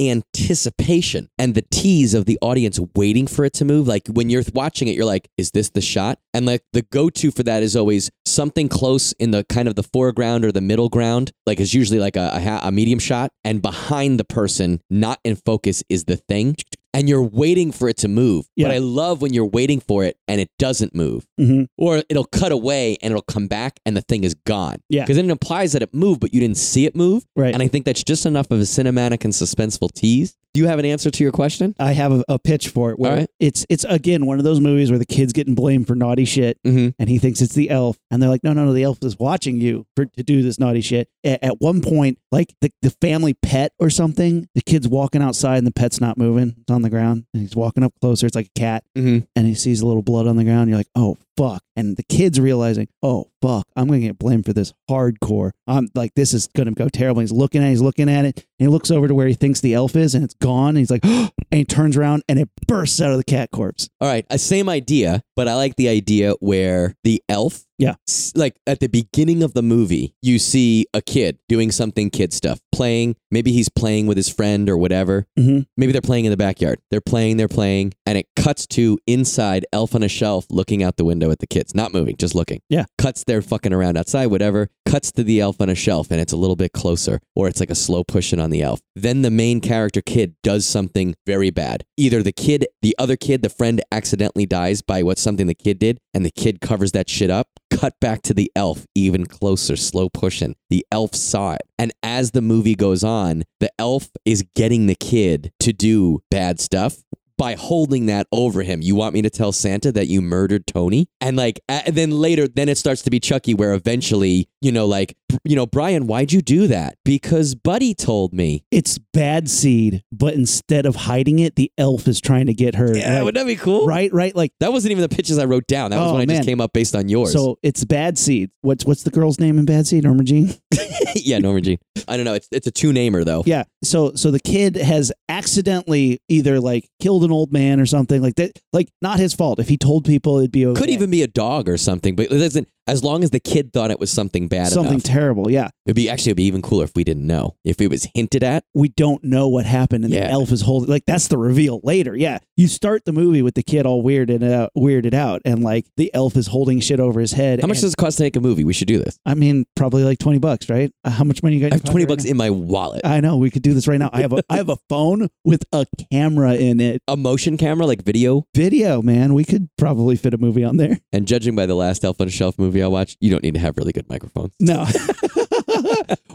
anticipation 0.44 1.28
and 1.38 1.54
the 1.54 1.62
tease 1.70 2.14
of 2.14 2.24
the 2.24 2.38
audience 2.40 2.80
waiting 2.94 3.26
for 3.26 3.44
it 3.44 3.52
to 3.54 3.64
move. 3.66 3.86
Like 3.86 4.08
when 4.08 4.30
you're 4.30 4.42
watching 4.54 4.88
it, 4.88 4.96
you're 4.96 5.04
like, 5.04 5.28
is 5.36 5.50
this 5.50 5.68
the 5.70 5.82
shot? 5.82 6.18
And 6.32 6.46
like 6.46 6.62
the 6.72 6.80
go 6.82 7.10
to 7.10 7.30
for 7.30 7.42
that 7.42 7.62
is 7.62 7.76
always 7.76 8.10
something 8.40 8.70
close 8.70 9.12
in 9.18 9.32
the 9.32 9.44
kind 9.44 9.68
of 9.68 9.74
the 9.74 9.82
foreground 9.82 10.46
or 10.46 10.50
the 10.50 10.62
middle 10.62 10.88
ground. 10.88 11.30
Like 11.44 11.60
it's 11.60 11.74
usually 11.74 11.98
like 12.00 12.16
a, 12.16 12.30
a, 12.62 12.68
a 12.68 12.72
medium 12.72 12.98
shot. 12.98 13.30
And 13.44 13.60
behind 13.60 14.18
the 14.18 14.24
person, 14.24 14.80
not 14.88 15.20
in 15.24 15.36
focus, 15.36 15.84
is 15.90 16.04
the 16.04 16.16
thing. 16.16 16.56
And 16.94 17.06
you're 17.06 17.22
waiting 17.22 17.70
for 17.70 17.86
it 17.90 17.98
to 17.98 18.08
move. 18.08 18.46
Yeah. 18.56 18.68
But 18.68 18.74
I 18.74 18.78
love 18.78 19.20
when 19.20 19.34
you're 19.34 19.44
waiting 19.44 19.78
for 19.78 20.04
it 20.04 20.16
and 20.26 20.40
it 20.40 20.48
doesn't 20.58 20.94
move 20.94 21.26
Mm-hmm. 21.38 21.64
or 21.78 22.02
it'll 22.08 22.24
cut 22.24 22.50
away 22.50 22.96
and 23.02 23.10
it'll 23.12 23.22
come 23.22 23.46
back 23.46 23.78
and 23.86 23.94
the 23.96 24.00
thing 24.02 24.24
is 24.24 24.34
gone. 24.46 24.78
Yeah. 24.88 25.02
Because 25.02 25.16
then 25.16 25.26
it 25.26 25.32
implies 25.32 25.72
that 25.74 25.82
it 25.82 25.92
moved, 25.94 26.20
but 26.20 26.32
you 26.34 26.40
didn't 26.40 26.56
see 26.56 26.86
it 26.86 26.96
move. 26.96 27.24
Right. 27.36 27.52
And 27.54 27.62
I 27.62 27.68
think 27.68 27.84
that's 27.84 28.02
just 28.02 28.24
enough 28.26 28.50
of 28.50 28.58
a 28.58 28.62
cinematic 28.64 29.24
and 29.24 29.32
suspenseful 29.34 29.92
tease. 29.92 30.34
Do 30.52 30.60
you 30.60 30.66
have 30.66 30.78
an 30.80 30.84
answer 30.84 31.10
to 31.12 31.22
your 31.22 31.30
question? 31.32 31.76
I 31.78 31.92
have 31.92 32.10
a, 32.12 32.24
a 32.28 32.38
pitch 32.38 32.68
for 32.68 32.90
it 32.90 32.98
where 32.98 33.16
right. 33.18 33.30
it's 33.38 33.64
it's 33.68 33.84
again 33.84 34.26
one 34.26 34.38
of 34.38 34.44
those 34.44 34.58
movies 34.60 34.90
where 34.90 34.98
the 34.98 35.06
kid's 35.06 35.32
getting 35.32 35.54
blamed 35.54 35.86
for 35.86 35.94
naughty 35.94 36.24
shit 36.24 36.58
Mm-hmm. 36.66 36.88
and 36.98 37.08
he 37.08 37.18
thinks 37.18 37.40
it's 37.40 37.54
the 37.54 37.70
elf 37.70 37.96
and 38.10 38.20
they're 38.22 38.28
like 38.28 38.42
no 38.42 38.52
no 38.52 38.64
no 38.64 38.72
the 38.72 38.82
elf 38.82 38.98
is 39.02 39.16
watching 39.18 39.60
you 39.60 39.86
for 39.94 40.06
to 40.06 40.22
do 40.24 40.42
this 40.42 40.58
naughty 40.58 40.80
shit 40.80 41.08
at, 41.24 41.42
at 41.44 41.60
one 41.60 41.80
point 41.82 42.18
like 42.32 42.52
the, 42.60 42.70
the 42.82 42.90
family 43.00 43.34
pet 43.34 43.72
or 43.78 43.90
something 43.90 44.48
the 44.54 44.60
kid's 44.60 44.88
walking 44.88 45.22
outside 45.22 45.58
and 45.58 45.66
the 45.66 45.72
pet's 45.72 46.00
not 46.00 46.18
moving 46.18 46.54
it's 46.60 46.70
on 46.70 46.82
the 46.82 46.90
ground 46.90 47.24
and 47.32 47.42
he's 47.42 47.54
walking 47.56 47.82
up 47.84 47.92
closer 48.00 48.26
it's 48.26 48.34
like 48.36 48.46
a 48.54 48.58
cat 48.58 48.82
Mhm. 48.98 49.26
and 49.36 49.46
he 49.46 49.54
sees 49.54 49.80
a 49.80 49.86
little 49.86 50.02
blood 50.02 50.26
on 50.26 50.36
the 50.36 50.44
ground 50.44 50.68
you're 50.68 50.78
like 50.78 50.90
oh 50.96 51.16
fuck 51.36 51.62
and 51.76 51.96
the 51.96 52.02
kid's 52.02 52.40
realizing 52.40 52.88
oh 53.02 53.29
fuck 53.42 53.66
i'm 53.76 53.86
gonna 53.86 54.00
get 54.00 54.18
blamed 54.18 54.44
for 54.44 54.52
this 54.52 54.72
hardcore. 54.90 55.52
I'm 55.66 55.88
like 55.94 56.14
this 56.14 56.34
is 56.34 56.48
gonna 56.48 56.72
go 56.72 56.88
terrible. 56.88 57.20
He's 57.20 57.32
looking 57.32 57.62
at 57.62 57.68
it, 57.68 57.70
he's 57.70 57.80
looking 57.80 58.08
at 58.10 58.24
it. 58.24 58.38
And 58.58 58.66
he 58.66 58.68
looks 58.68 58.90
over 58.90 59.08
to 59.08 59.14
where 59.14 59.28
he 59.28 59.34
thinks 59.34 59.60
the 59.60 59.74
elf 59.74 59.96
is 59.96 60.14
and 60.14 60.24
it's 60.24 60.34
gone. 60.34 60.70
And 60.70 60.78
he's 60.78 60.90
like 60.90 61.04
and 61.04 61.32
he 61.50 61.64
turns 61.64 61.96
around 61.96 62.22
and 62.28 62.38
it 62.38 62.48
bursts 62.66 63.00
out 63.00 63.12
of 63.12 63.18
the 63.18 63.24
cat 63.24 63.50
corpse. 63.52 63.88
All 64.00 64.08
right. 64.08 64.26
A 64.30 64.38
same 64.38 64.68
idea, 64.68 65.22
but 65.36 65.48
I 65.48 65.54
like 65.54 65.76
the 65.76 65.88
idea 65.88 66.32
where 66.40 66.96
the 67.04 67.22
elf, 67.28 67.64
Yeah. 67.80 67.94
s- 68.08 68.32
like 68.36 68.56
at 68.66 68.78
the 68.80 68.88
beginning 68.88 69.42
of 69.42 69.54
the 69.54 69.62
movie, 69.62 70.14
you 70.22 70.38
see 70.38 70.86
a 70.94 71.00
kid 71.00 71.38
doing 71.48 71.70
something 71.72 72.10
kid 72.10 72.32
stuff, 72.32 72.60
playing. 72.72 73.16
Maybe 73.30 73.52
he's 73.52 73.68
playing 73.68 74.06
with 74.06 74.16
his 74.16 74.28
friend 74.28 74.68
or 74.68 74.76
whatever. 74.76 75.26
Mhm. 75.38 75.66
Maybe 75.76 75.92
they're 75.92 76.00
playing 76.02 76.26
in 76.26 76.30
the 76.30 76.36
backyard. 76.36 76.78
They're 76.90 77.00
playing, 77.00 77.36
they're 77.38 77.48
playing, 77.48 77.94
and 78.06 78.18
it 78.18 78.26
cuts 78.36 78.66
to 78.68 78.98
inside 79.06 79.64
elf 79.72 79.94
on 79.94 80.02
a 80.02 80.08
shelf 80.08 80.46
looking 80.50 80.82
out 80.82 80.96
the 80.96 81.04
window 81.04 81.30
at 81.30 81.38
the 81.38 81.46
kids, 81.46 81.74
not 81.74 81.92
moving, 81.92 82.16
just 82.18 82.34
looking. 82.34 82.60
Yeah. 82.68 82.84
Cuts 82.98 83.24
there 83.24 83.40
fucking 83.42 83.72
around 83.72 83.96
outside, 83.96 84.26
whatever. 84.26 84.68
Cuts 84.86 85.10
to 85.12 85.24
the 85.24 85.40
elf 85.40 85.60
on 85.60 85.68
a 85.70 85.74
shelf 85.74 86.10
and 86.10 86.20
it's 86.20 86.32
a 86.32 86.36
little 86.36 86.56
bit 86.56 86.72
closer, 86.72 87.20
or 87.34 87.48
it's 87.48 87.60
like 87.60 87.70
a 87.70 87.74
slow 87.74 88.04
pushing 88.04 88.40
on 88.40 88.50
the 88.50 88.62
elf. 88.62 88.80
Then 88.96 89.22
the 89.22 89.30
main 89.30 89.60
character 89.60 90.02
kid 90.02 90.34
does 90.42 90.66
something 90.66 91.14
very 91.26 91.50
bad. 91.50 91.84
Either 91.96 92.22
the 92.22 92.32
kid, 92.32 92.66
the 92.82 92.94
other 92.98 93.16
kid, 93.16 93.42
the 93.42 93.48
friend 93.48 93.80
accidentally 93.90 94.46
dies 94.46 94.82
by 94.82 95.02
what 95.02 95.18
something 95.18 95.46
the 95.46 95.54
kid 95.54 95.78
did, 95.78 95.98
and 96.12 96.26
the 96.26 96.30
kid 96.30 96.60
covers 96.60 96.92
that 96.92 97.08
shit 97.08 97.30
up. 97.30 97.48
Cut 97.70 97.98
back 98.00 98.22
to 98.22 98.34
the 98.34 98.50
elf, 98.54 98.86
even 98.94 99.26
closer, 99.26 99.76
slow 99.76 100.08
pushing. 100.08 100.56
The 100.68 100.84
elf 100.92 101.14
saw 101.14 101.52
it. 101.52 101.62
And 101.78 101.92
as 102.02 102.32
the 102.32 102.42
movie 102.42 102.74
goes 102.74 103.02
on, 103.02 103.44
the 103.58 103.70
elf 103.78 104.10
is 104.24 104.44
getting 104.54 104.86
the 104.86 104.94
kid 104.94 105.52
to 105.60 105.72
do 105.72 106.22
bad 106.30 106.60
stuff 106.60 106.98
by 107.38 107.54
holding 107.54 108.04
that 108.04 108.26
over 108.32 108.62
him. 108.62 108.82
You 108.82 108.94
want 108.94 109.14
me 109.14 109.22
to 109.22 109.30
tell 109.30 109.50
Santa 109.50 109.90
that 109.92 110.08
you 110.08 110.20
murdered 110.20 110.66
Tony? 110.66 111.08
And 111.22 111.38
like, 111.38 111.58
and 111.70 111.96
then 111.96 112.10
later, 112.10 112.46
then 112.46 112.68
it 112.68 112.76
starts 112.76 113.00
to 113.02 113.10
be 113.10 113.18
Chucky, 113.18 113.54
where 113.54 113.72
eventually, 113.72 114.50
you 114.60 114.72
know, 114.72 114.84
like, 114.84 115.16
you 115.44 115.56
know, 115.56 115.66
Brian, 115.66 116.06
why'd 116.06 116.32
you 116.32 116.42
do 116.42 116.66
that? 116.68 116.96
Because 117.04 117.54
Buddy 117.54 117.94
told 117.94 118.32
me. 118.32 118.64
it's 118.70 118.98
bad 119.12 119.48
seed, 119.50 120.02
but 120.12 120.34
instead 120.34 120.86
of 120.86 120.94
hiding 120.96 121.38
it, 121.38 121.56
the 121.56 121.70
elf 121.78 122.06
is 122.08 122.20
trying 122.20 122.46
to 122.46 122.54
get 122.54 122.74
her. 122.76 122.96
Yeah, 122.96 123.14
like, 123.16 123.24
wouldn't 123.24 123.46
that 123.46 123.50
be 123.50 123.56
cool? 123.56 123.86
right, 123.86 124.12
right. 124.12 124.34
Like 124.34 124.52
That 124.60 124.72
wasn't 124.72 124.92
even 124.92 125.02
the 125.02 125.08
pitches 125.08 125.38
I 125.38 125.44
wrote 125.44 125.66
down. 125.66 125.90
That 125.90 125.98
was 125.98 126.08
Oh, 126.10 126.12
when 126.14 126.22
I 126.22 126.26
man. 126.26 126.36
just 126.36 126.48
came 126.48 126.60
up 126.60 126.72
based 126.72 126.94
on 126.94 127.08
yours. 127.08 127.32
so, 127.32 127.58
it's 127.62 127.84
bad 127.84 128.18
seed. 128.18 128.50
What's 128.62 128.84
what's 128.84 129.02
the 129.02 129.10
girl's 129.10 129.38
name 129.40 129.58
in 129.58 129.64
Bad 129.64 129.86
Seed? 129.86 130.04
Norma 130.04 130.22
Jean. 130.22 130.52
yeah, 131.14 131.38
Norman 131.38 131.62
Jean. 131.62 131.78
I 132.06 132.16
don't 132.16 132.24
know. 132.24 132.34
It's 132.34 132.48
it's 132.52 132.66
a 132.66 132.70
two 132.70 132.92
namer 132.92 133.24
though. 133.24 133.42
Yeah. 133.46 133.64
So 133.82 134.12
so 134.14 134.30
the 134.30 134.38
kid 134.40 134.76
has 134.76 135.12
accidentally 135.28 136.20
either 136.28 136.60
like 136.60 136.88
killed 137.00 137.24
an 137.24 137.32
old 137.32 137.52
man 137.52 137.80
or 137.80 137.86
something 137.86 138.20
like 138.22 138.36
that. 138.36 138.58
Like 138.72 138.88
not 139.02 139.18
his 139.18 139.34
fault. 139.34 139.58
If 139.58 139.68
he 139.68 139.76
told 139.76 140.04
people, 140.04 140.38
it'd 140.38 140.52
be 140.52 140.66
okay. 140.66 140.80
Could 140.80 140.90
even 140.90 141.10
be 141.10 141.22
a 141.22 141.26
dog 141.26 141.68
or 141.68 141.76
something, 141.76 142.14
but 142.16 142.26
it 142.26 142.38
doesn't. 142.38 142.68
As 142.90 143.04
long 143.04 143.22
as 143.22 143.30
the 143.30 143.40
kid 143.40 143.72
thought 143.72 143.90
it 143.90 144.00
was 144.00 144.10
something 144.10 144.48
bad 144.48 144.68
something 144.68 144.94
enough, 144.94 145.02
terrible. 145.04 145.50
Yeah. 145.50 145.68
it'd 145.86 145.96
be 145.96 146.08
actually 146.10 146.30
it'd 146.30 146.36
be 146.38 146.44
even 146.44 146.62
cooler 146.62 146.84
if 146.84 146.92
we 146.96 147.04
didn't 147.04 147.26
know. 147.26 147.56
If 147.64 147.80
it 147.80 147.88
was 147.88 148.08
hinted 148.14 148.42
at, 148.42 148.64
We 148.74 148.88
don't 148.88 149.22
know 149.24 149.48
what 149.48 149.66
happened, 149.66 150.04
and 150.04 150.12
Yeah. 150.12 150.26
the 150.26 150.30
elf 150.32 150.52
is 150.52 150.62
holding. 150.62 150.90
Like 150.90 151.04
that's 151.06 151.28
the 151.28 151.38
reveal 151.38 151.80
later. 151.82 152.16
Yeah. 152.16 152.38
You 152.56 152.68
start 152.68 153.04
the 153.04 153.12
movie 153.12 153.42
with 153.42 153.54
the 153.54 153.62
kid 153.62 153.86
all 153.86 154.02
weirded 154.04 154.42
out, 154.48 154.70
weirded 154.76 155.14
out, 155.14 155.40
and 155.44 155.62
like 155.62 155.86
the 155.96 156.12
elf 156.14 156.36
is 156.36 156.48
holding 156.48 156.80
shit 156.80 157.00
over 157.00 157.20
his 157.20 157.32
head. 157.32 157.60
how 157.60 157.66
much 157.68 157.80
does 157.80 157.92
it 157.92 157.96
cost 157.96 158.18
to 158.18 158.24
make 158.24 158.36
a 158.36 158.40
movie? 158.40 158.64
We 158.64 158.72
should 158.72 158.88
do 158.88 158.98
this. 158.98 159.18
I 159.24 159.34
mean, 159.34 159.64
probably 159.76 160.02
like 160.04 160.18
twenty 160.18 160.38
bucks, 160.38 160.68
right? 160.68 160.92
Uh, 161.04 161.10
how 161.10 161.24
much 161.24 161.42
money 161.42 161.56
you 161.56 161.62
got? 161.62 161.72
I 161.72 161.76
have 161.76 161.84
twenty 161.84 162.04
right 162.04 162.08
bucks 162.08 162.24
now? 162.24 162.30
in 162.32 162.36
my 162.36 162.50
wallet. 162.50 163.02
I 163.04 163.20
know 163.20 163.36
we 163.38 163.50
could 163.50 163.62
do 163.62 163.72
this 163.74 163.86
right 163.88 163.98
now. 163.98 164.10
I 164.12 164.20
have 164.22 164.32
a 164.32 164.42
I 164.50 164.56
have 164.56 164.68
a 164.68 164.76
phone 164.88 165.28
with 165.44 165.64
a 165.72 165.86
camera 166.10 166.54
in 166.54 166.80
it. 166.80 167.02
a 167.08 167.16
motion 167.16 167.56
camera, 167.56 167.86
like 167.86 168.02
video. 168.02 168.46
Video, 168.54 169.00
man. 169.02 169.32
We 169.34 169.44
could 169.44 169.68
probably 169.78 170.16
fit 170.16 170.34
a 170.34 170.38
movie 170.38 170.64
on 170.64 170.76
there. 170.76 170.98
And 171.12 171.26
judging 171.26 171.56
by 171.56 171.66
the 171.66 171.74
last 171.74 172.04
Elf 172.04 172.20
on 172.20 172.28
a 172.28 172.30
Shelf 172.30 172.58
movie 172.58 172.79
I 172.82 172.86
watched, 172.88 173.18
you 173.20 173.30
don't 173.30 173.42
need 173.42 173.54
to 173.54 173.60
have 173.60 173.76
really 173.76 173.92
good 173.92 174.08
microphones. 174.08 174.52
No. 174.60 174.86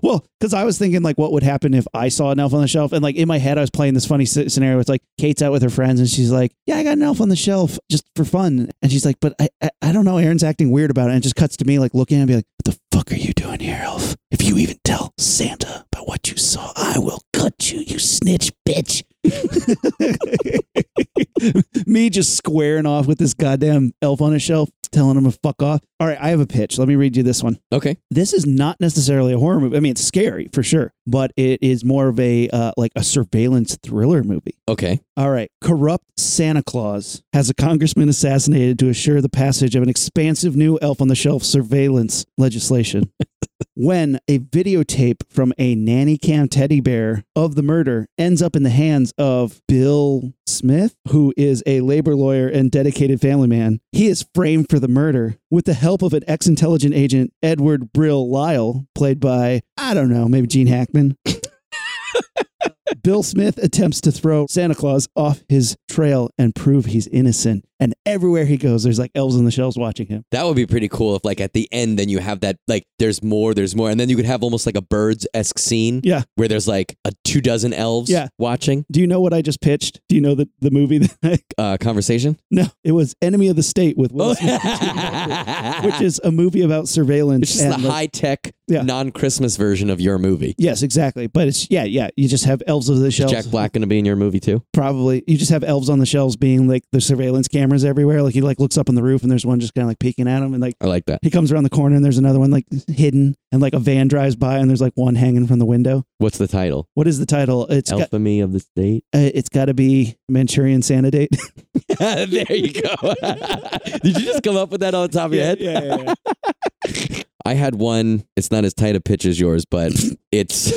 Well, 0.06 0.24
because 0.40 0.54
I 0.54 0.66
was 0.66 0.78
thinking 0.78 1.02
like, 1.02 1.18
what 1.18 1.32
would 1.32 1.42
happen 1.42 1.74
if 1.74 1.88
I 1.92 2.10
saw 2.10 2.30
an 2.30 2.40
elf 2.40 2.54
on 2.54 2.62
the 2.62 2.68
shelf, 2.68 2.92
and 2.92 3.02
like 3.02 3.16
in 3.16 3.28
my 3.28 3.40
head, 3.40 3.58
I 3.58 3.62
was 3.62 3.72
playing 3.72 3.96
this 3.96 4.06
funny 4.06 4.26
sce- 4.26 4.52
scenario. 4.52 4.80
It's 4.80 4.88
like 4.88 5.02
Kate's 5.18 5.42
out 5.42 5.52
with 5.52 5.64
her 5.64 5.70
friends, 5.70 6.00
and 6.00 6.08
she's 6.08 6.32
like, 6.32 6.52
"Yeah, 6.68 6.78
I 6.78 6.84
got 6.84 6.94
an 6.94 7.02
elf 7.02 7.22
on 7.22 7.30
the 7.30 7.36
shelf 7.36 7.80
just 7.90 8.06
for 8.16 8.24
fun," 8.24 8.70
and 8.84 8.92
she's 8.92 9.04
like, 9.04 9.20
"But 9.20 9.34
I, 9.40 9.50
I, 9.64 9.70
I 9.82 9.92
don't 9.92 10.06
know." 10.06 10.20
Aaron's 10.20 10.44
acting 10.44 10.70
weird 10.70 10.92
about 10.92 11.08
it, 11.08 11.14
and 11.14 11.18
it 11.18 11.24
just 11.24 11.36
cuts 11.36 11.58
to 11.58 11.66
me 11.66 11.80
like 11.80 11.96
looking 11.96 12.20
and 12.20 12.28
be 12.28 12.36
like, 12.36 12.46
"What 12.64 12.76
the 12.76 12.80
fuck 12.96 13.12
are 13.12 13.16
you 13.16 13.34
doing 13.34 13.62
here, 13.62 13.82
elf? 13.84 14.16
If 14.30 14.44
you 14.44 14.60
even 14.60 14.78
tell 14.84 15.16
Santa 15.18 15.86
about 15.92 16.08
what 16.08 16.30
you 16.30 16.38
saw, 16.38 16.72
I 16.76 17.00
will 17.00 17.22
cut 17.34 17.72
you, 17.72 17.80
you 17.80 17.98
snitch 17.98 18.52
bitch." 18.68 19.02
me 21.86 22.10
just 22.10 22.36
squaring 22.38 22.86
off 22.86 23.08
with 23.08 23.18
this 23.18 23.34
goddamn 23.34 23.94
elf 24.02 24.22
on 24.22 24.34
a 24.34 24.40
shelf, 24.40 24.70
telling 24.92 25.18
him 25.18 25.26
to 25.26 25.32
fuck 25.32 25.62
off. 25.62 25.82
All 26.00 26.08
right, 26.08 26.18
I 26.20 26.30
have 26.30 26.40
a 26.40 26.48
pitch. 26.48 26.78
Let 26.78 26.88
me 26.88 26.96
read 26.96 27.16
you 27.18 27.24
this 27.24 27.42
one 27.44 27.60
Okay. 27.72 27.98
this 28.12 28.34
is 28.34 28.46
not 28.46 28.80
necessarily 28.82 29.34
a 29.34 29.38
horror 29.40 29.60
movie. 29.60 29.78
I 29.78 29.80
mean, 29.80 29.92
it's 29.92 30.04
scary 30.04 30.50
for 30.54 30.64
sure, 30.64 30.94
but 31.08 31.32
it 31.38 31.60
is 31.62 31.84
more 31.86 32.08
of 32.10 32.20
a 32.20 32.50
uh, 32.50 32.72
like 32.78 32.92
a 32.96 33.04
surveillance 33.04 33.78
thriller 33.82 34.24
movie. 34.24 34.56
Okay. 34.68 35.02
All 35.18 35.30
right, 35.32 35.50
corrupt 35.62 36.06
Santa 36.18 36.62
Claus 36.64 37.24
has 37.34 37.50
a 37.50 37.54
congressman 37.54 38.10
assassinated 38.10 38.78
to 38.80 38.90
assure 38.90 39.22
the 39.22 39.30
passage 39.30 39.76
of 39.76 39.84
an 39.84 39.90
expansive 39.90 40.56
new 40.56 40.78
elf 40.82 41.02
on 41.02 41.08
the 41.08 41.16
shelf 41.16 41.44
surveillance 41.44 42.26
legislation. 42.38 43.12
when 43.76 44.20
a 44.28 44.40
videotape 44.40 45.22
from 45.30 45.54
a 45.58 45.76
nanny 45.76 46.18
cam 46.18 46.48
teddy 46.48 46.80
bear 46.80 47.24
of 47.36 47.56
the 47.56 47.64
murder 47.64 48.08
ends 48.18 48.42
up 48.42 48.56
in 48.56 48.64
the 48.64 48.70
hands 48.70 49.14
of 49.18 49.62
Bill 49.68 50.34
Smith, 50.48 50.96
who 51.10 51.34
is 51.38 51.64
a 51.66 51.82
labor 51.82 52.16
lawyer 52.16 52.48
and 52.48 52.72
dedicated 52.72 53.22
family 53.22 53.48
man, 53.48 53.80
he 53.92 54.08
is 54.08 54.26
framed 54.34 54.70
for 54.70 54.80
the 54.80 54.88
murder 54.88 55.38
with 55.50 55.66
the 55.66 55.74
help 55.74 56.02
of 56.02 56.14
an 56.14 56.24
ex 56.28 56.48
intelligent 56.48 56.94
agent, 56.94 57.34
Edward 57.42 57.92
Brill 57.92 58.30
Lyle, 58.30 58.86
played 58.96 59.20
by, 59.20 59.62
I 59.78 59.94
don't 59.94 60.10
know, 60.10 60.28
maybe 60.28 60.48
Gene 60.48 60.68
Hackman. 60.68 61.18
Bill 63.06 63.22
Smith 63.22 63.60
attempts 63.60 64.02
to 64.02 64.12
throw 64.12 64.48
Santa 64.50 64.74
Claus 64.74 65.08
off 65.16 65.44
his 65.48 65.78
trail 65.88 66.32
and 66.40 66.56
prove 66.56 66.86
he's 66.86 67.06
innocent. 67.08 67.64
And 67.80 67.94
everywhere 68.06 68.46
he 68.46 68.56
goes, 68.58 68.84
there's 68.84 68.98
like 68.98 69.12
elves 69.14 69.36
on 69.38 69.44
the 69.46 69.52
shelves 69.52 69.78
watching 69.78 70.08
him. 70.08 70.24
That 70.32 70.46
would 70.46 70.56
be 70.56 70.66
pretty 70.66 70.88
cool 70.88 71.16
if, 71.18 71.26
like, 71.26 71.42
at 71.42 71.52
the 71.52 71.68
end, 71.74 72.00
then 72.00 72.08
you 72.08 72.20
have 72.20 72.40
that, 72.40 72.56
like, 72.70 72.86
there's 73.00 73.22
more, 73.22 73.54
there's 73.54 73.76
more. 73.76 73.90
And 73.90 74.00
then 74.00 74.08
you 74.08 74.16
could 74.16 74.26
have 74.26 74.44
almost 74.44 74.66
like 74.66 74.78
a 74.78 74.82
birds 74.82 75.28
esque 75.34 75.60
scene 75.60 76.00
Yeah. 76.04 76.24
where 76.36 76.48
there's 76.48 76.70
like 76.70 76.98
a 77.04 77.12
two 77.26 77.42
dozen 77.42 77.74
elves 77.74 78.10
Yeah. 78.10 78.30
watching 78.40 78.86
Do 78.90 79.02
you 79.02 79.08
know 79.08 79.20
what 79.20 79.34
I 79.34 79.42
just 79.42 79.60
pitched? 79.62 80.00
Do 80.08 80.16
you 80.16 80.22
know 80.22 80.36
the, 80.36 80.50
the 80.62 80.72
movie 80.72 81.00
that 81.00 81.18
I, 81.22 81.40
uh, 81.62 81.78
conversation. 81.78 82.40
No, 82.50 82.66
it 82.86 82.94
was 82.94 83.14
Enemy 83.22 83.50
of 83.50 83.56
the 83.58 83.64
State 83.64 83.98
with 83.98 84.14
Will. 84.14 84.34
Smith, 84.36 84.66
and 84.66 85.86
which 85.86 86.02
is 86.02 86.20
a 86.24 86.32
movie 86.32 86.62
about 86.62 86.88
surveillance. 86.88 87.44
It's 87.44 87.52
just 87.54 87.66
and, 87.66 87.74
the 87.84 87.88
like- 87.88 87.94
high 87.96 88.08
tech, 88.08 88.56
Yeah. 88.68 88.82
non 88.82 89.12
Christmas 89.12 89.58
version 89.58 89.90
of 89.90 90.02
your 90.02 90.18
movie. 90.18 90.56
Yes, 90.58 90.82
exactly. 90.82 91.28
But 91.28 91.48
it's 91.48 91.70
yeah, 91.70 91.84
yeah. 91.84 92.10
You 92.16 92.28
just 92.28 92.46
have 92.46 92.64
elves 92.68 92.90
of 92.90 93.00
the 93.00 93.08
Is 93.08 93.14
shelves. 93.14 93.32
Jack 93.32 93.46
Black 93.46 93.74
going 93.74 93.82
to 93.82 93.88
be 93.88 94.00
in 94.00 94.06
your 94.06 94.16
movie 94.16 94.40
too? 94.40 94.64
Probably. 94.74 95.24
You 95.28 95.38
just 95.38 95.52
have 95.52 95.64
elves 95.64 95.90
on 95.90 96.00
the 96.00 96.06
shelves 96.06 96.36
being 96.36 96.68
like 96.68 96.84
the 96.92 97.02
surveillance 97.02 97.48
cameras 97.48 97.86
everywhere. 97.86 98.24
Like 98.24 98.34
he 98.34 98.42
like 98.42 98.60
looks 98.60 98.78
up 98.78 98.90
on 98.90 98.96
the 98.96 99.04
roof 99.04 99.22
and 99.22 99.32
there's 99.32 99.46
one 99.46 99.60
just 99.60 99.74
kind 99.76 99.84
of 99.84 99.90
like 99.90 100.00
peeking 100.00 100.28
at 100.28 100.42
him 100.42 100.54
and 100.54 100.62
like 100.62 100.76
I 100.82 100.86
like 100.86 101.06
that. 101.06 101.20
he 101.22 101.30
comes 101.30 101.52
around 101.52 101.64
the 101.64 101.70
corner 101.70 101.96
and 101.96 102.04
there's 102.04 102.18
another 102.18 102.40
one 102.40 102.52
like 102.52 102.66
hidden 102.88 103.36
and 103.52 103.62
like 103.62 103.74
a 103.74 103.80
van 103.80 104.08
drives 104.08 104.36
by 104.36 104.58
and 104.58 104.70
there's 104.70 104.82
like 104.82 104.94
one 104.96 105.16
hanging 105.16 105.48
from 105.48 105.60
the 105.60 105.66
window. 105.66 106.04
What's 106.18 106.38
the 106.38 106.48
title? 106.48 106.90
What 106.94 107.08
is 107.08 107.20
the 107.20 107.26
title? 107.26 107.68
It's 107.68 107.92
got 107.92 108.14
of 108.14 108.52
the 108.52 108.60
State. 108.60 109.04
uh, 109.14 109.30
it's 109.34 109.50
got 109.50 109.66
to 109.66 109.74
be 109.74 110.18
Manchurian 110.28 110.82
Santa 110.82 111.12
Date. 111.12 111.30
there 112.00 112.52
you 112.52 112.82
go. 112.82 113.14
Did 114.04 114.18
you 114.18 114.26
just 114.26 114.44
come 114.44 114.58
up 114.58 114.72
with 114.72 114.82
that 114.82 114.94
on 114.94 115.04
the 115.08 115.14
top 115.14 115.28
of 115.28 115.34
your 115.34 115.44
head? 115.44 115.60
yeah, 115.60 115.84
yeah, 115.84 115.98
yeah. 115.98 116.14
I 117.46 117.54
had 117.54 117.76
one. 117.76 118.26
It's 118.36 118.50
not 118.52 118.66
as 118.66 118.74
tight 118.74 118.96
a 118.96 119.02
pitch 119.02 119.26
as 119.26 119.40
yours, 119.40 119.66
but 119.66 119.94
it's 120.32 120.74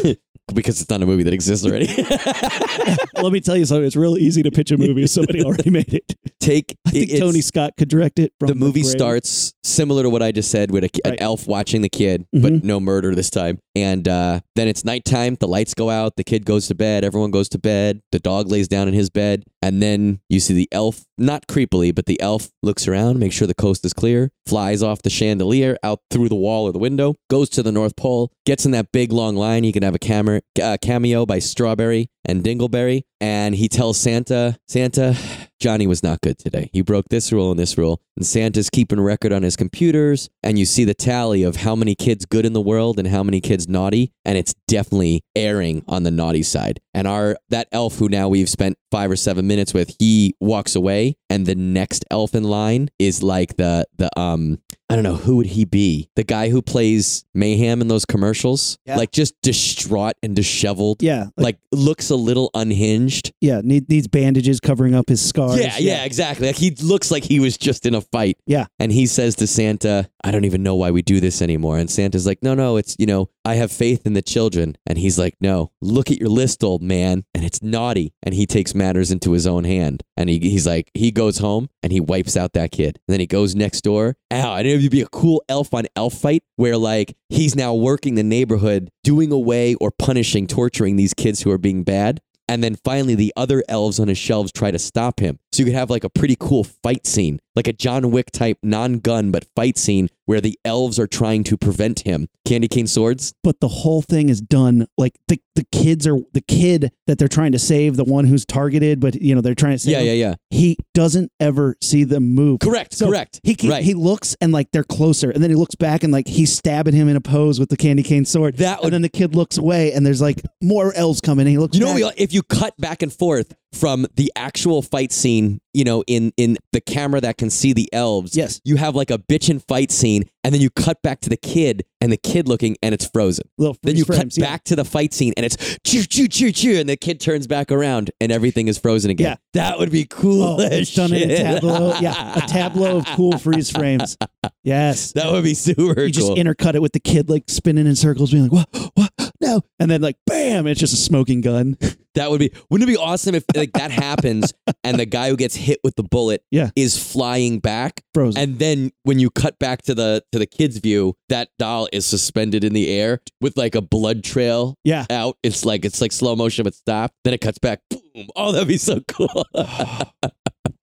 because 0.55 0.81
it's 0.81 0.91
not 0.91 1.03
a 1.03 1.07
movie 1.07 1.23
that 1.25 1.33
exists 1.35 1.65
already. 1.67 1.87
Let 3.23 3.33
me 3.33 3.41
tell 3.41 3.57
you 3.57 3.65
something. 3.65 3.85
It's 3.85 3.97
real 3.97 4.17
easy 4.17 4.43
to 4.43 4.51
pitch 4.51 4.71
a 4.71 4.77
movie 4.79 5.05
if 5.05 5.11
somebody 5.11 5.43
already 5.45 5.71
made 5.71 5.93
it. 5.93 6.15
Take 6.41 6.77
I 6.87 6.91
think 6.91 7.19
Tony 7.19 7.41
Scott 7.41 7.73
could 7.77 7.89
direct 7.89 8.19
it. 8.19 8.33
The 8.41 8.55
movie 8.55 8.83
grave. 8.83 8.91
starts 8.93 9.53
similar 9.65 10.03
to 10.05 10.11
what 10.11 10.23
I 10.23 10.33
just 10.33 10.51
said 10.51 10.71
with 10.71 10.85
a, 10.85 10.91
an 11.05 11.11
Right. 11.13 11.21
elf 11.21 11.47
watching 11.47 11.83
the 11.83 11.89
kid, 11.89 12.27
Mhm. 12.35 12.43
but 12.43 12.65
no 12.65 12.81
murder 12.81 13.15
this 13.15 13.29
time. 13.31 13.59
And 13.75 14.07
uh, 14.09 14.41
then 14.57 14.69
it's 14.69 14.85
nighttime. 14.85 15.37
The 15.39 15.49
lights 15.49 15.75
go 15.75 15.91
out. 15.91 16.17
The 16.17 16.25
kid 16.25 16.45
goes 16.45 16.69
to 16.69 16.75
bed. 16.75 17.05
Everyone 17.05 17.31
goes 17.31 17.49
to 17.51 17.59
bed. 17.59 18.01
The 18.13 18.19
dog 18.19 18.51
lays 18.51 18.69
down 18.69 18.89
in 18.89 18.95
his 18.95 19.11
bed. 19.11 19.45
And 19.63 19.83
then 19.83 20.21
you 20.29 20.41
see 20.41 20.55
the 20.55 20.69
elf, 20.73 21.05
not 21.19 21.47
creepily, 21.49 21.95
but 21.95 22.07
the 22.07 22.21
elf 22.21 22.51
looks 22.63 22.87
around, 22.89 23.19
makes 23.19 23.35
sure 23.35 23.47
the 23.47 23.55
coast 23.55 23.85
is 23.85 23.93
clear, 23.93 24.31
flies 24.47 24.83
off 24.83 25.03
the 25.03 25.11
chandelier 25.11 25.77
out 25.83 26.01
through 26.11 26.29
the 26.29 26.37
wall 26.37 26.65
or 26.67 26.73
the 26.73 26.79
window, 26.79 27.17
goes 27.29 27.49
to 27.51 27.63
the 27.63 27.73
North 27.73 27.97
Pole, 27.97 28.31
gets 28.47 28.65
in 28.65 28.71
that 28.73 28.93
big 28.93 29.13
long 29.13 29.35
line. 29.37 29.65
You 29.65 29.73
can 29.73 29.83
have 29.83 29.95
a 29.97 29.99
camera, 29.99 30.38
Uh, 30.61 30.77
cameo 30.83 31.25
by 31.27 31.39
Strawberry 31.39 32.11
and 32.25 32.43
Dingleberry. 32.43 33.03
And 33.21 33.55
he 33.55 33.69
tells 33.69 33.99
Santa, 33.99 34.57
Santa, 34.69 35.17
Johnny 35.61 35.87
was 35.87 36.03
not 36.03 36.21
good 36.21 36.39
today. 36.39 36.71
He 36.73 36.83
broke 36.83 37.07
this 37.09 37.33
rule 37.33 37.51
and 37.51 37.59
this 37.59 37.77
rule. 37.77 38.01
And 38.17 38.27
Santa's 38.27 38.71
keeping 38.71 39.01
record 39.01 39.33
on 39.33 39.43
his 39.43 39.57
computers. 39.57 40.29
And 40.43 40.59
you 40.59 40.65
see 40.65 40.85
the 40.85 40.95
tally 40.95 41.43
of 41.43 41.57
how 41.57 41.75
many 41.75 41.95
kids 41.95 42.25
good 42.27 42.45
in 42.47 42.53
the 42.53 42.61
world 42.61 42.99
and 42.99 43.09
how 43.09 43.23
many 43.23 43.41
kids 43.41 43.69
naughty. 43.69 44.13
And 44.25 44.37
it's 44.39 44.55
definitely 44.67 45.23
erring 45.37 45.85
on 45.89 46.03
the 46.03 46.11
naughty 46.11 46.43
side. 46.43 46.81
And 46.95 47.07
our 47.07 47.37
that 47.51 47.69
elf 47.73 47.99
who 47.99 48.09
now 48.09 48.29
we've 48.29 48.49
spent 48.49 48.77
five 48.91 49.11
or 49.11 49.17
seven 49.17 49.47
minutes 49.47 49.73
with, 49.75 49.95
he 49.99 50.35
walks 50.41 50.75
away. 50.75 51.17
And 51.31 51.47
the 51.47 51.55
next 51.55 52.05
elf 52.11 52.35
in 52.35 52.45
line 52.45 52.89
is 52.99 53.23
like 53.23 53.57
the 53.57 53.87
the 53.97 54.11
um 54.19 54.59
I 54.91 54.95
don't 54.95 55.05
know 55.05 55.17
who 55.17 55.37
would 55.37 55.47
he 55.47 55.67
be? 55.67 56.09
The 56.17 56.25
guy 56.25 56.49
who 56.49 56.63
plays 56.63 57.25
Mayhem 57.35 57.83
in 57.83 57.89
those 57.89 58.07
commercials, 58.07 58.79
Yeah. 58.87 58.97
like 58.97 59.13
just 59.13 59.35
distraught 59.43 60.15
and 60.23 60.35
disheveled, 60.35 61.03
Yeah, 61.03 61.25
like, 61.37 61.45
like 61.45 61.59
looks 61.73 62.09
a 62.09 62.17
little 62.17 62.51
unhinged. 62.55 63.33
yeah, 63.43 63.61
need, 63.63 63.91
needs 63.91 64.09
bandages 64.09 64.61
covering 64.61 64.95
up 64.95 65.11
his 65.11 65.21
scars. 65.57 65.81
Yeah, 65.81 65.97
yeah, 65.97 66.05
exactly. 66.05 66.47
Like 66.47 66.57
he 66.57 66.71
looks 66.83 67.11
like 67.11 67.25
he 67.25 67.41
was 67.41 67.57
just 67.57 67.87
in 67.87 67.95
a 67.95 68.01
fight. 68.01 68.39
Yeah. 68.47 68.67
And 68.79 68.93
he 68.93 69.07
says 69.07 69.35
to 69.37 69.47
Santa, 69.47 70.09
I 70.23 70.31
don't 70.31 70.45
even 70.45 70.63
know 70.63 70.75
why 70.75 70.91
we 70.91 71.03
do 71.03 71.21
this 71.21 71.41
anymore. 71.43 71.79
And 71.79 71.91
Santa's 71.91 72.27
like, 72.27 72.43
No, 72.43 72.55
no, 72.55 72.77
it's, 72.77 72.97
you 72.99 73.07
know, 73.07 73.31
I 73.45 73.55
have 73.55 73.73
faith 73.73 74.07
in 74.07 74.15
the 74.15 74.23
children. 74.23 74.77
And 74.87 74.99
he's 74.99 75.19
like, 75.19 75.35
No, 75.41 75.73
look 75.81 76.11
at 76.11 76.19
your 76.19 76.29
list, 76.29 76.65
old 76.65 76.83
man. 76.83 77.25
And 77.35 77.45
it's 77.45 77.63
naughty. 77.63 78.13
And 78.23 78.35
he 78.35 78.47
takes 78.47 78.75
matters 78.75 79.11
into 79.11 79.33
his 79.33 79.47
own 79.47 79.65
hand. 79.65 80.03
And 80.17 80.29
he, 80.29 80.39
he's 80.41 80.67
like, 80.67 80.91
he 80.95 81.11
goes 81.11 81.39
home 81.39 81.69
and 81.83 81.93
he 81.93 82.01
wipes 82.01 82.37
out 82.37 82.53
that 82.55 82.73
kid. 82.73 82.99
And 83.07 83.13
then 83.13 83.21
he 83.21 83.27
goes 83.27 83.55
next 83.55 83.83
door. 83.83 84.17
Ow, 84.33 84.53
I 84.53 84.63
didn't 84.63 84.81
it'd 84.81 84.91
be 84.91 85.01
a 85.01 85.07
cool 85.07 85.43
elf 85.49 85.73
on 85.73 85.85
elf 85.97 86.15
fight 86.15 86.43
where 86.57 86.77
like 86.77 87.17
he's 87.29 87.55
now 87.55 87.75
working 87.75 88.15
the 88.15 88.23
neighborhood, 88.23 88.91
doing 89.05 89.33
away 89.33 89.75
or 89.77 89.91
punishing, 89.91 90.47
torturing 90.47 90.97
these 90.97 91.15
kids 91.15 91.43
who 91.43 91.51
are 91.51 91.59
being 91.59 91.85
bad. 91.85 92.21
And 92.49 92.65
then 92.65 92.77
finally, 92.77 93.15
the 93.15 93.33
other 93.37 93.63
elves 93.69 94.01
on 94.01 94.09
his 94.09 94.19
shelves 94.19 94.53
try 94.53 94.71
to 94.71 94.79
stop 94.79 95.21
him. 95.21 95.39
So 95.53 95.61
you 95.63 95.67
could 95.67 95.75
have 95.75 95.91
like 95.91 96.05
a 96.05 96.11
pretty 96.11 96.37
cool 96.39 96.63
fight 96.65 97.07
scene, 97.07 97.41
like 97.57 97.67
a 97.67 97.73
John 97.73 98.11
Wick 98.11 98.31
type 98.31 98.59
non 98.63 98.99
gun, 98.99 99.31
but 99.31 99.47
fight 99.57 99.79
scene 99.79 100.09
where 100.27 100.43
the 100.43 100.59
elves 100.63 100.99
are 100.99 101.07
trying 101.07 101.43
to 101.45 101.57
prevent 101.57 102.01
him. 102.01 102.29
Candy 102.47 102.69
cane 102.69 102.87
swords? 102.87 103.33
But 103.43 103.61
the 103.61 103.69
whole 103.69 104.03
thing 104.03 104.29
is 104.29 104.43
done 104.43 104.87
like 104.99 105.15
the 105.29 105.41
the 105.55 105.65
kids 105.73 106.07
are 106.07 106.19
the 106.35 106.43
kid 106.43 106.93
that 107.07 107.19
they're 107.19 107.29
trying 107.29 107.53
to 107.53 107.59
save, 107.59 107.97
the 107.97 108.05
one 108.05 108.27
who's 108.27 108.45
targeted, 108.45 109.01
but 109.01 109.15
you 109.15 109.35
know 109.35 109.41
they're 109.41 109.55
trying 109.55 109.73
to 109.73 109.79
save. 109.79 109.93
Yeah, 109.93 110.01
him, 110.01 110.07
yeah, 110.07 110.13
yeah. 110.13 110.35
He 110.51 110.77
doesn't 110.93 111.33
ever 111.41 111.77
see 111.83 112.05
them 112.05 112.35
move. 112.35 112.61
Correct, 112.61 112.93
So 112.95 113.09
correct. 113.09 113.41
He 113.43 113.55
can, 113.55 113.71
right. 113.71 113.83
he 113.83 113.95
looks 113.95 114.37
and 114.43 114.53
like 114.53 114.71
they're 114.71 114.85
closer, 114.85 115.31
and 115.31 115.43
then 115.43 115.51
he 115.51 115.57
looks 115.57 115.75
back 115.75 116.05
and 116.05 116.13
like 116.13 116.29
he's 116.29 116.55
stabbing 116.55 116.95
him 116.95 117.09
in 117.09 117.17
a 117.17 117.21
pose 117.23 117.59
with 117.59 117.71
the 117.71 117.77
candy 117.77 118.03
cane 118.03 118.27
sword. 118.27 118.59
That 118.59 118.81
would- 118.81 118.85
and 118.89 118.93
then 118.95 119.03
the 119.03 119.09
kid 119.09 119.35
looks 119.35 119.57
away, 119.57 119.93
and 119.93 120.05
there's 120.07 120.21
like 120.21 120.43
more 120.63 120.93
elves 120.95 121.21
coming. 121.23 121.47
And 121.47 121.51
he 121.51 121.59
looks. 121.59 121.77
You 121.77 121.85
know, 121.87 121.95
back. 122.09 122.15
if 122.21 122.33
you 122.35 122.43
cut 122.43 122.75
back 122.79 123.03
and 123.03 123.13
forth 123.13 123.55
from 123.73 124.07
the 124.15 124.33
actual 124.37 124.81
fight 124.83 125.13
scene, 125.13 125.61
you 125.75 125.85
know, 125.85 126.03
in 126.07 126.33
in 126.37 126.57
the 126.73 126.81
camera 126.81 127.21
that 127.21 127.37
can 127.37 127.51
see 127.51 127.73
the 127.73 127.89
elves, 127.93 128.37
Yes. 128.37 128.61
you 128.65 128.77
have 128.77 128.95
like 128.95 129.11
a 129.11 129.19
bitchin' 129.19 129.63
fight 129.67 129.91
scene, 129.91 130.25
and 130.43 130.55
then 130.55 130.61
you 130.63 130.71
cut 130.71 131.03
back 131.03 131.21
to 131.21 131.29
the 131.29 131.37
kid 131.37 131.85
and 132.01 132.11
the 132.11 132.17
kid 132.17 132.49
looking, 132.49 132.77
and 132.83 132.95
it's 132.95 133.07
frozen. 133.07 133.45
little 133.59 133.77
Then 133.83 133.97
you 133.97 134.05
frames, 134.05 134.37
cut 134.37 134.39
yeah. 134.39 134.45
back 134.51 134.65
to 134.65 134.77
the 134.77 134.85
fight 134.85 135.13
scene, 135.13 135.33
and 135.37 135.45
it's 135.45 135.57
choo 135.85 136.03
choo 136.05 136.29
choo 136.29 136.51
choo, 136.53 136.79
and 136.79 136.89
the 136.89 136.97
kid 136.97 137.21
turns 137.21 137.47
back 137.47 137.71
around, 137.71 138.11
and 138.21 138.33
everything 138.33 138.69
is 138.69 138.79
frozen 138.79 139.11
again. 139.11 139.33
Yeah. 139.33 139.37
that 139.55 139.79
would 139.79 139.91
be 139.93 140.05
cool. 140.07 140.43
Oh, 140.43 140.57
it's 140.61 140.95
done 140.95 141.13
in 141.13 141.31
a 141.31 141.37
tableau. 141.37 141.95
Yeah, 142.01 142.39
a 142.39 142.49
tableau 142.49 142.99
of 142.99 143.07
cool 143.07 143.37
freeze 143.39 143.71
frames. 143.71 144.17
Yes. 144.65 145.13
That 145.13 145.33
would 145.33 145.45
be 145.45 145.55
super 145.55 146.03
you 146.03 146.11
just 146.11 146.33
intercut 146.33 146.75
it 146.75 146.83
with 146.83 146.93
the 146.93 147.01
kid 147.01 147.31
like 147.31 147.45
spinning 147.49 147.87
in 147.87 147.97
circles, 147.97 148.31
being 148.33 148.49
like, 148.49 148.53
"What? 148.71 148.91
What? 148.95 149.33
No!" 149.41 149.63
And 149.79 149.91
then 149.91 150.03
like, 150.03 150.17
bam! 150.27 150.67
It's 150.67 150.79
just 150.81 150.93
a 150.93 150.97
smoking 150.97 151.41
gun. 151.41 151.79
that 152.19 152.31
would 152.31 152.41
be. 152.41 152.51
Wouldn't 152.71 152.89
it 152.89 152.93
be 152.93 152.97
awesome 152.99 153.35
if 153.35 153.45
like 153.57 153.73
that 153.73 153.91
happens, 153.91 154.53
and 154.85 154.99
the 154.99 155.07
guy 155.07 155.31
who 155.31 155.37
gets 155.37 155.57
hit 155.57 155.79
with 155.83 155.97
the 155.97 156.03
bullet 156.03 156.43
Yeah. 156.51 156.71
is 156.77 156.97
flying 157.03 157.59
back, 157.61 158.03
Frozen. 158.15 158.41
and 158.43 158.59
then 158.59 158.91
when 159.05 159.19
you 159.19 159.31
cut 159.31 159.59
back 159.59 159.83
to 159.83 159.95
the 159.95 160.23
to 160.33 160.39
the 160.39 160.47
kid's 160.47 160.79
view, 160.79 161.15
that 161.29 161.49
doll 161.59 161.89
is 161.93 162.05
suspended 162.07 162.65
in 162.65 162.73
the 162.75 162.89
air 162.91 163.21
with 163.41 163.57
like 163.57 163.75
a 163.75 163.81
blood 163.81 164.23
trail 164.25 164.77
yeah. 164.85 165.07
out. 165.11 165.37
It's 165.43 165.65
like 165.65 165.85
it's 165.85 166.01
like 166.01 166.13
slow 166.13 166.37
motion 166.37 166.65
but 166.65 166.75
stop. 166.75 167.13
Then 167.25 167.35
it 167.35 167.41
cuts 167.41 167.59
back. 167.59 167.81
Boom! 167.91 168.27
Oh, 168.37 168.53
that'd 168.53 168.69
be 168.69 168.79
so 168.79 169.01
cool. 169.09 169.47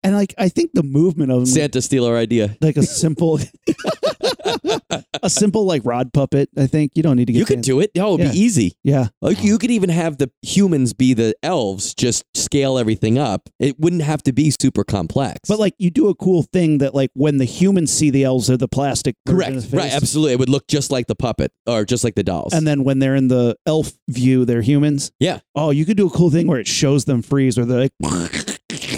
And 0.02 0.14
like, 0.14 0.34
I 0.36 0.50
think 0.50 0.72
the 0.74 0.82
movement 0.82 1.30
of 1.32 1.38
them, 1.38 1.46
Santa 1.46 1.80
steal 1.80 2.04
our 2.04 2.14
idea. 2.18 2.54
like 2.60 2.76
a 2.76 2.82
simple, 2.82 3.38
a 5.24 5.30
simple 5.30 5.64
like 5.64 5.82
rod 5.84 6.12
puppet. 6.12 6.48
I 6.56 6.66
think 6.66 6.92
you 6.94 7.02
don't 7.02 7.16
need 7.16 7.26
to 7.26 7.32
get. 7.32 7.38
You 7.40 7.44
could 7.46 7.62
do 7.62 7.80
it. 7.80 7.90
Oh, 7.98 8.14
it'd 8.14 8.26
Yeah. 8.26 8.32
be 8.32 8.38
easy. 8.38 8.76
Yeah, 8.84 9.08
Like 9.20 9.42
you 9.42 9.58
could 9.58 9.70
even 9.70 9.88
have 9.90 10.18
the 10.18 10.30
humans 10.42 10.92
be 10.92 11.14
the 11.14 11.34
elves, 11.42 11.94
just 11.94 12.24
scale 12.34 12.78
everything 12.78 13.18
up. 13.18 13.48
It 13.58 13.80
wouldn't 13.80 14.02
have 14.02 14.22
to 14.24 14.32
be 14.32 14.50
super 14.50 14.84
complex. 14.84 15.40
but 15.48 15.58
like 15.58 15.74
you 15.78 15.90
do 15.90 16.08
a 16.08 16.14
cool 16.14 16.42
thing 16.52 16.78
that 16.78 16.94
like 16.94 17.10
when 17.14 17.38
the 17.38 17.44
humans 17.44 17.90
see 17.92 18.10
the 18.10 18.24
elves, 18.24 18.46
they're 18.46 18.56
the 18.56 18.68
plastic. 18.68 19.16
correct, 19.26 19.70
the 19.70 19.76
right? 19.76 19.92
Absolutely, 19.92 20.32
it 20.34 20.38
would 20.38 20.48
look 20.48 20.68
just 20.68 20.90
like 20.90 21.06
the 21.06 21.14
puppet 21.16 21.50
or 21.66 21.84
just 21.84 22.04
like 22.04 22.14
the 22.14 22.22
dolls. 22.22 22.52
And 22.52 22.66
then 22.66 22.84
when 22.84 22.98
they're 22.98 23.16
in 23.16 23.28
the 23.28 23.56
elf 23.66 23.92
view, 24.08 24.44
they're 24.44 24.62
humans. 24.62 25.10
Yeah. 25.18 25.40
Oh, 25.56 25.70
you 25.70 25.84
could 25.86 25.96
do 25.96 26.06
a 26.06 26.10
cool 26.10 26.30
thing 26.30 26.46
where 26.46 26.60
it 26.60 26.66
shows 26.66 27.04
them 27.06 27.22
freeze, 27.22 27.58
or 27.58 27.64
they're 27.64 27.80
like 27.80 27.92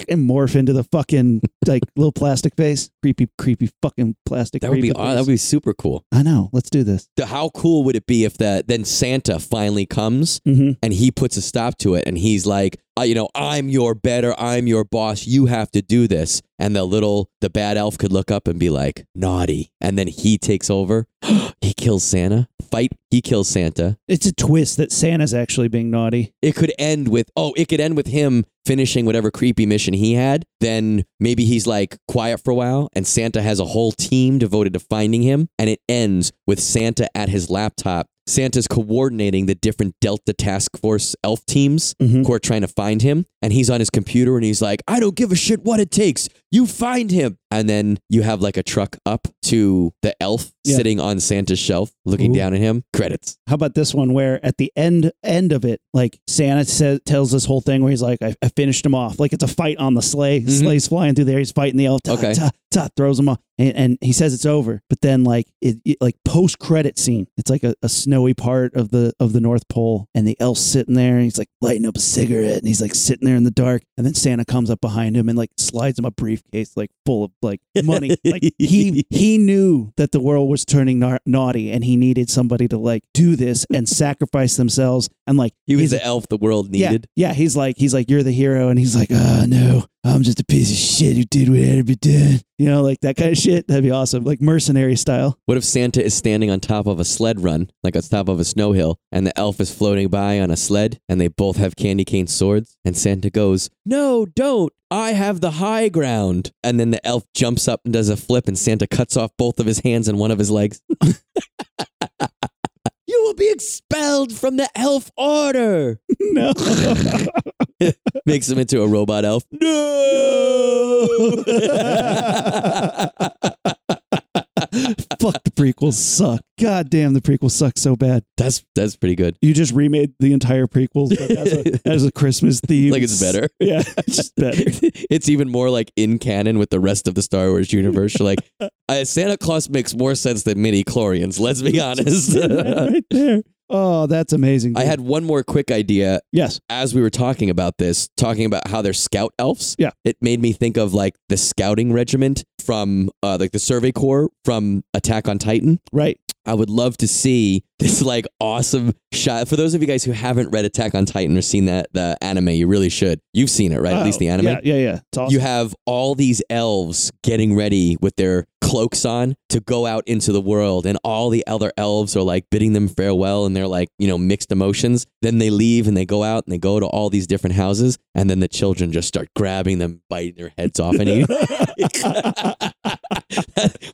and 0.08 0.28
morph 0.28 0.54
into 0.56 0.72
the 0.72 0.84
fucking 0.84 1.42
like 1.66 1.82
little 1.96 2.12
plastic 2.12 2.54
face, 2.56 2.90
creepy, 3.02 3.28
creepy 3.38 3.70
fucking 3.82 4.16
plastic. 4.26 4.62
that 4.62 4.70
would 4.70 4.82
be 4.82 4.92
aw- 4.92 5.14
that 5.14 5.20
would 5.20 5.26
be 5.26 5.36
super 5.36 5.74
cool. 5.74 6.04
I 6.12 6.22
know. 6.22 6.50
Let's 6.52 6.70
do 6.70 6.82
this. 6.84 7.08
The- 7.16 7.26
How 7.26 7.50
cool 7.50 7.84
would 7.84 7.96
it 7.96 8.06
be 8.06 8.24
if 8.24 8.38
that 8.38 8.68
then 8.68 8.84
Santa 8.84 9.38
finally 9.38 9.86
comes 9.86 10.40
hmm 10.44 10.72
and 10.82 10.92
he 10.92 11.10
puts 11.10 11.36
a 11.36 11.42
stop 11.42 11.78
to 11.78 11.94
it 11.94 12.04
and 12.06 12.16
he's 12.18 12.46
like, 12.46 12.78
uh, 12.98 13.02
you 13.02 13.14
know, 13.14 13.28
I'm 13.34 13.68
your 13.68 13.94
better, 13.94 14.34
I'm 14.38 14.66
your 14.66 14.84
boss, 14.84 15.26
you 15.26 15.46
have 15.46 15.70
to 15.72 15.82
do 15.82 16.06
this. 16.08 16.40
And 16.58 16.74
the 16.74 16.84
little, 16.84 17.28
the 17.42 17.50
bad 17.50 17.76
elf 17.76 17.98
could 17.98 18.10
look 18.12 18.30
up 18.30 18.48
and 18.48 18.58
be 18.58 18.70
like, 18.70 19.04
naughty. 19.14 19.70
And 19.82 19.98
then 19.98 20.06
he 20.08 20.38
takes 20.38 20.70
over. 20.70 21.06
he 21.60 21.74
kills 21.74 22.04
Santa. 22.04 22.48
Fight, 22.76 22.92
he 23.10 23.22
kills 23.22 23.48
Santa. 23.48 23.96
It's 24.06 24.26
a 24.26 24.34
twist 24.34 24.76
that 24.76 24.92
Santa's 24.92 25.32
actually 25.32 25.68
being 25.68 25.90
naughty. 25.90 26.34
It 26.42 26.54
could 26.56 26.74
end 26.78 27.08
with, 27.08 27.30
oh, 27.34 27.54
it 27.56 27.68
could 27.68 27.80
end 27.80 27.96
with 27.96 28.06
him 28.06 28.44
finishing 28.66 29.06
whatever 29.06 29.30
creepy 29.30 29.64
mission 29.64 29.94
he 29.94 30.12
had. 30.12 30.44
Then 30.60 31.06
maybe 31.18 31.46
he's 31.46 31.66
like 31.66 31.96
quiet 32.06 32.42
for 32.44 32.50
a 32.50 32.54
while 32.54 32.90
and 32.92 33.06
Santa 33.06 33.40
has 33.40 33.60
a 33.60 33.64
whole 33.64 33.92
team 33.92 34.38
devoted 34.38 34.74
to 34.74 34.80
finding 34.80 35.22
him. 35.22 35.48
And 35.58 35.70
it 35.70 35.80
ends 35.88 36.32
with 36.46 36.60
Santa 36.60 37.08
at 37.16 37.30
his 37.30 37.48
laptop. 37.48 38.08
Santa's 38.28 38.66
coordinating 38.66 39.46
the 39.46 39.54
different 39.54 39.94
Delta 40.00 40.32
Task 40.34 40.76
Force 40.78 41.14
elf 41.24 41.46
teams 41.46 41.94
Mhm. 42.02 42.26
who 42.26 42.32
are 42.32 42.40
trying 42.40 42.62
to 42.62 42.68
find 42.68 43.00
him. 43.00 43.24
And 43.40 43.52
he's 43.52 43.70
on 43.70 43.78
his 43.80 43.88
computer 43.88 44.34
and 44.36 44.44
he's 44.44 44.60
like, 44.60 44.82
I 44.88 44.98
don't 45.00 45.14
give 45.14 45.30
a 45.32 45.36
shit 45.36 45.64
what 45.64 45.78
it 45.80 45.90
takes. 45.92 46.28
You 46.50 46.66
find 46.66 47.10
him. 47.12 47.38
And 47.56 47.68
then 47.68 47.98
you 48.08 48.22
have 48.22 48.40
like 48.40 48.56
a 48.56 48.62
truck 48.62 48.96
up 49.06 49.28
to 49.44 49.92
the 50.02 50.14
elf 50.22 50.50
Yeah. 50.64 50.76
sitting 50.76 51.00
on 51.00 51.20
Santa's 51.20 51.58
shelf, 51.58 51.90
looking 52.04 52.32
Ooh. 52.32 52.38
down 52.38 52.54
at 52.54 52.60
him. 52.60 52.84
Credits. 52.92 53.36
How 53.48 53.54
about 53.54 53.74
this 53.74 53.94
one 53.94 54.12
where 54.12 54.44
at 54.44 54.56
the 54.58 54.72
end 54.76 55.12
end 55.22 55.52
of 55.52 55.64
it, 55.64 55.80
like 55.94 56.18
Santa 56.28 56.64
says 56.64 57.00
tells 57.06 57.30
this 57.32 57.44
whole 57.44 57.60
thing 57.60 57.82
where 57.82 57.90
he's 57.90 58.02
like, 58.02 58.20
I, 58.22 58.34
I 58.42 58.48
finished 58.48 58.84
him 58.84 58.94
off. 58.94 59.18
Like 59.20 59.32
it's 59.32 59.44
a 59.44 59.48
fight 59.48 59.78
on 59.78 59.94
the 59.94 60.02
sleigh. 60.02 60.40
Mhm. 60.40 60.50
Sleigh's 60.50 60.88
flying 60.88 61.14
through 61.14 61.24
there. 61.26 61.38
He's 61.38 61.52
fighting 61.52 61.76
the 61.78 61.86
elf. 61.86 62.02
Ta, 62.02 62.12
Okay. 62.14 62.34
ta, 62.34 62.50
ta, 62.70 62.88
throws 62.96 63.18
him 63.18 63.28
off. 63.28 63.38
And, 63.58 63.74
and 63.76 63.98
he 64.02 64.12
says 64.12 64.34
it's 64.34 64.44
over. 64.44 64.82
But 64.90 65.00
then 65.00 65.24
like 65.24 65.46
it, 65.62 65.76
it- 65.84 65.96
like 66.00 66.16
post 66.24 66.58
credit 66.58 66.98
scene, 66.98 67.26
it's 67.38 67.48
like 67.50 67.62
a, 67.64 67.74
a 67.82 67.88
snowy 67.88 68.34
part 68.34 68.74
of 68.74 68.90
the 68.90 69.12
of 69.20 69.32
the 69.32 69.40
North 69.40 69.66
Pole, 69.68 70.08
and 70.14 70.26
the 70.28 70.38
elf's 70.40 70.60
sitting 70.60 70.94
there 70.94 71.14
and 71.14 71.24
he's 71.24 71.38
like 71.38 71.48
lighting 71.62 71.86
up 71.86 71.96
a 71.96 72.00
cigarette 72.00 72.58
and 72.58 72.66
he's 72.68 72.82
like 72.82 72.94
sitting 72.94 73.26
there 73.26 73.36
in 73.36 73.44
the 73.44 73.50
dark. 73.50 73.82
And 73.96 74.04
then 74.04 74.14
Santa 74.14 74.44
comes 74.44 74.68
up 74.68 74.80
behind 74.80 75.16
him 75.16 75.28
and 75.28 75.38
like 75.38 75.50
slides 75.56 75.98
him 75.98 76.04
a 76.04 76.10
briefcase 76.10 76.76
like 76.76 76.90
full 77.06 77.24
of 77.24 77.30
like 77.46 77.60
money. 77.84 78.16
like 78.24 78.42
he 78.58 79.04
he 79.10 79.38
knew 79.38 79.92
that 79.96 80.12
the 80.12 80.20
world 80.20 80.50
was 80.50 80.64
turning 80.64 80.98
na- 80.98 81.18
naughty 81.24 81.70
and 81.72 81.84
he 81.84 81.96
needed 81.96 82.28
somebody 82.28 82.66
to 82.68 82.76
like 82.78 83.02
do 83.14 83.36
this 83.36 83.64
and 83.72 83.88
sacrifice 84.04 84.56
themselves 84.56 85.08
and 85.26 85.38
like 85.38 85.52
He 85.66 85.76
was 85.76 85.90
the 85.92 86.04
elf 86.04 86.28
the 86.28 86.36
world 86.36 86.70
needed. 86.70 87.06
yeah, 87.14 87.28
yeah 87.28 87.34
he's 87.34 87.56
like 87.56 87.76
he's 87.78 87.94
like 87.94 88.10
you're 88.10 88.22
the 88.22 88.32
hero 88.32 88.68
and 88.68 88.78
he's 88.78 88.94
like 88.96 89.08
oh 89.12 89.44
no 89.48 89.84
i'm 90.06 90.22
just 90.22 90.40
a 90.40 90.44
piece 90.44 90.70
of 90.70 90.76
shit 90.76 91.16
who 91.16 91.24
did 91.24 91.48
what 91.48 91.58
had 91.58 91.76
to 91.76 91.84
be 91.84 91.96
done 91.96 92.40
you 92.58 92.68
know 92.68 92.82
like 92.82 93.00
that 93.00 93.16
kind 93.16 93.32
of 93.32 93.38
shit 93.38 93.66
that'd 93.68 93.84
be 93.84 93.90
awesome 93.90 94.24
like 94.24 94.40
mercenary 94.40 94.96
style 94.96 95.38
What 95.46 95.58
if 95.58 95.64
Santa 95.64 96.04
is 96.04 96.14
standing 96.14 96.50
on 96.50 96.60
top 96.60 96.86
of 96.86 96.98
a 96.98 97.04
sled 97.04 97.40
run, 97.40 97.70
like 97.82 97.96
on 97.96 98.02
top 98.02 98.28
of 98.28 98.40
a 98.40 98.44
snow 98.44 98.72
hill, 98.72 98.98
and 99.12 99.26
the 99.26 99.38
elf 99.38 99.60
is 99.60 99.74
floating 99.74 100.08
by 100.08 100.40
on 100.40 100.50
a 100.50 100.56
sled, 100.56 101.00
and 101.08 101.20
they 101.20 101.28
both 101.28 101.56
have 101.56 101.76
candy 101.76 102.04
cane 102.04 102.26
swords, 102.26 102.76
and 102.84 102.96
Santa 102.96 103.30
goes, 103.30 103.70
No, 103.84 104.26
don't. 104.26 104.72
I 104.90 105.12
have 105.12 105.40
the 105.40 105.52
high 105.52 105.88
ground. 105.88 106.52
And 106.62 106.78
then 106.78 106.90
the 106.90 107.04
elf 107.06 107.24
jumps 107.34 107.68
up 107.68 107.80
and 107.84 107.92
does 107.92 108.08
a 108.08 108.16
flip, 108.16 108.48
and 108.48 108.58
Santa 108.58 108.86
cuts 108.86 109.16
off 109.16 109.30
both 109.36 109.60
of 109.60 109.66
his 109.66 109.80
hands 109.80 110.08
and 110.08 110.18
one 110.18 110.30
of 110.30 110.38
his 110.38 110.50
legs. 110.50 110.80
you 113.06 113.22
will 113.22 113.34
be 113.34 113.50
expelled 113.50 114.32
from 114.32 114.56
the 114.56 114.68
elf 114.74 115.10
order. 115.16 116.00
no 116.20 116.52
Makes 118.26 118.48
him 118.48 118.58
into 118.58 118.82
a 118.82 118.86
robot 118.86 119.24
elf. 119.24 119.44
No. 121.08 121.36
fuck 125.20 125.42
the 125.44 125.52
prequels 125.54 125.94
suck 125.94 126.40
god 126.60 126.88
damn 126.90 127.12
the 127.14 127.20
prequels 127.20 127.52
suck 127.52 127.76
so 127.78 127.96
bad 127.96 128.24
that's 128.36 128.64
that's 128.74 128.96
pretty 128.96 129.14
good. 129.14 129.36
you 129.40 129.52
just 129.54 129.72
remade 129.72 130.12
the 130.20 130.32
entire 130.32 130.66
prequels 130.66 131.10
but 131.10 131.30
as 131.30 131.52
a, 131.52 131.88
as 131.88 132.04
a 132.04 132.12
christmas 132.12 132.60
theme 132.60 132.92
Like 132.92 133.02
it's 133.02 133.20
better. 133.20 133.48
yeah 133.60 133.82
it's 133.98 134.30
better 134.30 134.62
it's 135.10 135.28
even 135.28 135.48
more 135.50 135.70
like 135.70 135.90
in 135.96 136.18
canon 136.18 136.58
with 136.58 136.70
the 136.70 136.80
rest 136.80 137.06
of 137.08 137.14
the 137.14 137.22
Star 137.22 137.48
Wars 137.48 137.72
universe. 137.72 138.18
You're 138.18 138.26
like, 138.26 138.40
uh, 138.88 139.04
Santa 139.04 139.36
Claus 139.36 139.68
makes 139.68 139.94
more 139.94 140.14
sense 140.14 140.42
than 140.44 140.60
mini 140.60 140.84
chlorians. 140.84 141.38
Let's 141.40 141.62
be 141.62 141.80
honest. 141.80 142.34
right 142.36 143.04
there 143.10 143.42
oh 143.70 144.06
that's 144.06 144.32
amazing 144.32 144.76
I 144.76 144.84
had 144.84 145.00
one 145.00 145.24
more 145.24 145.42
quick 145.42 145.70
idea 145.70 146.20
yes 146.32 146.60
as 146.68 146.94
we 146.94 147.00
were 147.00 147.10
talking 147.10 147.50
about 147.50 147.78
this, 147.78 148.08
talking 148.16 148.44
about 148.44 148.68
how 148.68 148.82
they're 148.82 148.92
scout 148.92 149.32
elves. 149.38 149.76
Yeah. 149.78 149.90
It 150.04 150.16
made 150.20 150.40
me 150.40 150.52
think 150.52 150.76
of 150.76 150.94
like 150.94 151.14
the 151.28 151.36
scouting 151.36 151.92
regiment 151.92 152.44
from 152.64 153.10
uh, 153.22 153.38
like 153.40 153.52
the 153.52 153.58
Survey 153.58 153.92
Corps 153.92 154.30
from 154.44 154.82
Attack 154.94 155.28
on 155.28 155.38
Titan. 155.38 155.80
right 155.92 156.18
I 156.44 156.54
would 156.54 156.70
love 156.70 156.96
to 156.98 157.08
see 157.08 157.64
this 157.78 158.00
like 158.02 158.26
awesome 158.40 158.94
shot. 159.12 159.48
For 159.48 159.56
those 159.56 159.74
of 159.74 159.82
you 159.82 159.86
guys 159.86 160.02
who 160.04 160.12
haven't 160.12 160.50
read 160.50 160.64
Attack 160.64 160.94
on 160.94 161.04
Titan 161.04 161.36
or 161.36 161.42
seen 161.42 161.66
that 161.66 161.88
the 161.92 162.16
anime, 162.22 162.48
you 162.50 162.66
really 162.66 162.88
should. 162.88 163.20
You've 163.34 163.50
seen 163.50 163.72
it, 163.72 163.80
right? 163.80 163.92
At 163.94 164.04
least 164.04 164.18
the 164.18 164.28
Oh, 164.30 164.32
anime. 164.32 164.46
yeah 164.46 164.60
yeah 164.64 164.74
yeah 164.74 165.00
it's 165.08 165.18
awesome 165.18 165.32
You 165.32 165.40
have 165.40 165.74
all 165.84 166.14
these 166.14 166.42
elves 166.48 167.12
getting 167.22 167.54
ready 167.54 167.96
with 168.00 168.16
their 168.16 168.46
cloaks 168.62 169.04
on 169.04 169.34
to 169.50 169.60
go 169.60 169.86
out 169.86 170.02
into 170.08 170.32
the 170.32 170.40
world, 170.40 170.86
and 170.86 170.98
all 171.04 171.28
the 171.30 171.46
other 171.46 171.72
elves 171.76 172.16
are 172.16 172.22
like 172.22 172.46
bidding 172.50 172.72
them 172.72 172.88
farewell, 172.88 173.44
and 173.46 173.54
they're 173.54 173.68
like, 173.68 173.88
you 173.98 174.08
know, 174.08 174.18
mixed 174.18 174.50
emotions. 174.50 175.06
Then 175.22 175.38
they 175.38 175.50
leave 175.50 175.86
and 175.86 175.96
they 175.96 176.06
go 176.06 176.22
out 176.24 176.44
and 176.46 176.52
they 176.52 176.58
go 176.58 176.80
to 176.80 176.86
all 176.86 177.10
these 177.10 177.26
different 177.26 177.56
houses, 177.56 177.98
and 178.14 178.28
then 178.30 178.40
the 178.40 178.48
children 178.48 178.90
just 178.90 179.06
start 179.08 179.28
grabbing 179.36 179.78
them, 179.78 180.00
biting 180.08 180.34
their 180.36 180.52
heads 180.58 180.80
off, 180.80 180.94
and 180.96 181.08
eating. 181.08 181.26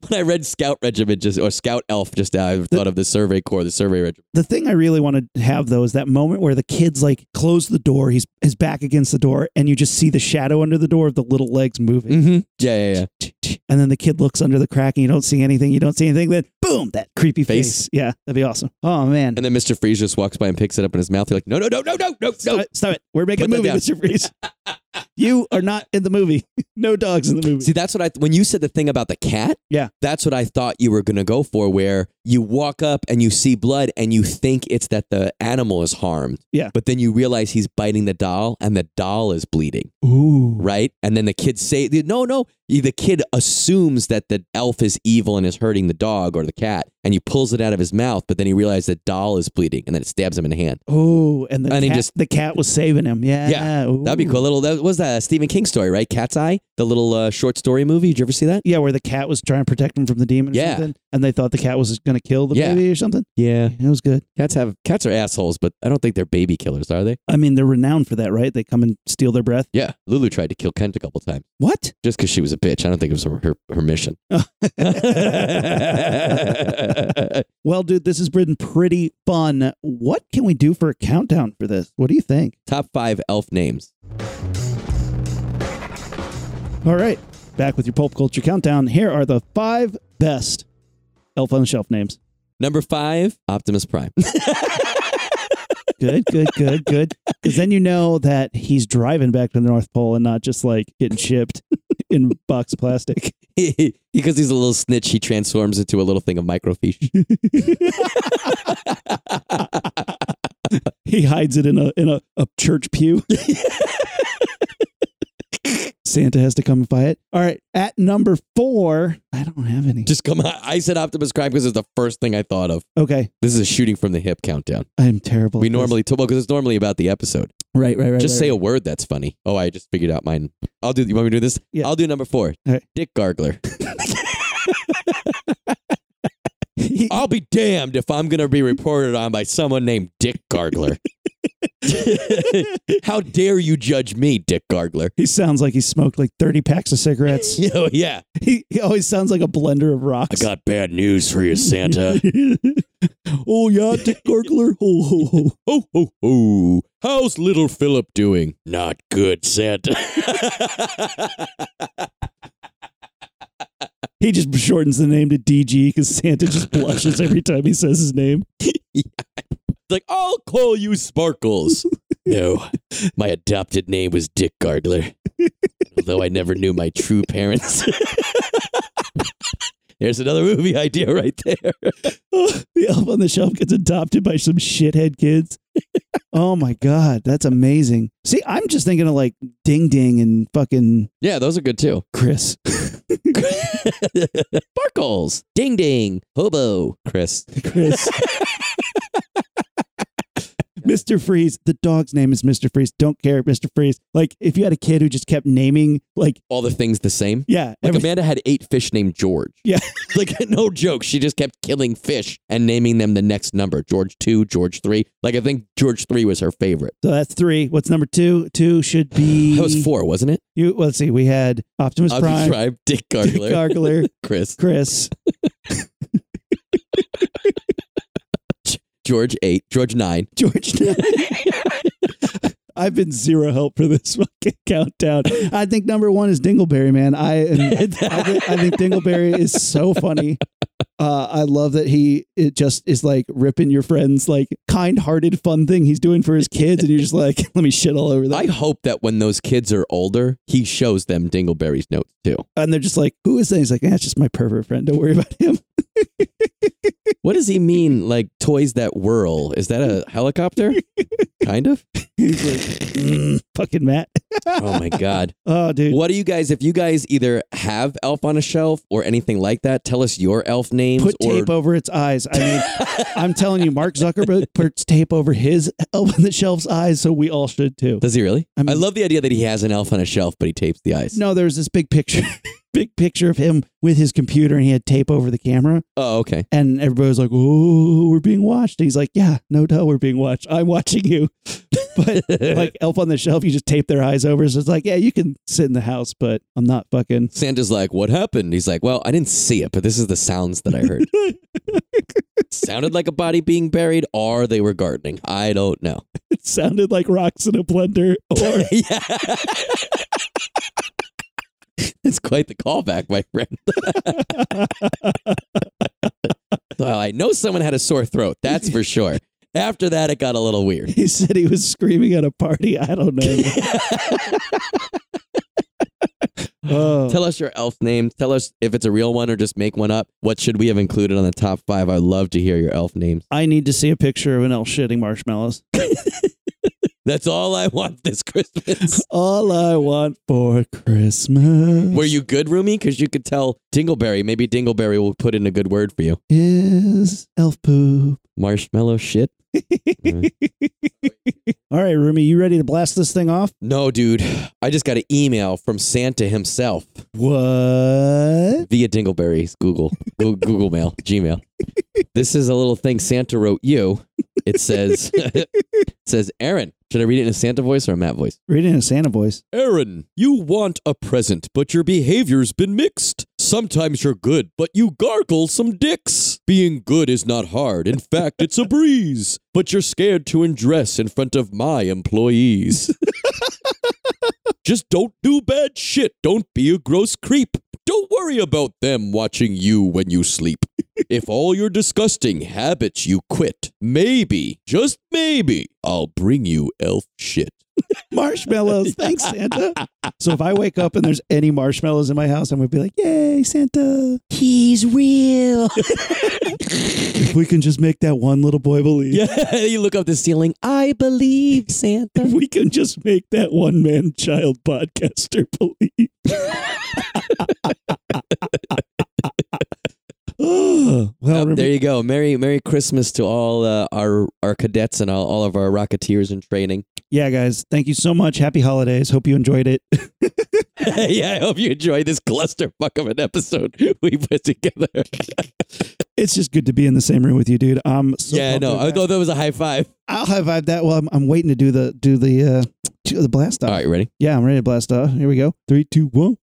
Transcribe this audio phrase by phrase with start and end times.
[0.08, 3.04] when I read Scout Regiment just or Scout Elf just now, I thought of the
[3.04, 4.24] Survey Corps, Survey Regiment.
[4.34, 7.26] the thing I really want to have though is that moment where the kid's like
[7.34, 10.62] close the door, he's his back against the door, and you just see the shadow
[10.62, 12.12] under the door of the little legs moving.
[12.12, 12.38] Mm-hmm.
[12.58, 13.56] Yeah, yeah, yeah.
[13.68, 15.72] And then the kid looks under the crack and you don't see anything.
[15.72, 16.30] You don't see anything.
[16.30, 17.82] Then boom, that creepy face.
[17.82, 17.88] Face.
[17.92, 18.70] Yeah, that'd be awesome.
[18.82, 19.34] Oh man.
[19.36, 19.78] And then Mr.
[19.78, 21.30] Freeze just walks by and picks it up in his mouth.
[21.30, 22.62] You're like, no, no, no, no, no, no, Stop no.
[22.62, 22.76] it.
[22.76, 23.02] Stop it.
[23.14, 23.68] We're making Put a movie.
[23.70, 23.98] Mr.
[23.98, 24.30] Freeze.
[25.16, 26.44] you are not in the movie.
[26.76, 27.64] no dogs in the movie.
[27.64, 29.56] See, that's what I when you said the thing about the cat.
[29.70, 29.88] Yeah.
[30.00, 31.68] that's what I thought you were gonna go for.
[31.70, 35.82] Where you walk up and you see blood and you think it's that the animal
[35.82, 36.38] is harmed.
[36.52, 36.70] Yeah.
[36.72, 39.90] but then you realize he's biting the doll and the doll is bleeding.
[40.04, 40.54] Ooh.
[40.56, 44.98] Right, and then the kids say, "No, no." The kid assumes that the elf is
[45.04, 47.78] evil and is hurting the dog or the cat, and he pulls it out of
[47.78, 48.24] his mouth.
[48.26, 50.56] But then he realizes the doll is bleeding, and then it stabs him in the
[50.56, 50.80] hand.
[50.88, 53.24] Oh, and the And he cat, just- the cat was saving him.
[53.24, 53.48] Yeah.
[53.50, 54.02] Yeah, Ooh.
[54.04, 54.40] That'd be cool.
[54.40, 56.08] Little that was that Stephen King story, right?
[56.08, 58.08] Cat's Eye, the little uh, short story movie.
[58.08, 58.62] Did you ever see that?
[58.64, 60.76] Yeah, where the cat was trying to protect him from the demon or Yeah.
[60.76, 60.94] something.
[61.12, 62.74] And they thought the cat was going to kill the Yeah.
[62.74, 63.24] baby or something.
[63.36, 64.22] Yeah, It was good.
[64.36, 67.16] cats have cats are assholes, but I don't think they're baby killers, are they?
[67.28, 68.52] I mean, they're renowned for that, right?
[68.52, 69.66] They come and steal their breath.
[69.72, 71.92] Yeah, Lulu tried to kill Kent a couple times What?
[72.04, 72.84] just because she was a bitch.
[72.84, 74.16] I don't think it was her her, her mission.
[77.64, 79.72] Well, dude, this has been pretty fun.
[79.82, 81.92] What can we do for a countdown for this?
[81.96, 82.54] What do you think?
[82.66, 83.92] Top five elf names.
[86.84, 87.18] All right,
[87.56, 88.88] back with your pulp culture countdown.
[88.88, 90.64] Here are the five best
[91.36, 92.18] Elf on the Shelf names.
[92.60, 94.12] Number five, Optimus Prime.
[96.02, 97.14] Good, good, good, good.
[97.40, 100.64] Because then you know that he's driving back to the North Pole and not just
[100.64, 101.62] like getting shipped
[102.10, 103.32] in box plastic.
[103.56, 107.08] because he's a little snitch, he transforms into a little thing of microfiche.
[111.04, 113.22] he hides it in a in a, a church pew.
[116.12, 117.18] Santa has to come and buy it.
[117.32, 120.04] All right, at number four, I don't have any.
[120.04, 120.52] Just come on.
[120.62, 122.84] I said Optimus Prime because it's the first thing I thought of.
[122.98, 124.84] Okay, This is a shooting from the hip countdown.
[124.98, 125.60] I'm terrible.
[125.60, 125.78] We at this.
[125.78, 127.50] normally, well, because it's normally about the episode.
[127.74, 128.20] right, right, right.
[128.20, 128.56] Just right, say right.
[128.56, 129.36] a word that's funny.
[129.46, 130.50] Oh, I just figured out mine.
[130.82, 131.02] I'll do.
[131.02, 131.58] You want me to do this?
[131.72, 131.86] Yeah.
[131.86, 132.54] I'll do number four.
[132.66, 132.84] All right.
[132.94, 133.58] Dick Gargler.
[137.10, 140.98] I'll be damned if I'm gonna be reported on by someone named Dick Gargler.
[143.04, 145.10] How dare you judge me, Dick Gargler?
[145.16, 147.58] he sounds like he smoked like 30 packs of cigarettes.
[147.58, 148.22] Yo, oh, yeah.
[148.40, 150.40] he, he always sounds like a blender of rocks.
[150.40, 152.20] I got bad news for you, Santa.
[153.46, 154.74] oh yeah, Dick Gargler.
[154.80, 155.56] Ho ho ho.
[155.66, 156.82] ho ho ho.
[157.02, 158.54] How's little Philip doing?
[158.64, 159.96] Not good, Santa.
[164.22, 167.98] He just shortens the name to DG because Santa just blushes every time he says
[167.98, 168.44] his name.
[169.92, 171.86] Like, I'll call you Sparkles.
[172.26, 172.66] no,
[173.16, 175.14] my adopted name was Dick Gargler,
[175.96, 177.84] although I never knew my true parents.
[180.00, 181.72] There's another movie idea right there.
[182.32, 185.58] the elf on the shelf gets adopted by some shithead kids.
[186.32, 188.10] oh my god, that's amazing.
[188.24, 189.34] See, I'm just thinking of like
[189.64, 192.02] Ding Ding and fucking Yeah, those are good too.
[192.12, 192.56] Chris.
[194.76, 197.44] Sparkles, ding ding, hobo, Chris.
[197.64, 198.08] Chris.
[200.86, 201.20] Mr.
[201.20, 201.58] Freeze.
[201.64, 202.72] The dog's name is Mr.
[202.72, 202.92] Freeze.
[202.98, 203.66] Don't care, Mr.
[203.74, 203.98] Freeze.
[204.14, 207.10] Like, if you had a kid who just kept naming, like, All the things the
[207.10, 207.44] same.
[207.48, 209.52] yeah, Like Amanda had eight fish named George.
[209.64, 209.78] Yeah.
[210.16, 211.02] like no joke.
[211.02, 213.82] She just kept killing fish and naming them the next number.
[213.82, 215.06] George two, George three.
[215.22, 216.94] Like I think George three was her favorite.
[217.04, 217.68] so that's three.
[217.68, 218.48] What's number two?
[218.50, 219.56] Two should be.
[219.62, 220.40] That was four, wasn't it?
[220.54, 221.10] You, let's see.
[221.10, 225.08] We had Optimus Optimus Prime, Prime, Dick Dick Gargler, Gargler, Chris, Chris.
[229.04, 230.28] George eight, George nine.
[230.36, 230.80] George.
[230.80, 230.96] nine.
[232.74, 235.24] I've been zero help for this fucking countdown.
[235.52, 237.14] I think number one is Dingleberry, man.
[237.14, 240.38] I and I, think, I think Dingleberry is so funny.
[240.98, 245.66] Uh, I love that he it just is like ripping your friend's like kind-hearted fun
[245.66, 248.26] thing he's doing for his kids, and you're just like, let me shit all over
[248.28, 248.36] that.
[248.36, 252.36] I hope that when those kids are older, he shows them Dingleberry's notes too.
[252.56, 253.58] And they're just like, who is that?
[253.58, 254.86] He's like, that's just my pervert friend.
[254.86, 255.58] Don't worry about him.
[257.32, 258.10] What does he mean?
[258.10, 259.52] Like toys that whirl?
[259.52, 260.74] Is that a helicopter?
[261.44, 261.82] kind of.
[262.18, 262.60] He's like,
[262.92, 264.10] "Mm, fucking Matt.
[264.46, 265.34] Oh my god.
[265.46, 265.92] Oh, dude.
[265.94, 266.50] What do you guys?
[266.50, 270.18] If you guys either have Elf on a Shelf or anything like that, tell us
[270.18, 271.02] your elf names.
[271.02, 272.26] Put or tape over its eyes.
[272.32, 272.62] I mean,
[273.16, 277.12] I'm telling you, Mark Zuckerberg puts tape over his elf on the shelf's eyes, so
[277.12, 277.98] we all should too.
[278.00, 278.46] Does he really?
[278.56, 280.46] I mean- I love the idea that he has an elf on a shelf, but
[280.46, 281.16] he tapes the eyes.
[281.18, 282.22] No, there's this big picture,
[282.72, 286.18] big picture of him with his computer, and he had tape over the camera, Oh,
[286.20, 286.44] okay.
[286.52, 289.98] and everybody was like, "Oh, we're being watched." And he's like, "Yeah, no doubt we're
[289.98, 290.46] being watched.
[290.50, 291.28] I'm watching you."
[291.94, 294.86] But like Elf on the Shelf, you just tape their eyes over, so it's like,
[294.86, 297.28] yeah, you can sit in the house, but I'm not fucking.
[297.32, 300.16] Santa's like, "What happened?" He's like, "Well, I didn't see it, but this is the
[300.16, 301.04] sounds that I heard.
[302.50, 305.20] Sounded like a body being buried, or they were gardening.
[305.26, 306.00] I don't know."
[306.30, 309.36] It sounded like rocks in a blender, or yeah.
[312.04, 313.56] It's quite the callback, my friend.
[316.78, 318.38] well, I know someone had a sore throat.
[318.42, 319.18] That's for sure.
[319.54, 320.88] After that, it got a little weird.
[320.90, 322.76] he said he was screaming at a party.
[322.78, 323.42] I don't know.
[326.68, 327.08] oh.
[327.10, 328.10] Tell us your elf name.
[328.10, 330.08] Tell us if it's a real one or just make one up.
[330.20, 331.88] What should we have included on the top five?
[331.88, 333.24] I'd love to hear your elf names.
[333.30, 335.62] I need to see a picture of an elf shitting marshmallows.
[337.04, 339.02] That's all I want this Christmas.
[339.10, 342.78] All I want for Christmas Were you good, Roomy?
[342.78, 344.24] Because you could tell Dingleberry.
[344.24, 346.20] Maybe Dingleberry will put in a good word for you.
[346.30, 348.20] is elf poop.
[348.36, 349.30] Marshmallow shit.
[351.70, 353.52] All right, Rumi, you ready to blast this thing off?
[353.60, 354.22] No, dude.
[354.62, 356.84] I just got an email from Santa himself
[357.14, 358.66] What?
[358.70, 361.40] via Dingleberry's Google, Google Mail, Gmail.
[362.14, 364.04] This is a little thing Santa wrote you.
[364.46, 365.48] It says, it
[366.06, 366.72] says, Aaron.
[366.92, 368.38] Should I read it in a Santa voice or a Matt voice?
[368.46, 369.44] Read it in a Santa voice.
[369.50, 373.24] Aaron, you want a present, but your behavior's been mixed.
[373.38, 376.38] Sometimes you're good, but you gargle some dicks.
[376.46, 377.88] Being good is not hard.
[377.88, 379.38] In fact, it's a breeze.
[379.54, 382.94] But you're scared to undress in front of my employees.
[384.66, 386.12] Just don't do bad shit.
[386.22, 387.56] Don't be a gross creep.
[387.86, 390.66] Don't worry about them watching you when you sleep.
[391.08, 397.50] If all your disgusting habits you quit, maybe, just maybe, I'll bring you elf shit.
[398.12, 398.94] marshmallows.
[398.98, 399.72] Thanks, Santa.
[400.20, 402.78] So if I wake up and there's any marshmallows in my house, I'm gonna be
[402.78, 404.18] like, "Yay, Santa!
[404.30, 405.68] He's real.
[407.14, 409.14] If we can just make that one little boy believe.
[409.14, 410.54] yeah, you look up the ceiling.
[410.62, 412.10] I believe Santa.
[412.16, 416.10] If we can just make that one man child podcaster believe.
[420.44, 422.02] oh, well, Yep, there you go.
[422.02, 426.32] Merry Merry Christmas to all uh, our our cadets and all, all of our rocketeers
[426.32, 426.84] in training.
[427.10, 428.38] yeah, guys, thank you so much.
[428.38, 429.10] Happy holidays.
[429.10, 429.82] Hope you enjoyed it.
[431.10, 434.88] yeah, I hope you enjoyed this clusterfuck of an episode we put together.
[436.16, 437.80] it's just good to be in the same room with you, dude.
[437.84, 438.78] Um, so yeah, I know.
[438.80, 439.88] I thought that was a high five.
[440.08, 440.84] I'll high five that.
[440.84, 442.62] Well, I'm, I'm waiting to do the do the uh
[443.04, 443.70] do the blast off.
[443.70, 444.10] All right, ready?
[444.18, 445.10] Yeah, I'm ready to blast off.
[445.12, 445.54] Here we go.
[445.68, 446.36] Three, two, one.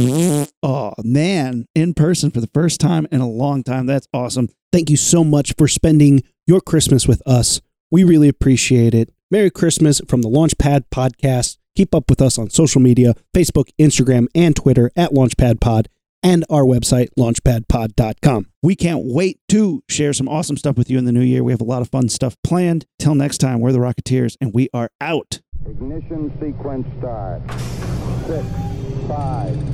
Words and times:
Oh 0.00 0.92
man, 1.02 1.66
in 1.74 1.94
person 1.94 2.30
for 2.30 2.40
the 2.40 2.50
first 2.52 2.80
time 2.80 3.06
in 3.12 3.20
a 3.20 3.28
long 3.28 3.62
time. 3.62 3.86
That's 3.86 4.08
awesome. 4.12 4.48
Thank 4.72 4.90
you 4.90 4.96
so 4.96 5.22
much 5.22 5.54
for 5.56 5.68
spending 5.68 6.22
your 6.46 6.60
Christmas 6.60 7.06
with 7.06 7.22
us. 7.26 7.60
We 7.90 8.02
really 8.02 8.28
appreciate 8.28 8.94
it. 8.94 9.10
Merry 9.30 9.50
Christmas 9.50 10.00
from 10.08 10.22
the 10.22 10.28
Launchpad 10.28 10.86
Podcast. 10.90 11.58
Keep 11.76 11.94
up 11.94 12.08
with 12.08 12.20
us 12.20 12.38
on 12.38 12.50
social 12.50 12.80
media 12.80 13.14
Facebook, 13.34 13.68
Instagram, 13.78 14.26
and 14.34 14.54
Twitter 14.54 14.90
at 14.96 15.10
Launchpad 15.12 15.60
Pod 15.60 15.88
and 16.24 16.44
our 16.48 16.62
website, 16.62 17.08
launchpadpod.com. 17.18 18.46
We 18.62 18.74
can't 18.74 19.04
wait 19.04 19.38
to 19.50 19.82
share 19.88 20.12
some 20.12 20.28
awesome 20.28 20.56
stuff 20.56 20.76
with 20.76 20.90
you 20.90 20.98
in 20.98 21.04
the 21.04 21.12
new 21.12 21.20
year. 21.20 21.44
We 21.44 21.52
have 21.52 21.60
a 21.60 21.64
lot 21.64 21.82
of 21.82 21.90
fun 21.90 22.08
stuff 22.08 22.36
planned. 22.42 22.86
Till 22.98 23.14
next 23.14 23.38
time, 23.38 23.60
we're 23.60 23.72
the 23.72 23.78
Rocketeers, 23.78 24.36
and 24.40 24.52
we 24.54 24.68
are 24.72 24.88
out. 25.00 25.40
Ignition 25.66 26.32
sequence 26.40 26.86
start. 26.98 27.42
Six, 28.26 28.46
five, 29.06 29.73